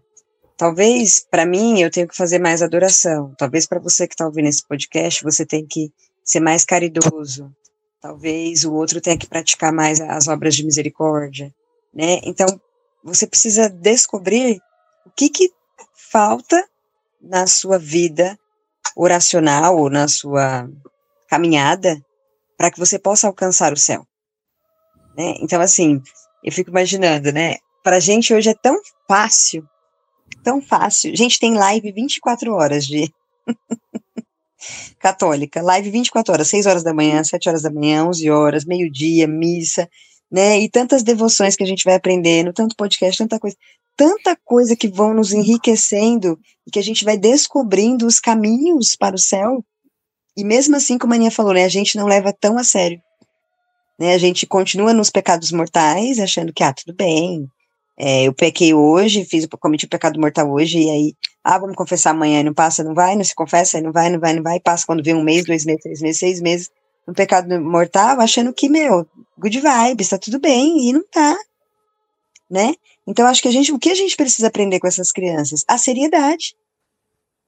Talvez, 0.57 1.19
para 1.19 1.45
mim, 1.45 1.81
eu 1.81 1.89
tenho 1.89 2.07
que 2.07 2.15
fazer 2.15 2.37
mais 2.37 2.61
adoração. 2.61 3.33
Talvez 3.37 3.65
para 3.65 3.79
você 3.79 4.07
que 4.07 4.13
está 4.13 4.25
ouvindo 4.25 4.47
esse 4.47 4.65
podcast, 4.67 5.23
você 5.23 5.45
tem 5.45 5.65
que 5.65 5.91
ser 6.23 6.39
mais 6.39 6.63
caridoso. 6.63 7.51
Talvez 7.99 8.63
o 8.63 8.73
outro 8.73 9.01
tenha 9.01 9.17
que 9.17 9.27
praticar 9.27 9.73
mais 9.73 9.99
as 9.99 10.27
obras 10.27 10.55
de 10.55 10.63
misericórdia, 10.63 11.53
né? 11.93 12.19
Então, 12.23 12.47
você 13.03 13.25
precisa 13.25 13.69
descobrir 13.69 14.59
o 15.05 15.11
que 15.15 15.29
que 15.29 15.51
falta 16.11 16.63
na 17.19 17.47
sua 17.47 17.77
vida 17.77 18.37
oracional 18.95 19.77
ou 19.77 19.89
na 19.89 20.07
sua 20.07 20.69
caminhada 21.27 21.99
para 22.57 22.69
que 22.69 22.79
você 22.79 22.99
possa 22.99 23.27
alcançar 23.27 23.73
o 23.73 23.77
céu. 23.77 24.05
Né? 25.17 25.35
Então, 25.39 25.61
assim, 25.61 26.01
eu 26.43 26.51
fico 26.51 26.69
imaginando, 26.69 27.31
né? 27.31 27.57
Para 27.83 27.97
a 27.97 27.99
gente 27.99 28.33
hoje 28.33 28.49
é 28.49 28.53
tão 28.53 28.79
fácil 29.07 29.67
Tão 30.43 30.61
fácil. 30.61 31.15
Gente, 31.15 31.39
tem 31.39 31.53
live 31.53 31.91
24 31.91 32.53
horas 32.53 32.85
de 32.85 33.11
católica. 34.99 35.61
Live 35.61 35.91
24 35.91 36.33
horas, 36.33 36.47
6 36.47 36.65
horas 36.65 36.83
da 36.83 36.93
manhã, 36.93 37.23
7 37.23 37.49
horas 37.49 37.61
da 37.61 37.71
manhã, 37.71 38.05
11 38.07 38.29
horas, 38.31 38.65
meio-dia, 38.65 39.27
missa, 39.27 39.87
né? 40.31 40.59
E 40.59 40.69
tantas 40.69 41.03
devoções 41.03 41.55
que 41.55 41.63
a 41.63 41.67
gente 41.67 41.83
vai 41.83 41.95
aprendendo, 41.95 42.53
tanto 42.53 42.75
podcast, 42.75 43.17
tanta 43.17 43.39
coisa. 43.39 43.55
Tanta 43.95 44.35
coisa 44.43 44.75
que 44.75 44.87
vão 44.87 45.13
nos 45.13 45.31
enriquecendo 45.31 46.39
e 46.65 46.71
que 46.71 46.79
a 46.79 46.83
gente 46.83 47.03
vai 47.03 47.17
descobrindo 47.17 48.07
os 48.07 48.19
caminhos 48.19 48.95
para 48.95 49.15
o 49.15 49.19
céu. 49.19 49.63
E 50.35 50.43
mesmo 50.43 50.75
assim, 50.75 50.97
como 50.97 51.13
a 51.13 51.17
Aninha 51.17 51.29
falou, 51.29 51.53
né, 51.53 51.65
a 51.65 51.69
gente 51.69 51.97
não 51.97 52.07
leva 52.07 52.33
tão 52.33 52.57
a 52.57 52.63
sério. 52.63 52.99
Né, 54.01 54.15
a 54.15 54.17
gente 54.17 54.47
continua 54.47 54.95
nos 54.95 55.11
pecados 55.11 55.51
mortais, 55.51 56.17
achando 56.17 56.51
que, 56.51 56.63
ah, 56.63 56.73
tudo 56.73 56.91
bem, 56.91 57.47
é, 57.95 58.23
eu 58.23 58.33
pequei 58.33 58.73
hoje, 58.73 59.23
fiz, 59.25 59.45
cometi 59.59 59.85
o 59.85 59.89
pecado 59.89 60.19
mortal 60.19 60.51
hoje, 60.51 60.79
e 60.79 60.89
aí, 60.89 61.13
ah, 61.43 61.59
vamos 61.59 61.75
confessar 61.75 62.09
amanhã, 62.09 62.41
não 62.41 62.51
passa, 62.51 62.83
não 62.83 62.95
vai, 62.95 63.15
não 63.15 63.23
se 63.23 63.35
confessa, 63.35 63.79
não 63.79 63.91
vai, 63.91 64.09
não 64.09 64.19
vai, 64.19 64.33
não 64.33 64.41
vai, 64.41 64.59
passa 64.59 64.87
quando 64.87 65.03
vem 65.03 65.13
um 65.13 65.21
mês, 65.23 65.45
dois 65.45 65.65
meses, 65.65 65.83
três 65.83 66.01
meses, 66.01 66.17
seis 66.17 66.41
meses, 66.41 66.71
no 67.07 67.13
pecado 67.13 67.61
mortal, 67.61 68.19
achando 68.19 68.51
que, 68.51 68.67
meu, 68.67 69.07
good 69.37 69.61
vibes, 69.61 70.09
tá 70.09 70.17
tudo 70.17 70.39
bem, 70.39 70.89
e 70.89 70.93
não 70.93 71.03
tá, 71.07 71.37
né? 72.49 72.73
Então, 73.05 73.27
acho 73.27 73.39
que 73.39 73.49
a 73.49 73.51
gente, 73.51 73.71
o 73.71 73.77
que 73.77 73.91
a 73.91 73.95
gente 73.95 74.17
precisa 74.17 74.47
aprender 74.47 74.79
com 74.79 74.87
essas 74.87 75.11
crianças? 75.11 75.63
A 75.67 75.77
seriedade, 75.77 76.55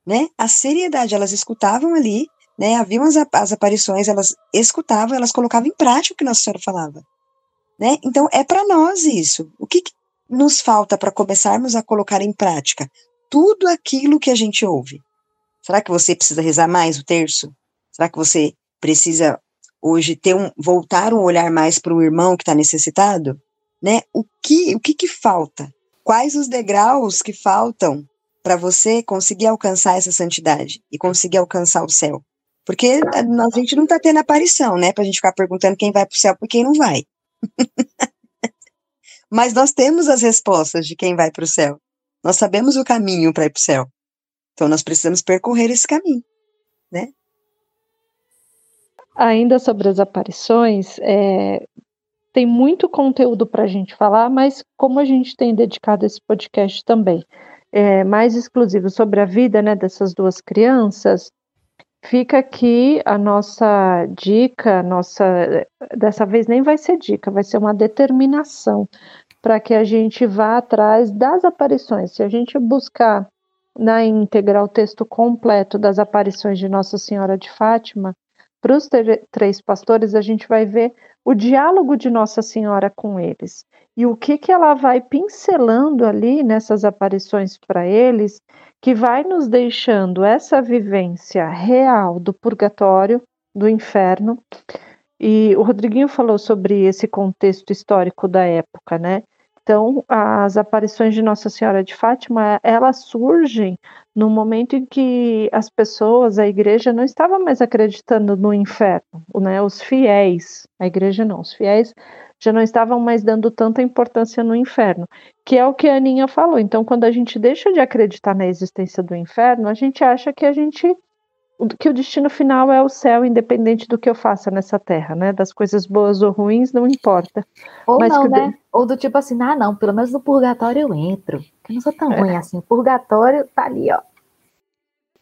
né? 0.06 0.28
A 0.38 0.48
seriedade, 0.48 1.16
elas 1.16 1.32
escutavam 1.32 1.96
ali, 1.96 2.28
né? 2.58 2.76
Haviam 2.76 3.04
as, 3.04 3.16
as 3.16 3.52
aparições, 3.52 4.08
elas 4.08 4.36
escutavam, 4.54 5.16
elas 5.16 5.32
colocavam 5.32 5.68
em 5.68 5.76
prática 5.76 6.14
o 6.14 6.18
que 6.18 6.24
Nossa 6.24 6.42
Senhora 6.42 6.62
falava, 6.64 7.02
né? 7.80 7.98
Então, 8.04 8.28
é 8.32 8.44
para 8.44 8.66
nós 8.66 9.04
isso. 9.04 9.52
O 9.60 9.68
que, 9.68 9.82
nos 10.30 10.62
falta 10.62 10.98
para 10.98 11.12
começarmos 11.12 11.76
a 11.76 11.84
colocar 11.84 12.22
em 12.22 12.34
prática 12.34 12.90
tudo 13.30 13.68
aquilo 13.68 14.20
que 14.20 14.32
a 14.32 14.36
gente 14.36 14.66
ouve? 14.66 15.00
Será 15.62 15.82
que 15.82 15.92
você 15.92 16.16
precisa 16.16 16.42
rezar 16.42 16.68
mais 16.68 16.98
o 16.98 17.06
terço? 17.06 17.52
Será 17.92 18.10
que 18.10 18.18
você 18.18 18.54
precisa 18.82 19.40
hoje 19.82 20.16
ter 20.16 20.36
um 20.36 20.52
voltar 20.58 21.14
um 21.14 21.22
olhar 21.22 21.50
mais 21.52 21.80
para 21.80 21.94
o 21.94 22.02
irmão 22.02 22.36
que 22.36 22.44
está 22.44 22.56
necessitado? 22.56 23.40
Né? 23.82 24.02
O 24.14 24.24
que 24.42 24.76
o 24.76 24.80
que, 24.80 24.94
que 24.94 25.08
falta? 25.08 25.70
Quais 26.04 26.36
os 26.36 26.48
degraus 26.48 27.22
que 27.22 27.34
faltam 27.34 28.04
para 28.42 28.58
você 28.58 29.02
conseguir 29.02 29.48
alcançar 29.48 29.98
essa 29.98 30.12
santidade 30.12 30.82
e 30.92 30.98
conseguir 30.98 31.38
alcançar 31.38 31.84
o 31.84 31.90
céu? 31.90 32.22
Porque 32.66 33.02
a 33.14 33.58
gente 33.58 33.76
não 33.76 33.84
está 33.84 34.00
tendo 34.00 34.20
aparição, 34.20 34.78
né? 34.78 34.94
Para 34.94 35.04
a 35.04 35.06
gente 35.06 35.16
ficar 35.16 35.34
perguntando 35.34 35.78
quem 35.78 35.92
vai 35.92 36.06
para 36.06 36.16
o 36.16 36.20
céu 36.20 36.36
e 36.42 36.48
quem 36.48 36.64
não 36.64 36.74
vai. 36.74 37.04
Mas 39.30 39.54
nós 39.54 39.74
temos 39.74 40.08
as 40.08 40.22
respostas 40.22 40.86
de 40.86 40.96
quem 40.96 41.16
vai 41.16 41.32
para 41.32 41.44
o 41.44 41.48
céu. 41.48 41.80
Nós 42.24 42.38
sabemos 42.38 42.78
o 42.78 42.84
caminho 42.84 43.34
para 43.34 43.46
ir 43.46 43.50
para 43.50 43.60
o 43.60 43.64
céu. 43.64 43.88
Então 44.54 44.68
nós 44.68 44.84
precisamos 44.84 45.22
percorrer 45.22 45.70
esse 45.72 45.88
caminho, 45.88 46.24
né? 46.92 47.10
Ainda 49.16 49.60
sobre 49.60 49.90
as 49.90 50.00
aparições, 50.00 50.98
é, 51.00 51.68
tem 52.32 52.46
muito 52.46 52.88
conteúdo 52.88 53.46
para 53.46 53.64
a 53.64 53.68
gente 53.68 53.96
falar, 53.96 54.30
mas 54.30 54.64
como 54.78 55.00
a 55.00 55.06
gente 55.06 55.36
tem 55.36 55.54
dedicado 55.54 56.06
esse 56.06 56.20
podcast 56.22 56.84
também 56.86 57.24
é, 57.74 58.04
mais 58.04 58.36
exclusivo 58.36 58.88
sobre 58.90 59.20
a 59.20 59.26
vida 59.26 59.60
né, 59.62 59.76
dessas 59.76 60.14
duas 60.14 60.40
crianças, 60.40 61.32
fica 62.04 62.40
aqui 62.40 63.02
a 63.06 63.18
nossa 63.18 64.06
dica, 64.16 64.84
nossa 64.84 65.66
dessa 65.96 66.26
vez 66.26 66.48
nem 66.48 66.62
vai 66.62 66.78
ser 66.78 66.98
dica, 66.98 67.32
vai 67.32 67.44
ser 67.44 67.58
uma 67.58 67.74
determinação 67.74 68.88
para 69.42 69.60
que 69.60 69.74
a 69.74 69.84
gente 69.84 70.26
vá 70.26 70.58
atrás 70.58 71.12
das 71.12 71.44
aparições. 71.44 72.12
Se 72.14 72.24
a 72.24 72.30
gente 72.30 72.58
buscar 72.58 73.28
na 73.78 74.04
íntegra 74.04 74.64
o 74.64 74.68
texto 74.68 75.06
completo 75.06 75.78
das 75.78 76.00
aparições 76.00 76.60
de 76.60 76.70
Nossa 76.70 76.98
Senhora 76.98 77.38
de 77.38 77.50
Fátima, 77.50 78.16
para 78.62 78.78
os 78.78 78.88
três 79.30 79.60
pastores, 79.60 80.16
a 80.16 80.22
gente 80.22 80.48
vai 80.48 80.66
ver 80.66 80.94
o 81.26 81.34
diálogo 81.34 81.96
de 81.96 82.10
Nossa 82.10 82.42
Senhora 82.42 82.90
com 82.90 83.20
eles 83.20 83.66
e 83.96 84.06
o 84.06 84.16
que, 84.16 84.38
que 84.38 84.52
ela 84.52 84.74
vai 84.74 85.00
pincelando 85.00 86.06
ali 86.06 86.44
nessas 86.44 86.84
aparições 86.84 87.58
para 87.58 87.86
eles, 87.86 88.42
que 88.82 88.94
vai 88.94 89.24
nos 89.24 89.48
deixando 89.48 90.24
essa 90.24 90.62
vivência 90.62 91.48
real 91.48 92.20
do 92.20 92.34
purgatório, 92.34 93.22
do 93.56 93.70
inferno. 93.70 94.40
E 95.20 95.56
o 95.56 95.62
Rodriguinho 95.62 96.08
falou 96.08 96.38
sobre 96.38 96.86
esse 96.86 97.08
contexto 97.08 97.72
histórico 97.72 98.28
da 98.28 98.44
época, 98.44 98.98
né? 98.98 99.24
Então, 99.64 100.04
as 100.10 100.58
aparições 100.58 101.14
de 101.14 101.22
Nossa 101.22 101.50
Senhora 101.50 101.84
de 101.84 101.96
Fátima, 101.96 102.60
elas 102.62 103.06
surgem 103.06 103.80
no 104.14 104.30
momento 104.30 104.76
em 104.76 104.86
que 104.86 105.50
as 105.54 105.70
pessoas, 105.70 106.38
a 106.38 106.46
igreja 106.46 106.92
não 106.92 107.04
estava 107.04 107.40
mais 107.40 107.62
acreditando 107.62 108.36
no 108.36 108.54
inferno, 108.54 109.24
né? 109.36 109.62
Os 109.62 109.82
fiéis, 109.82 110.68
a 110.78 110.86
igreja 110.86 111.24
não, 111.24 111.40
os 111.40 111.54
fiéis 111.54 111.94
já 112.44 112.52
não 112.52 112.62
estavam 112.62 113.00
mais 113.00 113.24
dando 113.24 113.50
tanta 113.50 113.82
importância 113.82 114.44
no 114.44 114.54
inferno, 114.54 115.08
que 115.46 115.58
é 115.58 115.66
o 115.66 115.74
que 115.74 115.88
a 115.88 115.96
Aninha 115.96 116.28
falou. 116.28 116.60
Então, 116.60 116.84
quando 116.84 117.06
a 117.06 117.12
gente 117.12 117.40
deixa 117.40 117.72
de 117.72 117.80
acreditar 117.80 118.36
na 118.36 118.46
existência 118.46 119.02
do 119.02 119.16
inferno, 119.16 119.70
a 119.70 119.74
gente 119.74 120.04
acha 120.04 120.34
que 120.34 120.46
a 120.46 120.52
gente 120.52 120.94
que 121.68 121.90
o 121.90 121.94
destino 121.94 122.30
final 122.30 122.72
é 122.72 122.82
o 122.82 122.90
céu, 122.90 123.26
independente 123.26 123.88
do 123.88 123.98
que 123.98 124.10
eu 124.10 124.16
faça 124.16 124.50
nessa 124.52 124.80
terra, 124.80 125.16
né? 125.16 125.34
Das 125.34 125.52
coisas 125.54 125.86
boas 125.86 126.22
ou 126.22 126.32
ruins, 126.32 126.72
não 126.74 126.88
importa. 126.88 127.46
Ou 127.88 128.00
Mas 128.00 128.10
não, 128.10 128.28
né? 128.28 128.54
Ou 128.72 128.86
do 128.86 128.98
tipo 128.98 129.18
assim, 129.18 129.42
ah, 129.42 129.56
não, 129.56 129.76
pelo 129.76 129.94
menos 129.94 130.12
no 130.12 130.20
purgatório 130.20 130.82
eu 130.82 130.94
entro. 130.94 131.40
Que 131.64 131.72
eu 131.72 131.76
não 131.76 131.82
sou 131.82 131.94
tão 131.94 132.12
é. 132.12 132.20
ruim 132.20 132.36
assim. 132.36 132.58
O 132.58 132.62
purgatório 132.62 133.48
tá 133.56 133.66
ali, 133.66 133.92
ó. 133.92 134.02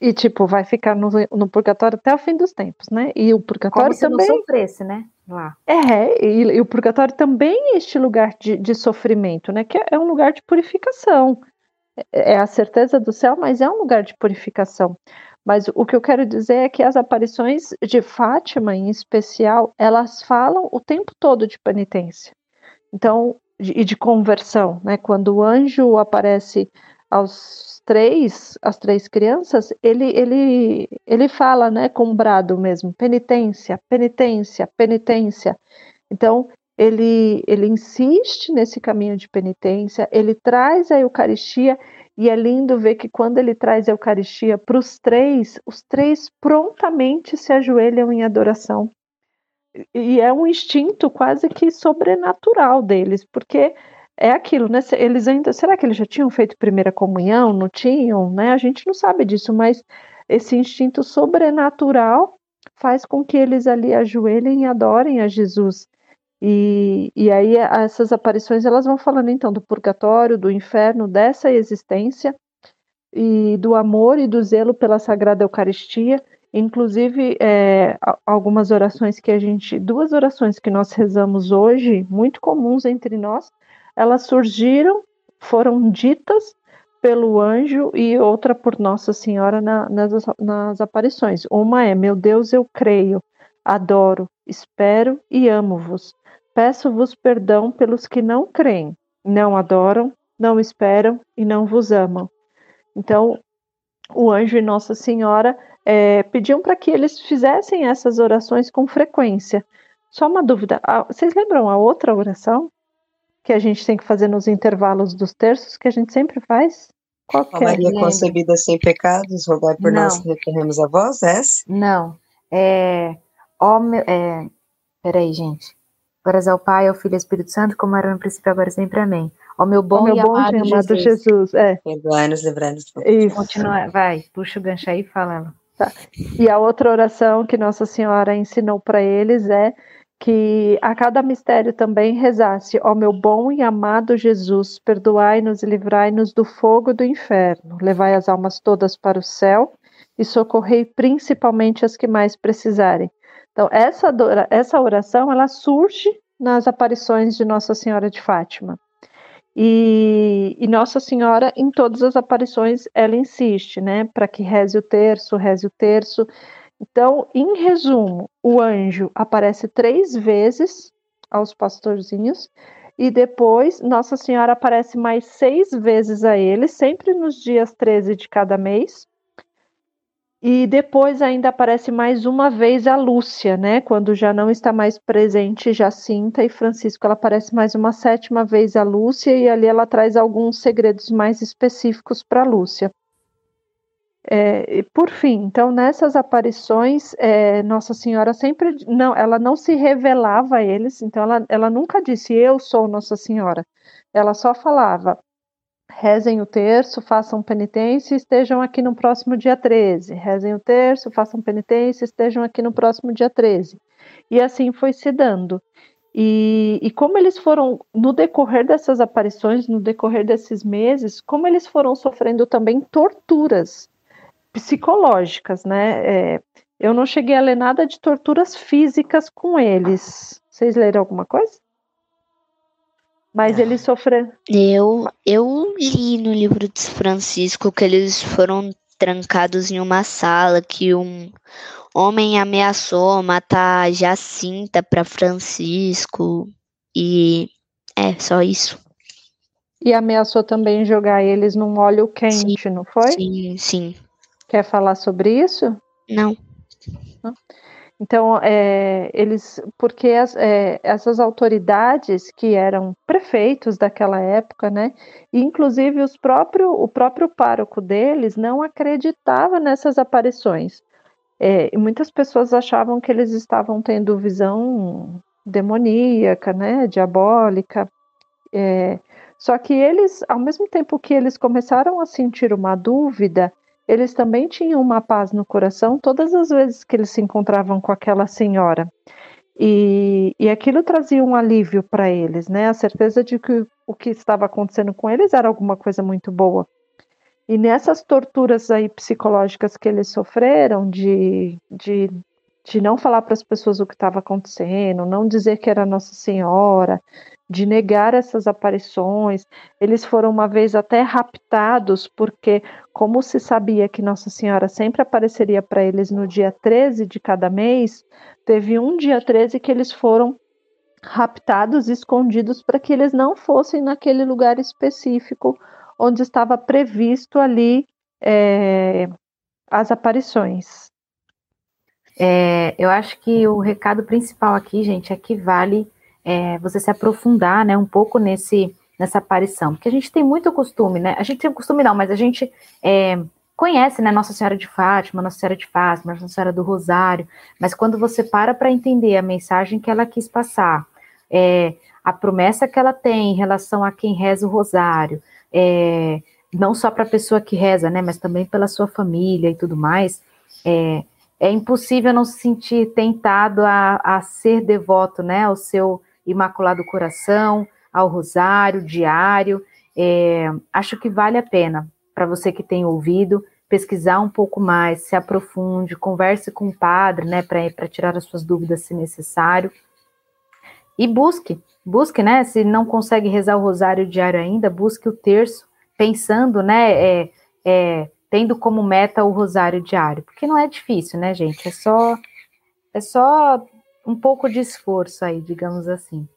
E, 0.01 0.13
tipo, 0.13 0.47
vai 0.47 0.63
ficar 0.63 0.95
no, 0.95 1.09
no 1.31 1.47
purgatório 1.47 1.95
até 1.95 2.11
o 2.11 2.17
fim 2.17 2.35
dos 2.35 2.51
tempos, 2.51 2.89
né? 2.89 3.11
E 3.15 3.35
o 3.35 3.39
purgatório 3.39 3.89
Como 3.89 3.93
se 3.93 4.01
também. 4.01 4.27
não 4.27 4.37
sofresse, 4.37 4.83
né? 4.83 5.05
Lá. 5.29 5.55
É, 5.67 6.25
e, 6.25 6.41
e, 6.41 6.59
o 6.59 6.65
purgatório 6.65 7.13
também 7.13 7.73
é 7.73 7.77
este 7.77 7.99
lugar 7.99 8.33
de, 8.39 8.57
de 8.57 8.73
sofrimento, 8.73 9.51
né? 9.51 9.63
Que 9.63 9.77
é, 9.77 9.85
é 9.91 9.99
um 9.99 10.07
lugar 10.07 10.33
de 10.33 10.41
purificação. 10.41 11.39
É, 12.11 12.37
a 12.37 12.47
certeza 12.47 12.99
do 12.99 13.11
céu, 13.11 13.35
mas 13.37 13.61
é 13.61 13.69
um 13.69 13.79
lugar 13.79 14.03
de 14.03 14.15
purificação. 14.17 14.95
Mas 15.45 15.67
o 15.73 15.85
que 15.85 15.95
eu 15.95 16.01
quero 16.01 16.25
dizer 16.25 16.55
é 16.55 16.69
que 16.69 16.83
as 16.83 16.95
aparições 16.95 17.69
de 17.83 18.01
Fátima, 18.01 18.75
em 18.75 18.89
especial, 18.89 19.73
elas 19.77 20.21
falam 20.21 20.69
o 20.71 20.79
tempo 20.79 21.13
todo 21.19 21.47
de 21.47 21.57
penitência. 21.59 22.31
Então, 22.93 23.35
e 23.59 23.83
de 23.83 23.95
conversão, 23.95 24.81
né? 24.83 24.97
Quando 24.97 25.35
o 25.35 25.43
anjo 25.43 25.97
aparece 25.97 26.69
aos 27.09 27.81
três, 27.85 28.57
as 28.61 28.77
três 28.77 29.07
crianças, 29.07 29.73
ele, 29.83 30.05
ele, 30.17 30.87
ele 31.05 31.27
fala, 31.27 31.69
né, 31.69 31.89
com 31.89 32.05
um 32.05 32.15
brado 32.15 32.57
mesmo, 32.57 32.93
penitência, 32.93 33.79
penitência, 33.89 34.69
penitência. 34.77 35.57
Então, 36.09 36.47
ele, 36.81 37.43
ele 37.47 37.67
insiste 37.67 38.51
nesse 38.51 38.81
caminho 38.81 39.15
de 39.15 39.29
penitência, 39.29 40.09
ele 40.11 40.33
traz 40.33 40.89
a 40.89 40.99
Eucaristia 40.99 41.77
e 42.17 42.27
é 42.27 42.35
lindo 42.35 42.79
ver 42.79 42.95
que 42.95 43.07
quando 43.07 43.37
ele 43.37 43.53
traz 43.53 43.87
a 43.87 43.91
Eucaristia 43.91 44.57
para 44.57 44.79
os 44.79 44.97
três, 44.97 45.59
os 45.63 45.83
três 45.83 46.27
prontamente 46.41 47.37
se 47.37 47.53
ajoelham 47.53 48.11
em 48.11 48.23
adoração. 48.23 48.89
E 49.93 50.19
é 50.19 50.33
um 50.33 50.47
instinto 50.47 51.07
quase 51.11 51.47
que 51.49 51.69
sobrenatural 51.69 52.81
deles, 52.81 53.23
porque 53.31 53.75
é 54.17 54.31
aquilo, 54.31 54.67
né? 54.67 54.79
Eles 54.97 55.27
ainda, 55.27 55.53
será 55.53 55.77
que 55.77 55.85
eles 55.85 55.97
já 55.97 56.05
tinham 56.05 56.31
feito 56.31 56.57
primeira 56.57 56.91
comunhão? 56.91 57.53
Não 57.53 57.69
tinham, 57.69 58.31
né? 58.31 58.53
A 58.53 58.57
gente 58.57 58.87
não 58.87 58.93
sabe 58.95 59.23
disso, 59.23 59.53
mas 59.53 59.83
esse 60.27 60.57
instinto 60.57 61.03
sobrenatural 61.03 62.39
faz 62.73 63.05
com 63.05 63.23
que 63.23 63.37
eles 63.37 63.67
ali 63.67 63.93
ajoelhem 63.93 64.63
e 64.63 64.65
adorem 64.65 65.21
a 65.21 65.27
Jesus. 65.27 65.87
E, 66.41 67.11
e 67.15 67.29
aí 67.29 67.55
essas 67.55 68.11
aparições 68.11 68.65
elas 68.65 68.85
vão 68.85 68.97
falando 68.97 69.29
então 69.29 69.53
do 69.53 69.61
purgatório, 69.61 70.37
do 70.37 70.49
inferno, 70.49 71.07
dessa 71.07 71.51
existência 71.51 72.35
e 73.13 73.57
do 73.57 73.75
amor 73.75 74.17
e 74.17 74.27
do 74.27 74.41
zelo 74.41 74.73
pela 74.73 74.97
Sagrada 74.97 75.43
Eucaristia. 75.43 76.21
Inclusive, 76.53 77.37
é, 77.39 77.97
algumas 78.25 78.71
orações 78.71 79.19
que 79.19 79.31
a 79.31 79.39
gente, 79.39 79.79
duas 79.79 80.11
orações 80.11 80.59
que 80.59 80.69
nós 80.69 80.91
rezamos 80.91 81.51
hoje, 81.51 82.05
muito 82.09 82.41
comuns 82.41 82.83
entre 82.83 83.15
nós, 83.17 83.49
elas 83.95 84.23
surgiram, 84.23 85.03
foram 85.39 85.89
ditas 85.89 86.55
pelo 87.01 87.39
anjo 87.39 87.91
e 87.93 88.17
outra 88.17 88.53
por 88.53 88.77
Nossa 88.79 89.13
Senhora 89.13 89.61
na, 89.61 89.87
nas, 89.89 90.11
nas 90.39 90.81
aparições. 90.81 91.45
Uma 91.49 91.85
é: 91.85 91.95
Meu 91.95 92.15
Deus, 92.15 92.51
eu 92.51 92.67
creio, 92.73 93.23
adoro, 93.63 94.27
espero 94.45 95.19
e 95.29 95.47
amo-vos. 95.47 96.13
Peço-vos 96.53 97.15
perdão 97.15 97.71
pelos 97.71 98.07
que 98.07 98.21
não 98.21 98.45
creem, 98.45 98.95
não 99.23 99.55
adoram, 99.55 100.11
não 100.37 100.59
esperam 100.59 101.19
e 101.35 101.45
não 101.45 101.65
vos 101.65 101.91
amam. 101.91 102.29
Então, 102.95 103.39
o 104.13 104.31
anjo 104.31 104.57
e 104.57 104.61
Nossa 104.61 104.93
Senhora 104.93 105.57
é, 105.85 106.23
pediam 106.23 106.61
para 106.61 106.75
que 106.75 106.91
eles 106.91 107.19
fizessem 107.19 107.87
essas 107.87 108.19
orações 108.19 108.69
com 108.69 108.85
frequência. 108.85 109.65
Só 110.09 110.27
uma 110.27 110.43
dúvida: 110.43 110.81
vocês 111.07 111.33
lembram 111.33 111.69
a 111.69 111.77
outra 111.77 112.13
oração? 112.13 112.69
que 113.43 113.53
a 113.53 113.59
gente 113.59 113.85
tem 113.85 113.97
que 113.97 114.03
fazer 114.03 114.27
nos 114.27 114.47
intervalos 114.47 115.13
dos 115.13 115.33
terços, 115.33 115.77
que 115.77 115.87
a 115.87 115.91
gente 115.91 116.13
sempre 116.13 116.39
faz? 116.41 116.89
Qual 117.27 117.45
que 117.45 117.57
é? 117.57 117.67
Maria 117.67 117.91
concebida 117.91 118.55
sem 118.57 118.77
pecados, 118.77 119.47
rogai 119.47 119.75
por 119.77 119.91
Não. 119.91 120.03
nós 120.03 120.19
que 120.19 120.29
recorremos 120.29 120.79
a 120.79 120.87
vós, 120.87 121.23
é 121.23 121.39
essa? 121.39 121.63
Não, 121.67 122.17
é, 122.51 123.17
ó, 123.59 123.79
meu, 123.79 124.03
é, 124.05 124.47
peraí, 125.01 125.33
gente. 125.33 125.75
Glórias 126.23 126.47
ao 126.47 126.59
Pai, 126.59 126.87
ao 126.87 126.95
Filho 126.95 127.13
e 127.13 127.15
ao 127.15 127.17
Espírito 127.17 127.51
Santo, 127.51 127.75
como 127.75 127.95
era 127.95 128.11
no 128.11 128.19
princípio, 128.19 128.51
agora 128.51 128.69
sempre, 128.69 128.99
amém. 128.99 129.31
Ó 129.57 129.65
meu 129.65 129.81
bom, 129.81 130.03
meu 130.03 130.15
e 130.15 130.21
bom 130.21 130.35
amado, 130.35 130.55
amado 130.55 130.95
Jesus. 130.95 131.03
Jesus. 131.03 131.53
É. 131.53 131.75
Perdoai-nos, 131.83 132.43
livrai-nos. 132.43 132.85
Isso. 133.05 133.35
Continua, 133.35 133.87
vai, 133.87 134.23
puxa 134.33 134.59
o 134.59 134.63
gancho 134.63 134.89
aí 134.89 135.01
e 135.01 135.03
fala 135.03 135.33
ela. 135.35 135.53
Tá. 135.77 135.91
E 136.37 136.49
a 136.49 136.59
outra 136.59 136.91
oração 136.91 137.45
que 137.45 137.57
Nossa 137.57 137.85
Senhora 137.85 138.35
ensinou 138.35 138.79
para 138.79 139.01
eles 139.01 139.49
é 139.49 139.73
que 140.21 140.77
a 140.83 140.93
cada 140.93 141.23
mistério 141.23 141.73
também 141.73 142.13
rezasse, 142.13 142.79
ó 142.83 142.93
meu 142.93 143.11
bom 143.11 143.51
e 143.51 143.63
amado 143.63 144.15
Jesus, 144.15 144.77
perdoai-nos 144.77 145.63
e 145.63 145.65
livrai-nos 145.65 146.31
do 146.31 146.45
fogo 146.45 146.93
do 146.93 147.03
inferno, 147.03 147.79
levai 147.81 148.13
as 148.13 148.29
almas 148.29 148.59
todas 148.59 148.95
para 148.95 149.17
o 149.17 149.23
céu 149.23 149.73
e 150.19 150.23
socorrei 150.23 150.85
principalmente 150.85 151.83
as 151.83 151.97
que 151.97 152.07
mais 152.07 152.35
precisarem. 152.35 153.09
Então, 153.51 153.67
essa, 153.71 154.13
essa 154.49 154.79
oração, 154.79 155.31
ela 155.31 155.47
surge 155.47 156.09
nas 156.39 156.67
aparições 156.67 157.35
de 157.37 157.45
Nossa 157.45 157.75
Senhora 157.75 158.09
de 158.09 158.21
Fátima. 158.21 158.79
E, 159.55 160.55
e, 160.59 160.67
Nossa 160.67 160.99
Senhora, 160.99 161.51
em 161.57 161.69
todas 161.69 162.01
as 162.01 162.15
aparições, 162.15 162.85
ela 162.93 163.15
insiste, 163.15 163.81
né, 163.81 164.05
para 164.13 164.27
que 164.27 164.41
reze 164.41 164.77
o 164.77 164.81
terço, 164.81 165.35
reze 165.35 165.67
o 165.67 165.71
terço, 165.77 166.25
então, 166.81 167.27
em 167.35 167.61
resumo, 167.61 168.27
o 168.41 168.59
anjo 168.59 169.11
aparece 169.13 169.67
três 169.67 170.15
vezes 170.15 170.91
aos 171.29 171.53
pastorzinhos 171.53 172.49
e 172.97 173.11
depois 173.11 173.79
Nossa 173.81 174.17
Senhora 174.17 174.53
aparece 174.53 174.97
mais 174.97 175.25
seis 175.25 175.69
vezes 175.69 176.23
a 176.23 176.35
eles, 176.35 176.71
sempre 176.71 177.13
nos 177.13 177.35
dias 177.35 177.71
13 177.75 178.15
de 178.15 178.27
cada 178.27 178.57
mês. 178.57 179.07
E 180.43 180.65
depois 180.65 181.21
ainda 181.21 181.49
aparece 181.49 181.91
mais 181.91 182.25
uma 182.25 182.49
vez 182.49 182.87
a 182.87 182.95
Lúcia, 182.95 183.55
né? 183.55 183.79
Quando 183.79 184.15
já 184.15 184.33
não 184.33 184.49
está 184.49 184.73
mais 184.73 184.97
presente 184.97 185.71
Jacinta 185.71 186.43
e 186.43 186.49
Francisco, 186.49 187.05
ela 187.05 187.13
aparece 187.13 187.53
mais 187.53 187.75
uma 187.75 187.91
sétima 187.91 188.43
vez 188.43 188.75
a 188.75 188.81
Lúcia 188.81 189.37
e 189.37 189.47
ali 189.47 189.67
ela 189.67 189.85
traz 189.85 190.17
alguns 190.17 190.59
segredos 190.59 191.11
mais 191.11 191.43
específicos 191.43 192.23
para 192.23 192.43
Lúcia. 192.43 192.89
É, 194.27 194.83
por 194.93 195.09
fim, 195.11 195.43
então 195.45 195.71
nessas 195.71 196.15
aparições, 196.15 197.13
é, 197.19 197.61
Nossa 197.63 197.93
Senhora 197.93 198.33
sempre 198.33 198.75
não, 198.87 199.15
ela 199.15 199.37
não 199.37 199.55
se 199.55 199.75
revelava 199.75 200.57
a 200.57 200.63
eles, 200.63 201.01
então 201.01 201.23
ela, 201.23 201.45
ela 201.49 201.69
nunca 201.69 202.01
disse 202.01 202.33
eu 202.33 202.57
sou 202.59 202.87
Nossa 202.87 203.15
Senhora. 203.15 203.63
Ela 204.11 204.33
só 204.33 204.55
falava 204.55 205.19
rezem 205.97 206.41
o 206.41 206.45
terço, 206.45 207.01
façam 207.01 207.41
penitência 207.43 208.15
e 208.15 208.17
estejam 208.17 208.61
aqui 208.61 208.81
no 208.81 208.95
próximo 208.95 209.37
dia 209.37 209.55
13. 209.55 210.13
Rezem 210.13 210.53
o 210.53 210.59
terço, 210.59 211.11
façam 211.11 211.41
penitência 211.41 212.03
e 212.03 212.07
estejam 212.07 212.43
aqui 212.43 212.61
no 212.61 212.71
próximo 212.71 213.13
dia 213.13 213.29
13. 213.29 213.77
E 214.29 214.41
assim 214.41 214.71
foi 214.71 214.93
se 214.93 215.11
dando. 215.11 215.61
E, 216.13 216.79
e, 216.81 216.91
como 216.91 217.17
eles 217.17 217.37
foram, 217.37 217.79
no 217.93 218.11
decorrer 218.11 218.65
dessas 218.65 218.99
aparições, 218.99 219.67
no 219.67 219.79
decorrer 219.79 220.25
desses 220.25 220.61
meses, 220.63 221.21
como 221.21 221.47
eles 221.47 221.65
foram 221.65 221.95
sofrendo 221.95 222.45
também 222.45 222.81
torturas 222.81 223.89
psicológicas, 224.51 225.63
né? 225.63 226.33
É, 226.35 226.41
eu 226.77 226.93
não 226.93 227.05
cheguei 227.05 227.35
a 227.35 227.41
ler 227.41 227.55
nada 227.55 227.85
de 227.87 227.99
torturas 227.99 228.55
físicas 228.55 229.29
com 229.29 229.57
eles. 229.57 230.41
Vocês 230.49 230.75
leram 230.75 230.99
alguma 230.99 231.25
coisa? 231.25 231.60
Mas 233.33 233.57
eles 233.57 233.81
sofreram. 233.81 234.31
Eu, 234.49 235.07
eu 235.25 235.73
li 235.77 236.17
no 236.17 236.33
livro 236.33 236.67
de 236.67 236.81
Francisco 236.81 237.71
que 237.71 237.83
eles 237.83 238.21
foram 238.21 238.71
trancados 238.97 239.71
em 239.71 239.79
uma 239.79 240.03
sala, 240.03 240.61
que 240.61 240.93
um 240.93 241.31
homem 241.95 242.39
ameaçou 242.39 243.23
matar 243.23 243.91
Jacinta 243.91 244.83
para 244.83 245.05
Francisco. 245.05 246.47
E 246.95 247.49
é 247.95 248.13
só 248.19 248.41
isso. 248.41 248.77
E 249.83 249.93
ameaçou 249.93 250.43
também 250.43 250.85
jogar 250.85 251.23
eles 251.23 251.55
num 251.55 251.79
óleo 251.79 252.07
quente, 252.07 252.61
sim, 252.61 252.69
não 252.69 252.83
foi? 252.83 253.11
Sim, 253.13 253.57
sim. 253.57 253.95
Quer 254.47 254.63
falar 254.63 254.95
sobre 254.95 255.41
isso? 255.41 255.75
Não. 256.09 256.37
Então, 258.01 258.39
é, 258.41 259.11
eles, 259.13 259.61
porque 259.77 260.07
as, 260.09 260.35
é, 260.35 260.79
essas 260.81 261.19
autoridades 261.19 262.31
que 262.35 262.55
eram 262.55 262.95
prefeitos 263.05 263.77
daquela 263.77 264.19
época, 264.19 264.71
né, 264.71 264.91
inclusive 265.31 266.01
os 266.01 266.17
próprio, 266.17 266.71
o 266.71 266.87
próprio 266.87 267.29
pároco 267.29 267.79
deles 267.79 268.35
não 268.35 268.63
acreditava 268.63 269.59
nessas 269.59 269.99
aparições. 269.99 270.81
É, 271.39 271.69
e 271.71 271.77
muitas 271.77 272.09
pessoas 272.09 272.55
achavam 272.55 272.99
que 272.99 273.11
eles 273.11 273.33
estavam 273.33 273.83
tendo 273.83 274.17
visão 274.17 275.21
demoníaca, 275.45 276.53
né, 276.53 276.87
diabólica. 276.87 277.87
É, 278.51 278.99
só 279.37 279.55
que 279.59 279.75
eles, 279.75 280.23
ao 280.27 280.39
mesmo 280.39 280.67
tempo 280.67 280.97
que 280.97 281.13
eles 281.13 281.37
começaram 281.37 281.99
a 281.99 282.07
sentir 282.07 282.51
uma 282.51 282.75
dúvida, 282.75 283.53
eles 283.91 284.13
também 284.13 284.47
tinham 284.47 284.79
uma 284.79 285.01
paz 285.01 285.33
no 285.33 285.43
coração 285.43 285.99
todas 285.99 286.33
as 286.33 286.47
vezes 286.47 286.81
que 286.81 286.95
eles 286.95 287.09
se 287.09 287.19
encontravam 287.19 287.81
com 287.81 287.91
aquela 287.91 288.25
senhora. 288.25 288.87
E, 289.59 290.33
e 290.39 290.49
aquilo 290.49 290.81
trazia 290.81 291.21
um 291.21 291.35
alívio 291.35 291.83
para 291.83 292.09
eles, 292.09 292.47
né? 292.47 292.69
A 292.69 292.73
certeza 292.73 293.21
de 293.21 293.37
que 293.37 293.65
o 293.85 293.93
que 293.93 294.09
estava 294.11 294.45
acontecendo 294.45 294.93
com 294.93 295.09
eles 295.09 295.33
era 295.33 295.45
alguma 295.45 295.75
coisa 295.75 296.01
muito 296.01 296.31
boa. 296.31 296.65
E 297.49 297.57
nessas 297.57 298.01
torturas 298.01 298.71
aí 298.71 298.87
psicológicas 298.87 299.75
que 299.75 299.89
eles 299.89 300.07
sofreram, 300.07 300.89
de, 300.89 301.57
de, 301.69 302.09
de 302.63 302.79
não 302.79 302.97
falar 302.97 303.21
para 303.23 303.33
as 303.33 303.43
pessoas 303.43 303.81
o 303.81 303.85
que 303.85 303.93
estava 303.93 304.19
acontecendo, 304.19 305.05
não 305.05 305.27
dizer 305.27 305.57
que 305.57 305.69
era 305.69 305.85
Nossa 305.85 306.15
Senhora, 306.15 307.01
de 307.51 307.65
negar 307.65 308.13
essas 308.13 308.47
aparições. 308.47 309.45
Eles 309.79 310.05
foram 310.05 310.29
uma 310.29 310.47
vez 310.47 310.73
até 310.73 311.01
raptados, 311.01 312.07
porque, 312.07 312.63
como 312.93 313.21
se 313.21 313.41
sabia 313.41 313.89
que 313.89 314.01
Nossa 314.01 314.29
Senhora 314.29 314.69
sempre 314.69 315.01
apareceria 315.01 315.61
para 315.61 315.83
eles 315.83 316.09
no 316.09 316.25
dia 316.25 316.55
13 316.61 317.05
de 317.05 317.19
cada 317.19 317.49
mês, 317.49 318.05
teve 318.45 318.79
um 318.79 318.95
dia 318.95 319.19
13 319.19 319.59
que 319.59 319.69
eles 319.69 319.91
foram 319.91 320.39
raptados, 321.03 321.89
escondidos, 321.89 322.63
para 322.63 322.79
que 322.79 322.93
eles 322.93 323.11
não 323.11 323.35
fossem 323.35 323.81
naquele 323.81 324.23
lugar 324.23 324.57
específico 324.57 325.59
onde 325.99 326.21
estava 326.21 326.57
previsto 326.57 327.37
ali 327.37 327.85
é, 328.21 329.09
as 329.69 329.91
aparições. 329.91 330.89
É, 332.17 332.75
eu 332.77 332.89
acho 332.89 333.19
que 333.19 333.45
o 333.47 333.59
recado 333.59 334.03
principal 334.03 334.55
aqui, 334.55 334.83
gente, 334.83 335.11
é 335.11 335.17
que 335.17 335.35
vale 335.35 335.91
é, 336.23 336.57
você 336.59 336.79
se 336.79 336.89
aprofundar, 336.89 337.65
né, 337.65 337.77
um 337.77 337.85
pouco 337.85 338.19
nesse 338.19 338.75
nessa 338.99 339.17
aparição, 339.17 339.73
porque 339.73 339.89
a 339.89 339.91
gente 339.91 340.11
tem 340.11 340.23
muito 340.23 340.51
costume, 340.51 340.99
né? 340.99 341.15
A 341.17 341.23
gente 341.23 341.39
tem 341.39 341.51
costume 341.51 341.83
não, 341.83 341.95
mas 341.95 342.11
a 342.11 342.15
gente 342.15 342.51
é, 342.83 343.19
conhece, 343.55 343.99
né, 343.99 344.11
Nossa 344.11 344.31
Senhora 344.31 344.55
de 344.55 344.67
Fátima, 344.67 345.23
Nossa 345.23 345.39
Senhora 345.39 345.55
de 345.55 345.65
Fátima, 345.65 346.13
Nossa 346.13 346.27
Senhora 346.27 346.53
do 346.53 346.61
Rosário, 346.61 347.27
mas 347.59 347.73
quando 347.73 347.97
você 347.97 348.23
para 348.23 348.53
para 348.53 348.71
entender 348.71 349.17
a 349.17 349.21
mensagem 349.23 349.79
que 349.79 349.89
ela 349.89 350.05
quis 350.05 350.27
passar, 350.27 350.85
é, 351.31 351.73
a 352.03 352.13
promessa 352.13 352.67
que 352.67 352.77
ela 352.77 352.93
tem 352.93 353.31
em 353.31 353.35
relação 353.35 353.83
a 353.83 353.91
quem 353.91 354.13
reza 354.13 354.45
o 354.45 354.49
Rosário, 354.51 355.21
é, 355.51 356.21
não 356.53 356.75
só 356.75 356.91
para 356.91 357.03
a 357.03 357.09
pessoa 357.09 357.41
que 357.41 357.55
reza, 357.55 357.89
né, 357.89 358.01
mas 358.01 358.17
também 358.17 358.45
pela 358.45 358.67
sua 358.67 358.87
família 358.87 359.49
e 359.49 359.55
tudo 359.55 359.75
mais, 359.75 360.21
é, 360.63 361.03
é 361.39 361.49
impossível 361.49 362.13
não 362.13 362.23
se 362.23 362.39
sentir 362.39 362.93
tentado 362.93 363.61
a, 363.61 363.99
a 364.03 364.21
ser 364.21 364.61
devoto, 364.61 365.23
né, 365.23 365.45
ao 365.45 365.55
seu 365.55 366.01
Imaculado 366.25 366.85
Coração, 366.85 367.67
ao 367.91 368.07
Rosário 368.07 368.83
Diário. 368.83 369.63
É, 369.95 370.49
acho 370.71 370.97
que 370.97 371.09
vale 371.09 371.37
a 371.37 371.43
pena 371.43 371.87
para 372.13 372.25
você 372.25 372.51
que 372.51 372.63
tem 372.63 372.85
ouvido 372.85 373.43
pesquisar 373.67 374.19
um 374.19 374.27
pouco 374.27 374.59
mais, 374.59 375.03
se 375.03 375.15
aprofunde, 375.15 375.95
converse 375.95 376.51
com 376.51 376.67
o 376.67 376.75
padre, 376.75 377.25
né, 377.25 377.41
para 377.41 377.87
tirar 377.87 378.17
as 378.17 378.25
suas 378.25 378.43
dúvidas 378.43 378.81
se 378.81 378.93
necessário. 378.93 379.71
E 380.99 381.07
busque, 381.07 381.57
busque, 381.85 382.21
né? 382.21 382.43
Se 382.43 382.65
não 382.65 382.85
consegue 382.85 383.29
rezar 383.29 383.55
o 383.55 383.61
rosário 383.61 384.05
diário 384.05 384.39
ainda, 384.39 384.69
busque 384.69 385.07
o 385.07 385.15
terço, 385.15 385.65
pensando, 385.97 386.61
né? 386.61 386.91
É, 386.91 387.29
é, 387.63 388.11
tendo 388.29 388.57
como 388.57 388.83
meta 388.83 389.23
o 389.23 389.31
rosário 389.31 389.81
diário, 389.81 390.21
porque 390.23 390.45
não 390.45 390.57
é 390.57 390.67
difícil, 390.67 391.19
né, 391.19 391.33
gente? 391.33 391.67
É 391.67 391.71
só 391.71 392.17
é 392.93 392.99
só 392.99 393.65
um 394.05 394.15
pouco 394.15 394.49
de 394.49 394.59
esforço 394.59 395.23
aí, 395.23 395.41
digamos 395.41 395.87
assim. 395.87 396.27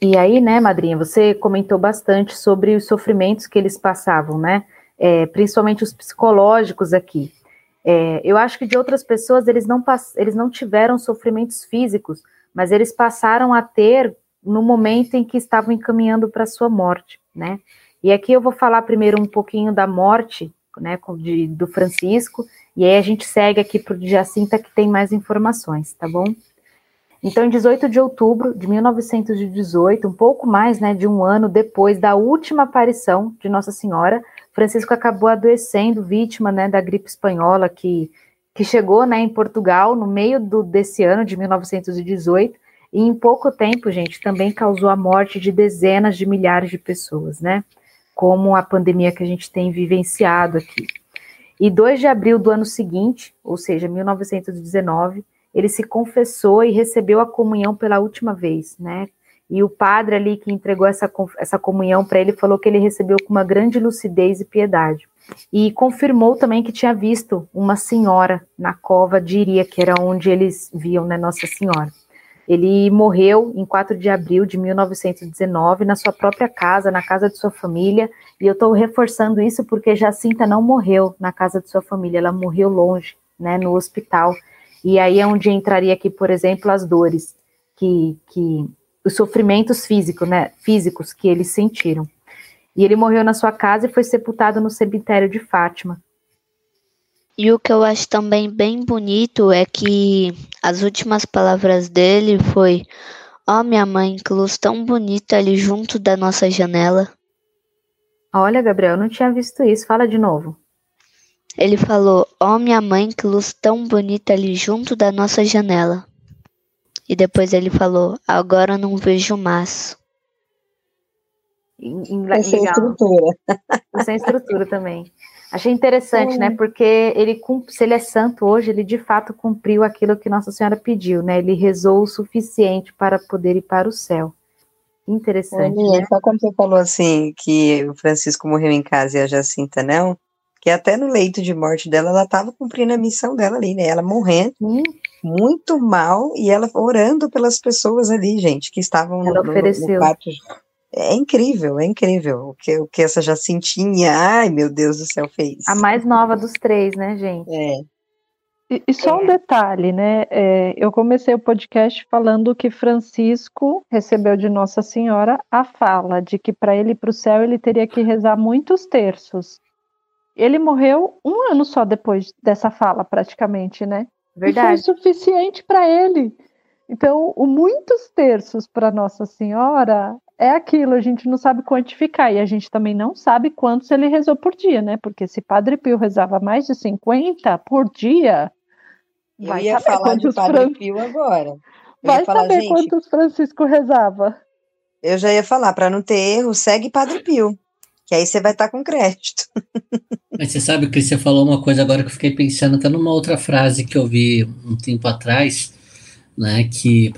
E 0.00 0.16
aí, 0.16 0.40
né, 0.40 0.60
madrinha, 0.60 0.96
você 0.96 1.34
comentou 1.34 1.76
bastante 1.76 2.36
sobre 2.36 2.76
os 2.76 2.86
sofrimentos 2.86 3.46
que 3.46 3.58
eles 3.58 3.76
passavam, 3.76 4.38
né? 4.38 4.64
É, 4.96 5.26
principalmente 5.26 5.82
os 5.82 5.92
psicológicos 5.92 6.92
aqui. 6.92 7.32
É, 7.84 8.20
eu 8.22 8.36
acho 8.36 8.58
que 8.58 8.66
de 8.66 8.76
outras 8.76 9.02
pessoas 9.02 9.48
eles 9.48 9.66
não, 9.66 9.82
eles 10.16 10.34
não 10.34 10.50
tiveram 10.50 10.98
sofrimentos 10.98 11.64
físicos, 11.64 12.22
mas 12.54 12.70
eles 12.70 12.92
passaram 12.92 13.52
a 13.52 13.62
ter 13.62 14.16
no 14.42 14.62
momento 14.62 15.14
em 15.14 15.24
que 15.24 15.36
estavam 15.36 15.72
encaminhando 15.72 16.28
para 16.28 16.46
sua 16.46 16.68
morte, 16.68 17.20
né? 17.34 17.58
E 18.02 18.12
aqui 18.12 18.32
eu 18.32 18.40
vou 18.40 18.52
falar 18.52 18.82
primeiro 18.82 19.20
um 19.20 19.26
pouquinho 19.26 19.72
da 19.72 19.86
morte, 19.86 20.52
né, 20.80 20.98
de, 21.18 21.46
do 21.46 21.66
Francisco, 21.66 22.46
e 22.76 22.84
aí 22.84 22.96
a 22.96 23.02
gente 23.02 23.24
segue 23.24 23.60
aqui 23.60 23.78
para 23.78 23.94
o 23.96 24.06
Jacinta 24.06 24.58
que 24.58 24.74
tem 24.74 24.88
mais 24.88 25.12
informações, 25.12 25.92
tá 25.94 26.08
bom? 26.08 26.24
Então, 27.22 27.44
em 27.44 27.50
18 27.50 27.88
de 27.88 27.98
outubro 27.98 28.56
de 28.56 28.68
1918, 28.68 30.06
um 30.06 30.12
pouco 30.12 30.46
mais 30.46 30.78
né, 30.78 30.94
de 30.94 31.06
um 31.06 31.24
ano 31.24 31.48
depois 31.48 31.98
da 31.98 32.14
última 32.14 32.62
aparição 32.62 33.34
de 33.40 33.48
Nossa 33.48 33.72
Senhora, 33.72 34.22
Francisco 34.52 34.94
acabou 34.94 35.28
adoecendo, 35.28 36.02
vítima 36.02 36.52
né, 36.52 36.68
da 36.68 36.80
gripe 36.80 37.08
espanhola 37.08 37.68
que, 37.68 38.10
que 38.54 38.64
chegou 38.64 39.04
né, 39.04 39.18
em 39.18 39.28
Portugal 39.28 39.96
no 39.96 40.06
meio 40.06 40.38
do, 40.38 40.62
desse 40.62 41.02
ano 41.02 41.24
de 41.24 41.36
1918, 41.36 42.58
e 42.92 43.02
em 43.02 43.14
pouco 43.14 43.50
tempo, 43.50 43.90
gente, 43.90 44.20
também 44.20 44.52
causou 44.52 44.88
a 44.88 44.96
morte 44.96 45.38
de 45.38 45.52
dezenas 45.52 46.16
de 46.16 46.24
milhares 46.24 46.70
de 46.70 46.78
pessoas, 46.78 47.40
né? 47.40 47.62
Como 48.18 48.56
a 48.56 48.64
pandemia 48.64 49.12
que 49.12 49.22
a 49.22 49.26
gente 49.26 49.48
tem 49.48 49.70
vivenciado 49.70 50.58
aqui. 50.58 50.88
E 51.60 51.70
2 51.70 52.00
de 52.00 52.08
abril 52.08 52.36
do 52.36 52.50
ano 52.50 52.64
seguinte, 52.64 53.32
ou 53.44 53.56
seja, 53.56 53.86
1919, 53.86 55.24
ele 55.54 55.68
se 55.68 55.84
confessou 55.84 56.64
e 56.64 56.72
recebeu 56.72 57.20
a 57.20 57.26
comunhão 57.26 57.76
pela 57.76 58.00
última 58.00 58.34
vez, 58.34 58.76
né? 58.76 59.06
E 59.48 59.62
o 59.62 59.68
padre 59.68 60.16
ali 60.16 60.36
que 60.36 60.52
entregou 60.52 60.84
essa, 60.84 61.08
essa 61.38 61.60
comunhão 61.60 62.04
para 62.04 62.18
ele 62.18 62.32
falou 62.32 62.58
que 62.58 62.68
ele 62.68 62.80
recebeu 62.80 63.18
com 63.24 63.32
uma 63.32 63.44
grande 63.44 63.78
lucidez 63.78 64.40
e 64.40 64.44
piedade. 64.44 65.08
E 65.52 65.70
confirmou 65.70 66.34
também 66.34 66.60
que 66.60 66.72
tinha 66.72 66.92
visto 66.92 67.48
uma 67.54 67.76
senhora 67.76 68.44
na 68.58 68.74
cova 68.74 69.20
de 69.20 69.38
Iria, 69.38 69.64
que 69.64 69.80
era 69.80 69.94
onde 70.00 70.28
eles 70.28 70.72
viam 70.74 71.06
né, 71.06 71.16
Nossa 71.16 71.46
Senhora. 71.46 71.92
Ele 72.48 72.90
morreu 72.90 73.52
em 73.54 73.66
4 73.66 73.98
de 73.98 74.08
abril 74.08 74.46
de 74.46 74.56
1919 74.56 75.84
na 75.84 75.94
sua 75.94 76.14
própria 76.14 76.48
casa, 76.48 76.90
na 76.90 77.02
casa 77.02 77.28
de 77.28 77.36
sua 77.36 77.50
família, 77.50 78.10
e 78.40 78.46
eu 78.46 78.54
estou 78.54 78.72
reforçando 78.72 79.38
isso 79.38 79.62
porque 79.64 79.94
Jacinta 79.94 80.46
não 80.46 80.62
morreu 80.62 81.14
na 81.20 81.30
casa 81.30 81.60
de 81.60 81.68
sua 81.68 81.82
família, 81.82 82.16
ela 82.16 82.32
morreu 82.32 82.70
longe, 82.70 83.16
né, 83.38 83.58
no 83.58 83.76
hospital. 83.76 84.34
E 84.82 84.98
aí 84.98 85.20
é 85.20 85.26
onde 85.26 85.50
entraria 85.50 85.92
aqui, 85.92 86.08
por 86.08 86.30
exemplo, 86.30 86.70
as 86.70 86.86
dores, 86.86 87.36
que, 87.76 88.16
que 88.30 88.66
os 89.04 89.14
sofrimentos 89.14 89.84
físicos, 89.84 90.26
né, 90.26 90.52
físicos 90.56 91.12
que 91.12 91.28
eles 91.28 91.48
sentiram. 91.48 92.08
E 92.74 92.82
ele 92.82 92.96
morreu 92.96 93.22
na 93.22 93.34
sua 93.34 93.52
casa 93.52 93.86
e 93.86 93.92
foi 93.92 94.04
sepultado 94.04 94.58
no 94.58 94.70
cemitério 94.70 95.28
de 95.28 95.38
Fátima. 95.38 96.00
E 97.40 97.52
o 97.52 97.58
que 97.60 97.72
eu 97.72 97.84
acho 97.84 98.08
também 98.08 98.50
bem 98.50 98.84
bonito 98.84 99.52
é 99.52 99.64
que 99.64 100.34
as 100.60 100.82
últimas 100.82 101.24
palavras 101.24 101.88
dele 101.88 102.36
foi: 102.52 102.82
Ó 103.46 103.60
oh, 103.60 103.62
minha 103.62 103.86
mãe, 103.86 104.16
que 104.16 104.32
luz 104.32 104.58
tão 104.58 104.84
bonita 104.84 105.36
ali 105.36 105.56
junto 105.56 106.00
da 106.00 106.16
nossa 106.16 106.50
janela. 106.50 107.08
Olha, 108.34 108.60
Gabriel, 108.60 108.94
eu 108.94 108.96
não 108.98 109.08
tinha 109.08 109.32
visto 109.32 109.62
isso. 109.62 109.86
Fala 109.86 110.08
de 110.08 110.18
novo. 110.18 110.56
Ele 111.56 111.76
falou: 111.76 112.26
Ó 112.40 112.56
oh, 112.56 112.58
minha 112.58 112.80
mãe, 112.80 113.08
que 113.08 113.24
luz 113.24 113.52
tão 113.52 113.86
bonita 113.86 114.32
ali 114.32 114.56
junto 114.56 114.96
da 114.96 115.12
nossa 115.12 115.44
janela. 115.44 116.04
E 117.08 117.14
depois 117.14 117.52
ele 117.52 117.70
falou: 117.70 118.18
Agora 118.26 118.76
não 118.76 118.96
vejo 118.96 119.36
mais. 119.36 119.96
Em, 121.78 122.02
em, 122.02 122.42
Sem 122.42 122.64
estrutura. 122.64 123.36
Sem 124.04 124.16
estrutura 124.16 124.66
também. 124.66 125.12
Achei 125.50 125.72
interessante, 125.72 126.36
né? 126.36 126.50
Porque 126.50 126.84
ele, 126.84 127.40
se 127.68 127.84
ele 127.84 127.94
é 127.94 127.98
santo 127.98 128.44
hoje, 128.44 128.70
ele 128.70 128.84
de 128.84 128.98
fato 128.98 129.32
cumpriu 129.32 129.82
aquilo 129.82 130.16
que 130.16 130.28
Nossa 130.28 130.52
Senhora 130.52 130.76
pediu, 130.76 131.22
né? 131.22 131.38
Ele 131.38 131.54
rezou 131.54 132.02
o 132.02 132.06
suficiente 132.06 132.92
para 132.92 133.18
poder 133.18 133.56
ir 133.56 133.62
para 133.62 133.88
o 133.88 133.92
céu. 133.92 134.34
Interessante. 135.06 135.74
né? 135.74 136.04
Só 136.06 136.20
quando 136.20 136.38
você 136.38 136.52
falou 136.52 136.78
assim 136.78 137.32
que 137.34 137.86
o 137.88 137.94
Francisco 137.94 138.46
morreu 138.46 138.70
em 138.70 138.82
casa 138.82 139.18
e 139.18 139.22
a 139.22 139.26
Jacinta 139.26 139.82
não, 139.82 140.18
que 140.60 140.68
até 140.68 140.98
no 140.98 141.06
leito 141.06 141.40
de 141.40 141.54
morte 141.54 141.88
dela, 141.88 142.10
ela 142.10 142.24
estava 142.24 142.52
cumprindo 142.52 142.92
a 142.92 142.98
missão 142.98 143.34
dela 143.34 143.56
ali, 143.56 143.74
né? 143.74 143.86
Ela 143.86 144.02
morrendo, 144.02 144.54
hum. 144.60 144.82
muito 145.24 145.78
mal, 145.78 146.30
e 146.36 146.50
ela 146.50 146.68
orando 146.74 147.30
pelas 147.30 147.58
pessoas 147.58 148.10
ali, 148.10 148.38
gente, 148.38 148.70
que 148.70 148.80
estavam 148.80 149.26
ela 149.26 149.42
no, 149.42 149.50
ofereceu. 149.50 149.94
no 149.94 150.00
pátio 150.00 150.32
é 150.94 151.14
incrível, 151.14 151.78
é 151.78 151.84
incrível 151.84 152.48
o 152.48 152.54
que, 152.54 152.78
o 152.78 152.86
que 152.86 153.02
essa 153.02 153.20
Jacintinha, 153.20 154.12
ai 154.12 154.50
meu 154.50 154.72
Deus 154.72 154.98
do 154.98 155.06
céu, 155.06 155.28
fez. 155.28 155.66
A 155.68 155.74
mais 155.74 156.04
nova 156.04 156.36
dos 156.36 156.52
três, 156.52 156.94
né, 156.96 157.16
gente? 157.16 157.50
É. 157.54 157.80
E, 158.70 158.82
e 158.86 158.94
só 158.94 159.18
é. 159.18 159.22
um 159.22 159.26
detalhe, 159.26 159.92
né? 159.92 160.26
É, 160.30 160.74
eu 160.76 160.92
comecei 160.92 161.34
o 161.34 161.38
podcast 161.38 162.06
falando 162.10 162.54
que 162.54 162.70
Francisco 162.70 163.82
recebeu 163.90 164.36
de 164.36 164.48
Nossa 164.48 164.82
Senhora 164.82 165.38
a 165.50 165.64
fala 165.64 166.20
de 166.20 166.38
que 166.38 166.52
para 166.52 166.76
ele 166.76 166.92
ir 166.92 166.94
para 166.94 167.10
o 167.10 167.12
céu 167.12 167.42
ele 167.42 167.58
teria 167.58 167.86
que 167.86 168.02
rezar 168.02 168.36
muitos 168.36 168.86
terços. 168.86 169.60
Ele 170.36 170.58
morreu 170.58 171.18
um 171.24 171.50
ano 171.50 171.64
só 171.64 171.84
depois 171.84 172.32
dessa 172.42 172.70
fala, 172.70 173.04
praticamente, 173.04 173.84
né? 173.84 174.06
Verdade. 174.36 174.80
E 174.80 174.84
foi 174.84 174.94
suficiente 174.94 175.64
para 175.64 175.88
ele. 175.88 176.32
Então, 176.88 177.32
o 177.36 177.46
muitos 177.46 178.08
terços 178.14 178.66
para 178.66 178.90
Nossa 178.90 179.26
Senhora 179.26 180.16
é 180.38 180.50
aquilo, 180.50 180.94
a 180.94 181.00
gente 181.00 181.28
não 181.28 181.36
sabe 181.36 181.62
quantificar 181.62 182.32
e 182.32 182.38
a 182.38 182.46
gente 182.46 182.70
também 182.70 182.94
não 182.94 183.14
sabe 183.14 183.50
quantos 183.50 183.90
ele 183.90 184.06
rezou 184.06 184.36
por 184.36 184.54
dia, 184.54 184.80
né? 184.80 184.96
Porque 184.96 185.26
se 185.26 185.40
Padre 185.40 185.76
Pio 185.76 185.98
rezava 185.98 186.38
mais 186.38 186.66
de 186.66 186.74
50 186.74 187.58
por 187.58 187.90
dia, 187.90 188.50
eu 189.38 189.48
vai 189.48 189.64
ia 189.64 189.80
falar 189.80 190.14
de 190.14 190.32
Padre 190.32 190.56
Fran... 190.56 190.72
Pio 190.72 190.98
agora. 190.98 191.50
Eu 191.50 191.58
vai 192.02 192.24
falar, 192.24 192.42
saber 192.42 192.60
gente, 192.60 192.68
quantos 192.88 193.08
Francisco 193.08 193.64
rezava. 193.64 194.36
Eu 195.02 195.18
já 195.18 195.32
ia 195.32 195.42
falar, 195.42 195.72
para 195.72 195.90
não 195.90 196.00
ter 196.00 196.38
erro, 196.38 196.54
segue 196.54 196.88
Padre 196.88 197.20
Pio, 197.20 197.58
que 198.06 198.14
aí 198.14 198.24
você 198.24 198.40
vai 198.40 198.52
estar 198.52 198.66
tá 198.66 198.70
com 198.70 198.82
crédito. 198.82 199.44
Mas 200.38 200.52
você 200.52 200.60
sabe 200.60 200.88
que 200.88 201.02
você 201.02 201.18
falou 201.18 201.44
uma 201.44 201.60
coisa 201.60 201.82
agora 201.82 202.02
que 202.02 202.08
eu 202.08 202.12
fiquei 202.12 202.34
pensando 202.34 202.76
até 202.76 202.88
numa 202.88 203.12
outra 203.12 203.36
frase 203.36 203.84
que 203.84 203.98
eu 203.98 204.06
vi 204.06 204.44
um 204.64 204.76
tempo 204.76 205.06
atrás, 205.08 205.72
né, 206.38 206.62
que 206.62 207.12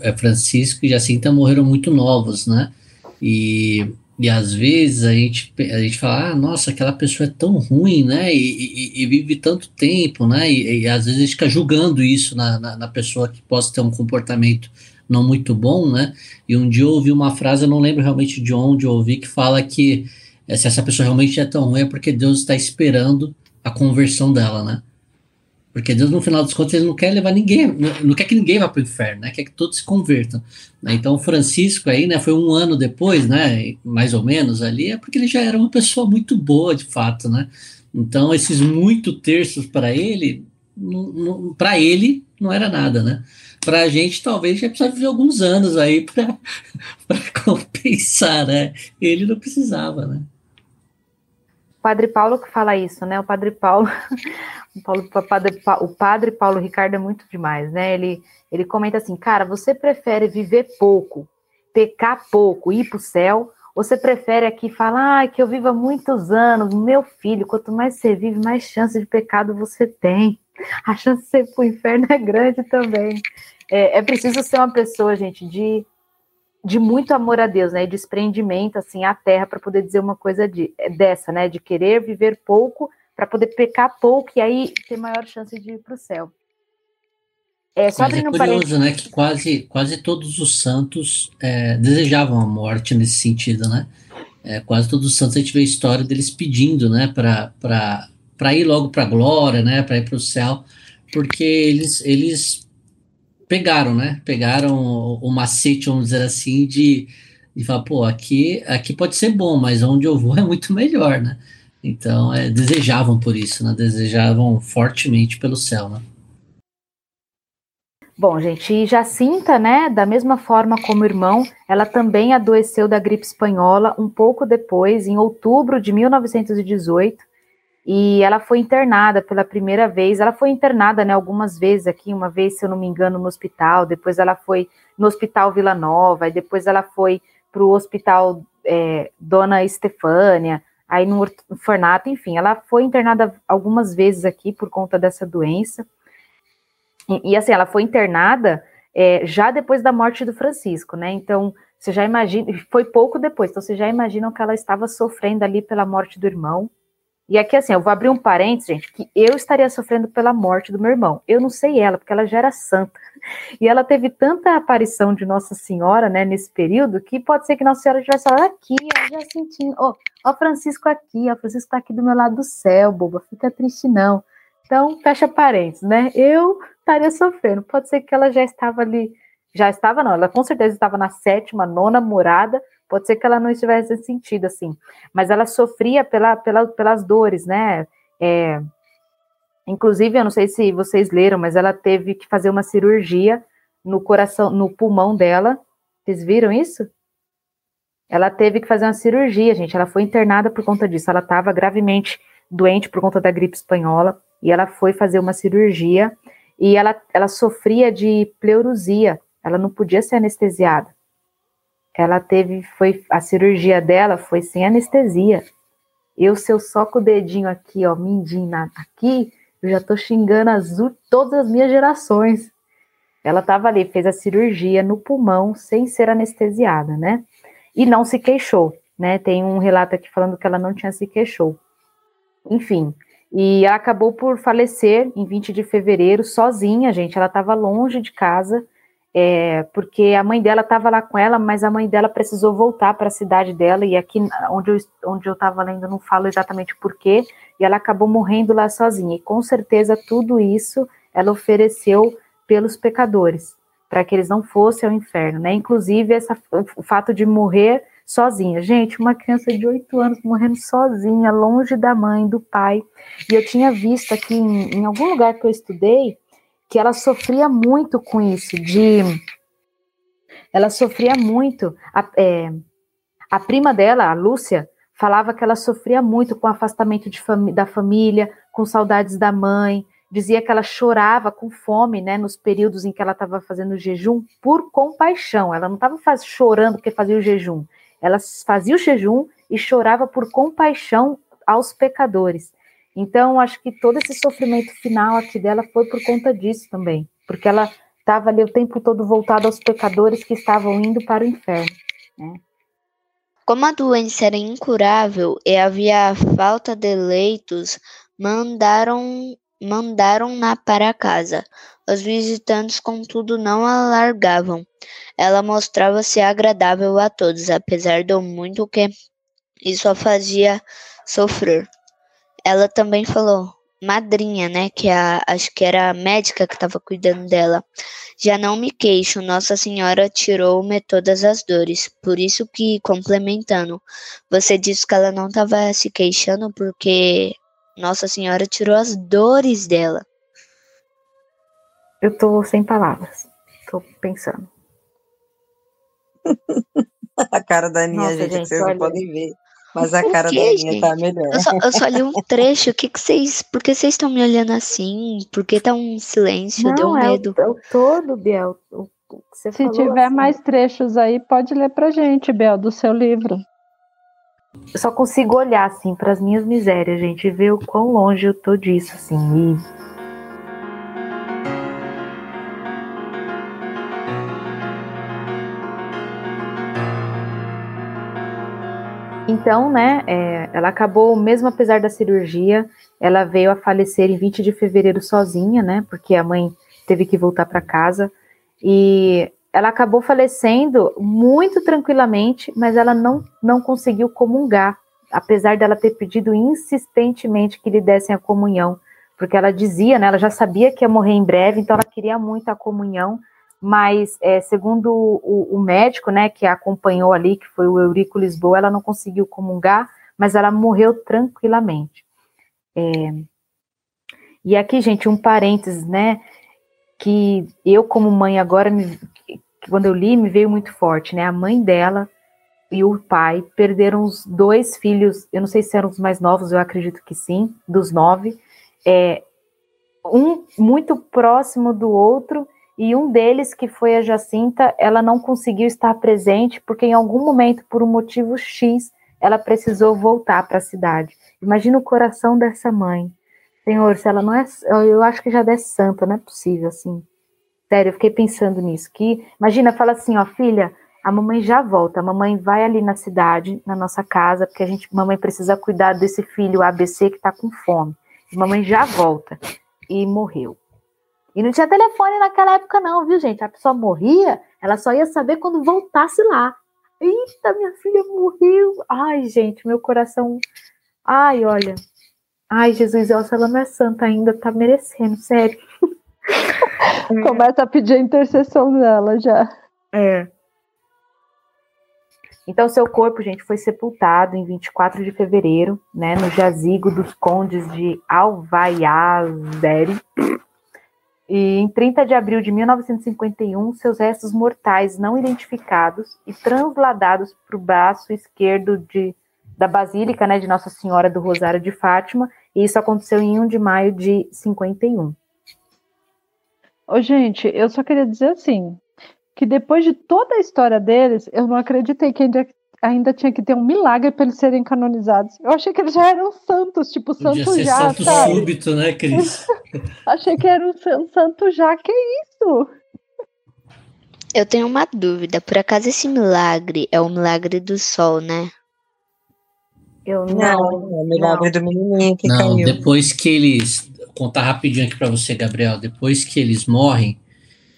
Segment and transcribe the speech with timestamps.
[0.00, 2.72] é, Francisco e Jacinta morreram muito novos, né,
[3.20, 3.86] e,
[4.18, 8.02] e às vezes a gente, a gente fala, ah, nossa, aquela pessoa é tão ruim,
[8.02, 11.48] né, e, e, e vive tanto tempo, né, e, e, às vezes a gente fica
[11.48, 14.70] julgando isso na, na, na, pessoa que possa ter um comportamento
[15.06, 16.14] não muito bom, né,
[16.48, 19.18] e um dia eu ouvi uma frase, eu não lembro realmente de onde eu ouvi,
[19.18, 20.06] que fala que
[20.48, 24.32] eh, se essa pessoa realmente é tão ruim é porque Deus está esperando a conversão
[24.32, 24.82] dela, né,
[25.74, 27.66] porque Deus, no final dos contos, ele não quer levar ninguém,
[28.04, 29.32] não quer que ninguém vá para o inferno, né?
[29.32, 30.40] Quer que todos se convertam.
[30.80, 30.94] Né?
[30.94, 32.20] Então, Francisco aí, né?
[32.20, 33.74] Foi um ano depois, né?
[33.84, 37.28] Mais ou menos ali, é porque ele já era uma pessoa muito boa, de fato,
[37.28, 37.48] né?
[37.92, 40.44] Então, esses muito terços para ele,
[41.58, 43.24] para ele, não era nada, né?
[43.60, 46.38] Para a gente, talvez, já precisa viver alguns anos aí para
[47.44, 48.74] compensar, né?
[49.00, 50.22] Ele não precisava, né?
[51.84, 53.20] Padre Paulo que fala isso, né?
[53.20, 53.86] O Padre Paulo,
[54.74, 57.92] o, Paulo, o, padre, o padre Paulo Ricardo é muito demais, né?
[57.92, 61.28] Ele, ele comenta assim, cara, você prefere viver pouco,
[61.74, 65.74] pecar pouco, ir para o céu, ou você prefere aqui falar ah, que eu viva
[65.74, 70.38] muitos anos, meu filho, quanto mais você vive, mais chance de pecado você tem.
[70.86, 73.20] A chance de ir para o inferno é grande também.
[73.70, 75.84] é, é preciso ser uma pessoa, gente, de,
[76.64, 77.84] de muito amor a Deus, né?
[77.84, 81.48] De desprendimento, assim, à terra, para poder dizer uma coisa de, dessa, né?
[81.48, 85.78] De querer viver pouco para poder pecar pouco e aí ter maior chance de ir
[85.78, 86.32] para o céu.
[87.76, 92.46] É, só Mas é curioso, né, que quase, quase todos os santos é, desejavam a
[92.46, 93.88] morte nesse sentido, né?
[94.44, 98.64] É, quase todos os santos a gente vê a história deles pedindo, né, para ir
[98.64, 100.64] logo para a glória, né, para ir para o céu,
[101.12, 102.63] porque eles, eles
[103.54, 107.06] pegaram, né, pegaram o, o macete, vamos dizer assim, de,
[107.54, 111.20] de falar, pô, aqui, aqui pode ser bom, mas onde eu vou é muito melhor,
[111.20, 111.38] né?
[111.82, 116.00] Então, é, desejavam por isso, né, desejavam fortemente pelo céu, né?
[118.18, 122.98] Bom, gente, e Jacinta, né, da mesma forma como o irmão, ela também adoeceu da
[122.98, 127.22] gripe espanhola um pouco depois, em outubro de 1918,
[127.86, 130.18] e ela foi internada pela primeira vez.
[130.18, 133.26] Ela foi internada, né, algumas vezes aqui, uma vez, se eu não me engano, no
[133.26, 137.20] hospital, depois ela foi no Hospital Vila Nova, e depois ela foi
[137.52, 141.20] para o Hospital é, Dona Estefânia, aí no
[141.50, 145.86] orfanato, enfim, ela foi internada algumas vezes aqui por conta dessa doença.
[147.08, 148.64] E, e assim, ela foi internada
[148.94, 151.10] é, já depois da morte do Francisco, né?
[151.10, 155.44] Então, você já imagina, foi pouco depois, então você já imaginam que ela estava sofrendo
[155.44, 156.70] ali pela morte do irmão.
[157.26, 160.70] E aqui, assim, eu vou abrir um parênteses, gente, que eu estaria sofrendo pela morte
[160.70, 161.22] do meu irmão.
[161.26, 163.00] Eu não sei ela, porque ela já era santa.
[163.58, 167.64] E ela teve tanta aparição de Nossa Senhora, né, nesse período, que pode ser que
[167.64, 169.94] Nossa Senhora tivesse falado aqui, ó, já sentindo, ó,
[170.26, 173.88] ó, Francisco aqui, ó, Francisco tá aqui do meu lado do céu, boba, fica triste
[173.88, 174.22] não.
[174.66, 176.10] Então, fecha parênteses, né?
[176.14, 177.62] Eu estaria sofrendo.
[177.62, 179.12] Pode ser que ela já estava ali,
[179.54, 182.62] já estava, não, ela com certeza estava na sétima, nona morada,
[182.94, 184.70] pode ser que ela não estivesse sentido assim,
[185.12, 187.88] mas ela sofria pela, pela, pelas dores, né?
[188.20, 188.62] É,
[189.66, 193.42] inclusive, eu não sei se vocês leram, mas ela teve que fazer uma cirurgia
[193.84, 195.58] no coração, no pulmão dela.
[196.04, 196.88] Vocês viram isso?
[198.08, 199.74] Ela teve que fazer uma cirurgia, gente.
[199.74, 201.10] Ela foi internada por conta disso.
[201.10, 206.16] Ela estava gravemente doente por conta da gripe espanhola e ela foi fazer uma cirurgia
[206.56, 210.93] e ela, ela sofria de pleurosia, ela não podia ser anestesiada.
[211.96, 215.44] Ela teve, foi, a cirurgia dela foi sem anestesia.
[216.16, 219.32] Eu, se eu só com o dedinho aqui, ó, mindinho aqui,
[219.62, 222.52] eu já tô xingando azul todas as minhas gerações.
[223.22, 227.24] Ela tava ali, fez a cirurgia no pulmão sem ser anestesiada, né?
[227.74, 229.18] E não se queixou, né?
[229.18, 231.58] Tem um relato aqui falando que ela não tinha se queixou.
[232.50, 232.94] Enfim,
[233.32, 237.16] e ela acabou por falecer em 20 de fevereiro, sozinha, gente.
[237.16, 238.64] Ela estava longe de casa,
[239.16, 242.94] é, porque a mãe dela estava lá com ela, mas a mãe dela precisou voltar
[242.94, 243.86] para a cidade dela.
[243.86, 244.18] E aqui
[244.50, 247.24] onde eu onde eu estava lendo, não falo exatamente porquê.
[247.60, 249.14] E ela acabou morrendo lá sozinha.
[249.14, 253.56] E com certeza tudo isso ela ofereceu pelos pecadores,
[253.88, 255.52] para que eles não fossem ao inferno, né?
[255.52, 256.36] Inclusive essa,
[256.76, 258.60] o fato de morrer sozinha.
[258.60, 262.82] Gente, uma criança de 8 anos morrendo sozinha, longe da mãe, do pai.
[263.30, 266.18] E eu tinha visto aqui em, em algum lugar que eu estudei
[266.74, 268.98] que ela sofria muito com isso, de.
[270.52, 271.72] Ela sofria muito.
[271.94, 272.52] A, é,
[273.30, 277.64] a prima dela, a Lúcia, falava que ela sofria muito com o afastamento fami da
[277.64, 282.90] família, com saudades da mãe, dizia que ela chorava com fome, né, nos períodos em
[282.90, 285.54] que ela estava fazendo jejum, por compaixão.
[285.54, 287.64] Ela não estava chorando porque fazia o jejum.
[288.02, 292.52] Ela fazia o jejum e chorava por compaixão aos pecadores.
[292.96, 297.48] Então, acho que todo esse sofrimento final aqui dela foi por conta disso também, porque
[297.48, 301.74] ela estava ali o tempo todo voltada aos pecadores que estavam indo para o inferno.
[302.16, 302.34] Né?
[303.44, 307.78] Como a doença era incurável e havia falta de leitos,
[308.18, 311.44] mandaram mandaram-na para casa.
[311.88, 314.66] Os visitantes, contudo, não a largavam.
[315.16, 318.88] Ela mostrava-se agradável a todos, apesar do muito que
[319.62, 320.60] isso a fazia
[321.06, 321.68] sofrer.
[322.44, 327.28] Ela também falou, madrinha, né, que a, acho que era a médica que estava cuidando
[327.28, 327.62] dela.
[328.18, 331.88] Já não me queixo, Nossa Senhora tirou-me todas as dores.
[332.02, 333.80] Por isso que, complementando,
[334.30, 337.34] você disse que ela não estava se queixando porque
[337.76, 340.04] Nossa Senhora tirou as dores dela.
[342.00, 343.26] Eu tô sem palavras.
[343.70, 344.48] Tô pensando.
[347.32, 348.74] a cara da Aninha, Nossa, gente, gente, vocês olha...
[348.74, 349.32] não podem ver.
[349.74, 351.34] Mas a cara da Aninha tá melhor.
[351.34, 352.70] Eu só, eu só li um trecho.
[352.70, 353.42] O que, que vocês.
[353.42, 355.18] Por que vocês estão me olhando assim?
[355.32, 356.68] Por que tá um silêncio?
[356.68, 357.34] Não, Deu um é medo.
[357.36, 358.56] O, é o todo, Biel.
[358.70, 358.86] O,
[359.32, 360.14] Se tiver assim.
[360.14, 363.36] mais trechos aí, pode ler pra gente, Biel, do seu livro.
[364.72, 368.26] Eu só consigo olhar, assim, para as minhas misérias, gente, e ver o quão longe
[368.26, 369.16] eu tô disso, assim.
[369.16, 369.93] E
[379.26, 382.68] Então, né, é, ela acabou, mesmo apesar da cirurgia,
[383.00, 386.52] ela veio a falecer em 20 de fevereiro sozinha, né, porque a mãe
[386.86, 388.12] teve que voltar para casa.
[388.62, 394.76] E ela acabou falecendo muito tranquilamente, mas ela não, não conseguiu comungar,
[395.10, 398.78] apesar dela ter pedido insistentemente que lhe dessem a comunhão,
[399.16, 402.18] porque ela dizia, né, ela já sabia que ia morrer em breve, então ela queria
[402.18, 403.18] muito a comunhão,
[403.64, 408.18] mas é, segundo o, o, médico, né, que a acompanhou ali, que foi o Eurico
[408.18, 409.88] Lisboa, ela não conseguiu comungar,
[410.18, 412.04] mas ela morreu tranquilamente.
[412.76, 412.82] É,
[414.44, 416.20] e aqui, gente, um parênteses, né,
[416.98, 419.00] que eu como mãe agora, me,
[419.70, 422.06] quando eu li, me veio muito forte, né, a mãe dela
[422.70, 426.52] e o pai perderam os dois filhos, eu não sei se eram os mais novos,
[426.52, 428.38] eu acredito que sim, dos nove,
[428.86, 429.22] é,
[430.04, 432.46] um muito próximo do outro,
[432.76, 437.24] e um deles, que foi a Jacinta, ela não conseguiu estar presente porque em algum
[437.24, 441.16] momento, por um motivo X, ela precisou voltar para a cidade.
[441.40, 443.10] Imagina o coração dessa mãe.
[443.64, 444.44] Senhor, se ela não é,
[444.86, 447.02] eu acho que já é santa, não é possível assim.
[447.68, 448.90] Sério, eu fiquei pensando nisso.
[448.92, 450.72] Que imagina, fala assim, ó, filha,
[451.02, 452.00] a mamãe já volta.
[452.00, 455.94] A mamãe vai ali na cidade, na nossa casa, porque a gente, mamãe precisa cuidar
[455.94, 457.94] desse filho ABC que está com fome.
[458.34, 459.38] A mamãe já volta
[459.88, 460.58] e morreu.
[461.34, 463.42] E não tinha telefone naquela época, não, viu, gente?
[463.42, 466.54] A pessoa morria, ela só ia saber quando voltasse lá.
[467.00, 468.72] Eita, minha filha morreu.
[468.88, 470.38] Ai, gente, meu coração.
[471.04, 471.74] Ai, olha.
[472.48, 475.58] Ai, Jesus, ela não é santa ainda, tá merecendo, sério.
[477.26, 479.48] Começa a pedir a intercessão dela já.
[479.92, 480.28] É.
[482.46, 487.70] Então, seu corpo, gente, foi sepultado em 24 de fevereiro, né, no jazigo dos condes
[487.72, 489.98] de Alvaiazere,
[491.28, 497.56] e em 30 de abril de 1951, seus restos mortais não identificados e transladados para
[497.56, 499.14] o braço esquerdo de,
[499.56, 503.48] da Basílica né, de Nossa Senhora do Rosário de Fátima, e isso aconteceu em 1
[503.48, 505.14] de maio de 51.
[506.86, 508.78] Ô, gente, eu só queria dizer assim,
[509.34, 512.46] que depois de toda a história deles, eu não acreditei que ainda
[512.84, 515.38] ainda tinha que ter um milagre para eles serem canonizados.
[515.40, 518.34] Eu achei que eles já eram santos, tipo Podia santo ser já, santo sabe?
[518.34, 519.46] súbito, né, Cris?
[520.06, 522.68] achei que era um santo já, que isso?
[524.34, 525.40] Eu tenho uma dúvida.
[525.40, 528.50] Por acaso esse milagre é o milagre do sol, né?
[530.04, 530.34] Eu não.
[530.34, 532.66] Não, é o milagre do menininho que Não, caiu.
[532.66, 533.90] depois que eles.
[533.96, 535.78] Vou contar rapidinho aqui para você, Gabriel.
[535.78, 537.18] Depois que eles morrem,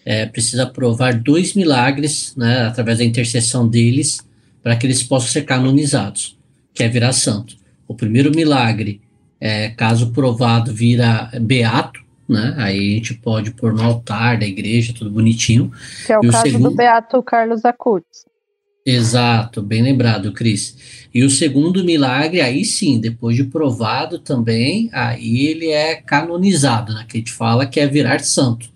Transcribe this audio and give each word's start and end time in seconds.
é, 0.04 0.26
precisa 0.26 0.66
provar 0.66 1.14
dois 1.14 1.54
milagres, 1.54 2.34
né, 2.36 2.62
através 2.66 2.98
da 2.98 3.04
intercessão 3.04 3.68
deles, 3.68 4.25
para 4.66 4.74
que 4.74 4.84
eles 4.84 5.00
possam 5.00 5.28
ser 5.28 5.42
canonizados, 5.42 6.36
que 6.74 6.82
é 6.82 6.88
virar 6.88 7.12
santo. 7.12 7.54
O 7.86 7.94
primeiro 7.94 8.32
milagre, 8.34 9.00
é, 9.40 9.68
caso 9.68 10.10
provado, 10.10 10.74
vira 10.74 11.30
beato, 11.40 12.00
né? 12.28 12.52
Aí 12.56 12.94
a 12.94 12.96
gente 12.96 13.14
pode 13.14 13.52
pôr 13.52 13.72
no 13.72 13.80
altar 13.84 14.36
da 14.40 14.44
igreja, 14.44 14.92
tudo 14.92 15.08
bonitinho. 15.08 15.70
Que 16.04 16.12
é 16.12 16.18
o 16.18 16.24
E 16.24 16.28
o 16.28 16.32
caso 16.32 16.46
segundo- 16.46 16.70
do 16.70 16.74
Beato 16.76 17.22
Carlos 17.22 17.64
Acutis. 17.64 18.24
Exato, 18.84 19.62
bem 19.62 19.82
lembrado, 19.82 20.32
Cris. 20.32 21.06
E 21.14 21.22
o 21.22 21.30
segundo 21.30 21.84
milagre, 21.84 22.40
aí 22.40 22.64
sim, 22.64 22.98
depois 22.98 23.36
de 23.36 23.44
provado 23.44 24.18
também, 24.18 24.90
aí 24.92 25.46
ele 25.46 25.68
é 25.68 25.94
canonizado, 25.94 26.92
né? 26.92 27.04
Que 27.08 27.18
a 27.18 27.20
gente 27.20 27.30
fala 27.32 27.66
que 27.66 27.78
é 27.78 27.86
virar 27.86 28.18
santo, 28.18 28.68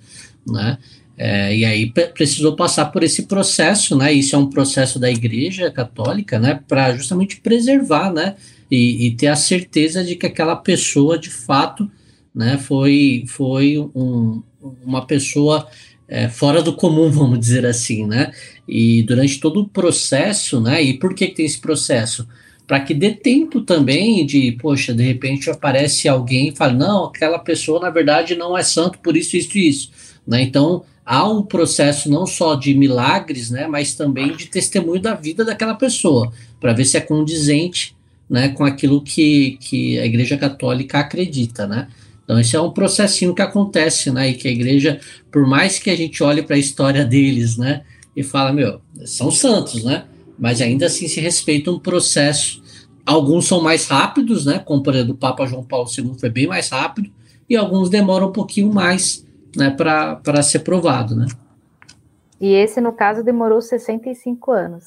né? 0.47 0.79
É, 1.23 1.55
e 1.55 1.67
aí 1.67 1.91
pre- 1.93 2.07
precisou 2.07 2.57
passar 2.57 2.87
por 2.87 3.03
esse 3.03 3.25
processo, 3.25 3.95
né? 3.95 4.11
Isso 4.11 4.35
é 4.35 4.39
um 4.39 4.49
processo 4.49 4.99
da 4.99 5.11
Igreja 5.11 5.71
Católica, 5.71 6.39
né? 6.39 6.61
Para 6.67 6.97
justamente 6.97 7.37
preservar, 7.43 8.11
né? 8.11 8.37
E, 8.71 9.07
e 9.07 9.11
ter 9.15 9.27
a 9.27 9.37
certeza 9.37 10.03
de 10.03 10.17
que 10.17 10.25
aquela 10.25 10.57
pessoa, 10.57 11.19
de 11.19 11.29
fato, 11.29 11.91
né? 12.35 12.57
Foi, 12.57 13.25
foi 13.29 13.77
um- 13.95 14.43
uma 14.83 15.07
pessoa 15.07 15.69
é, 16.09 16.27
fora 16.29 16.63
do 16.63 16.73
comum, 16.75 17.11
vamos 17.13 17.39
dizer 17.39 17.67
assim, 17.67 18.07
né? 18.07 18.33
E 18.67 19.03
durante 19.03 19.39
todo 19.41 19.61
o 19.61 19.69
processo, 19.69 20.59
né? 20.59 20.83
E 20.83 20.95
por 20.99 21.15
que, 21.15 21.27
que 21.27 21.35
tem 21.35 21.45
esse 21.45 21.61
processo? 21.61 22.27
Para 22.67 22.81
que 22.81 22.95
dê 22.95 23.11
tempo 23.11 23.61
também 23.61 24.25
de, 24.25 24.53
poxa, 24.53 24.95
de 24.95 25.03
repente 25.03 25.51
aparece 25.51 26.09
alguém 26.09 26.49
e 26.49 26.57
fala, 26.57 26.73
não, 26.73 27.05
aquela 27.07 27.39
pessoa 27.39 27.79
na 27.81 27.91
verdade 27.91 28.37
não 28.37 28.57
é 28.57 28.63
santo 28.63 28.99
por 29.01 29.17
isso, 29.19 29.37
isso 29.37 29.59
e 29.59 29.69
isso. 29.69 29.91
Né? 30.27 30.43
Então 30.43 30.85
há 31.05 31.29
um 31.29 31.43
processo 31.43 32.11
não 32.11 32.27
só 32.27 32.55
de 32.55 32.75
milagres, 32.75 33.51
né? 33.51 33.67
Mas 33.67 33.95
também 33.95 34.37
de 34.37 34.47
testemunho 34.47 35.01
da 35.01 35.15
vida 35.15 35.45
daquela 35.45 35.75
pessoa, 35.75 36.33
para 36.61 36.73
ver 36.73 36.85
se 36.85 36.97
é 36.97 37.01
condizente 37.01 37.97
né, 38.29 38.51
com 38.51 38.65
aquilo 38.65 39.03
que, 39.03 39.59
que 39.61 39.99
a 39.99 40.07
Igreja 40.07 40.37
Católica 40.37 41.01
acredita, 41.01 41.67
né? 41.67 41.89
Então, 42.31 42.39
esse 42.39 42.55
é 42.55 42.61
um 42.61 42.71
processinho 42.71 43.35
que 43.35 43.43
acontece, 43.43 44.13
né? 44.13 44.31
E 44.31 44.35
que 44.35 44.47
a 44.47 44.53
igreja, 44.53 45.01
por 45.33 45.45
mais 45.49 45.81
que 45.81 45.91
a 45.91 45.97
gente 45.97 46.23
olhe 46.23 46.45
para 46.45 46.55
a 46.55 46.59
história 46.61 47.05
deles, 47.05 47.57
né? 47.57 47.83
E 48.15 48.23
fala, 48.23 48.53
meu, 48.53 48.81
são 49.05 49.33
santos, 49.33 49.83
né? 49.83 50.05
Mas 50.39 50.61
ainda 50.61 50.87
assim 50.87 51.09
se 51.09 51.21
respeita 51.21 51.73
um 51.73 51.79
processo. 51.81 52.63
Alguns 53.05 53.47
são 53.49 53.61
mais 53.61 53.89
rápidos, 53.89 54.47
né? 54.47 54.61
Como 54.61 54.81
por 54.81 54.95
exemplo, 54.95 55.15
o 55.15 55.17
Papa 55.17 55.45
João 55.45 55.65
Paulo 55.65 55.89
II 55.91 56.15
foi 56.21 56.31
bem 56.31 56.47
mais 56.47 56.69
rápido, 56.69 57.11
e 57.49 57.57
alguns 57.57 57.91
demoram 57.91 58.29
um 58.29 58.33
pouquinho 58.33 58.73
mais, 58.73 59.27
né? 59.57 59.71
Para 59.71 60.43
ser 60.43 60.61
provado, 60.61 61.15
né? 61.17 61.27
E 62.41 62.49
esse, 62.53 62.81
no 62.81 62.93
caso, 62.93 63.23
demorou 63.23 63.61
65 63.61 64.51
anos. 64.51 64.85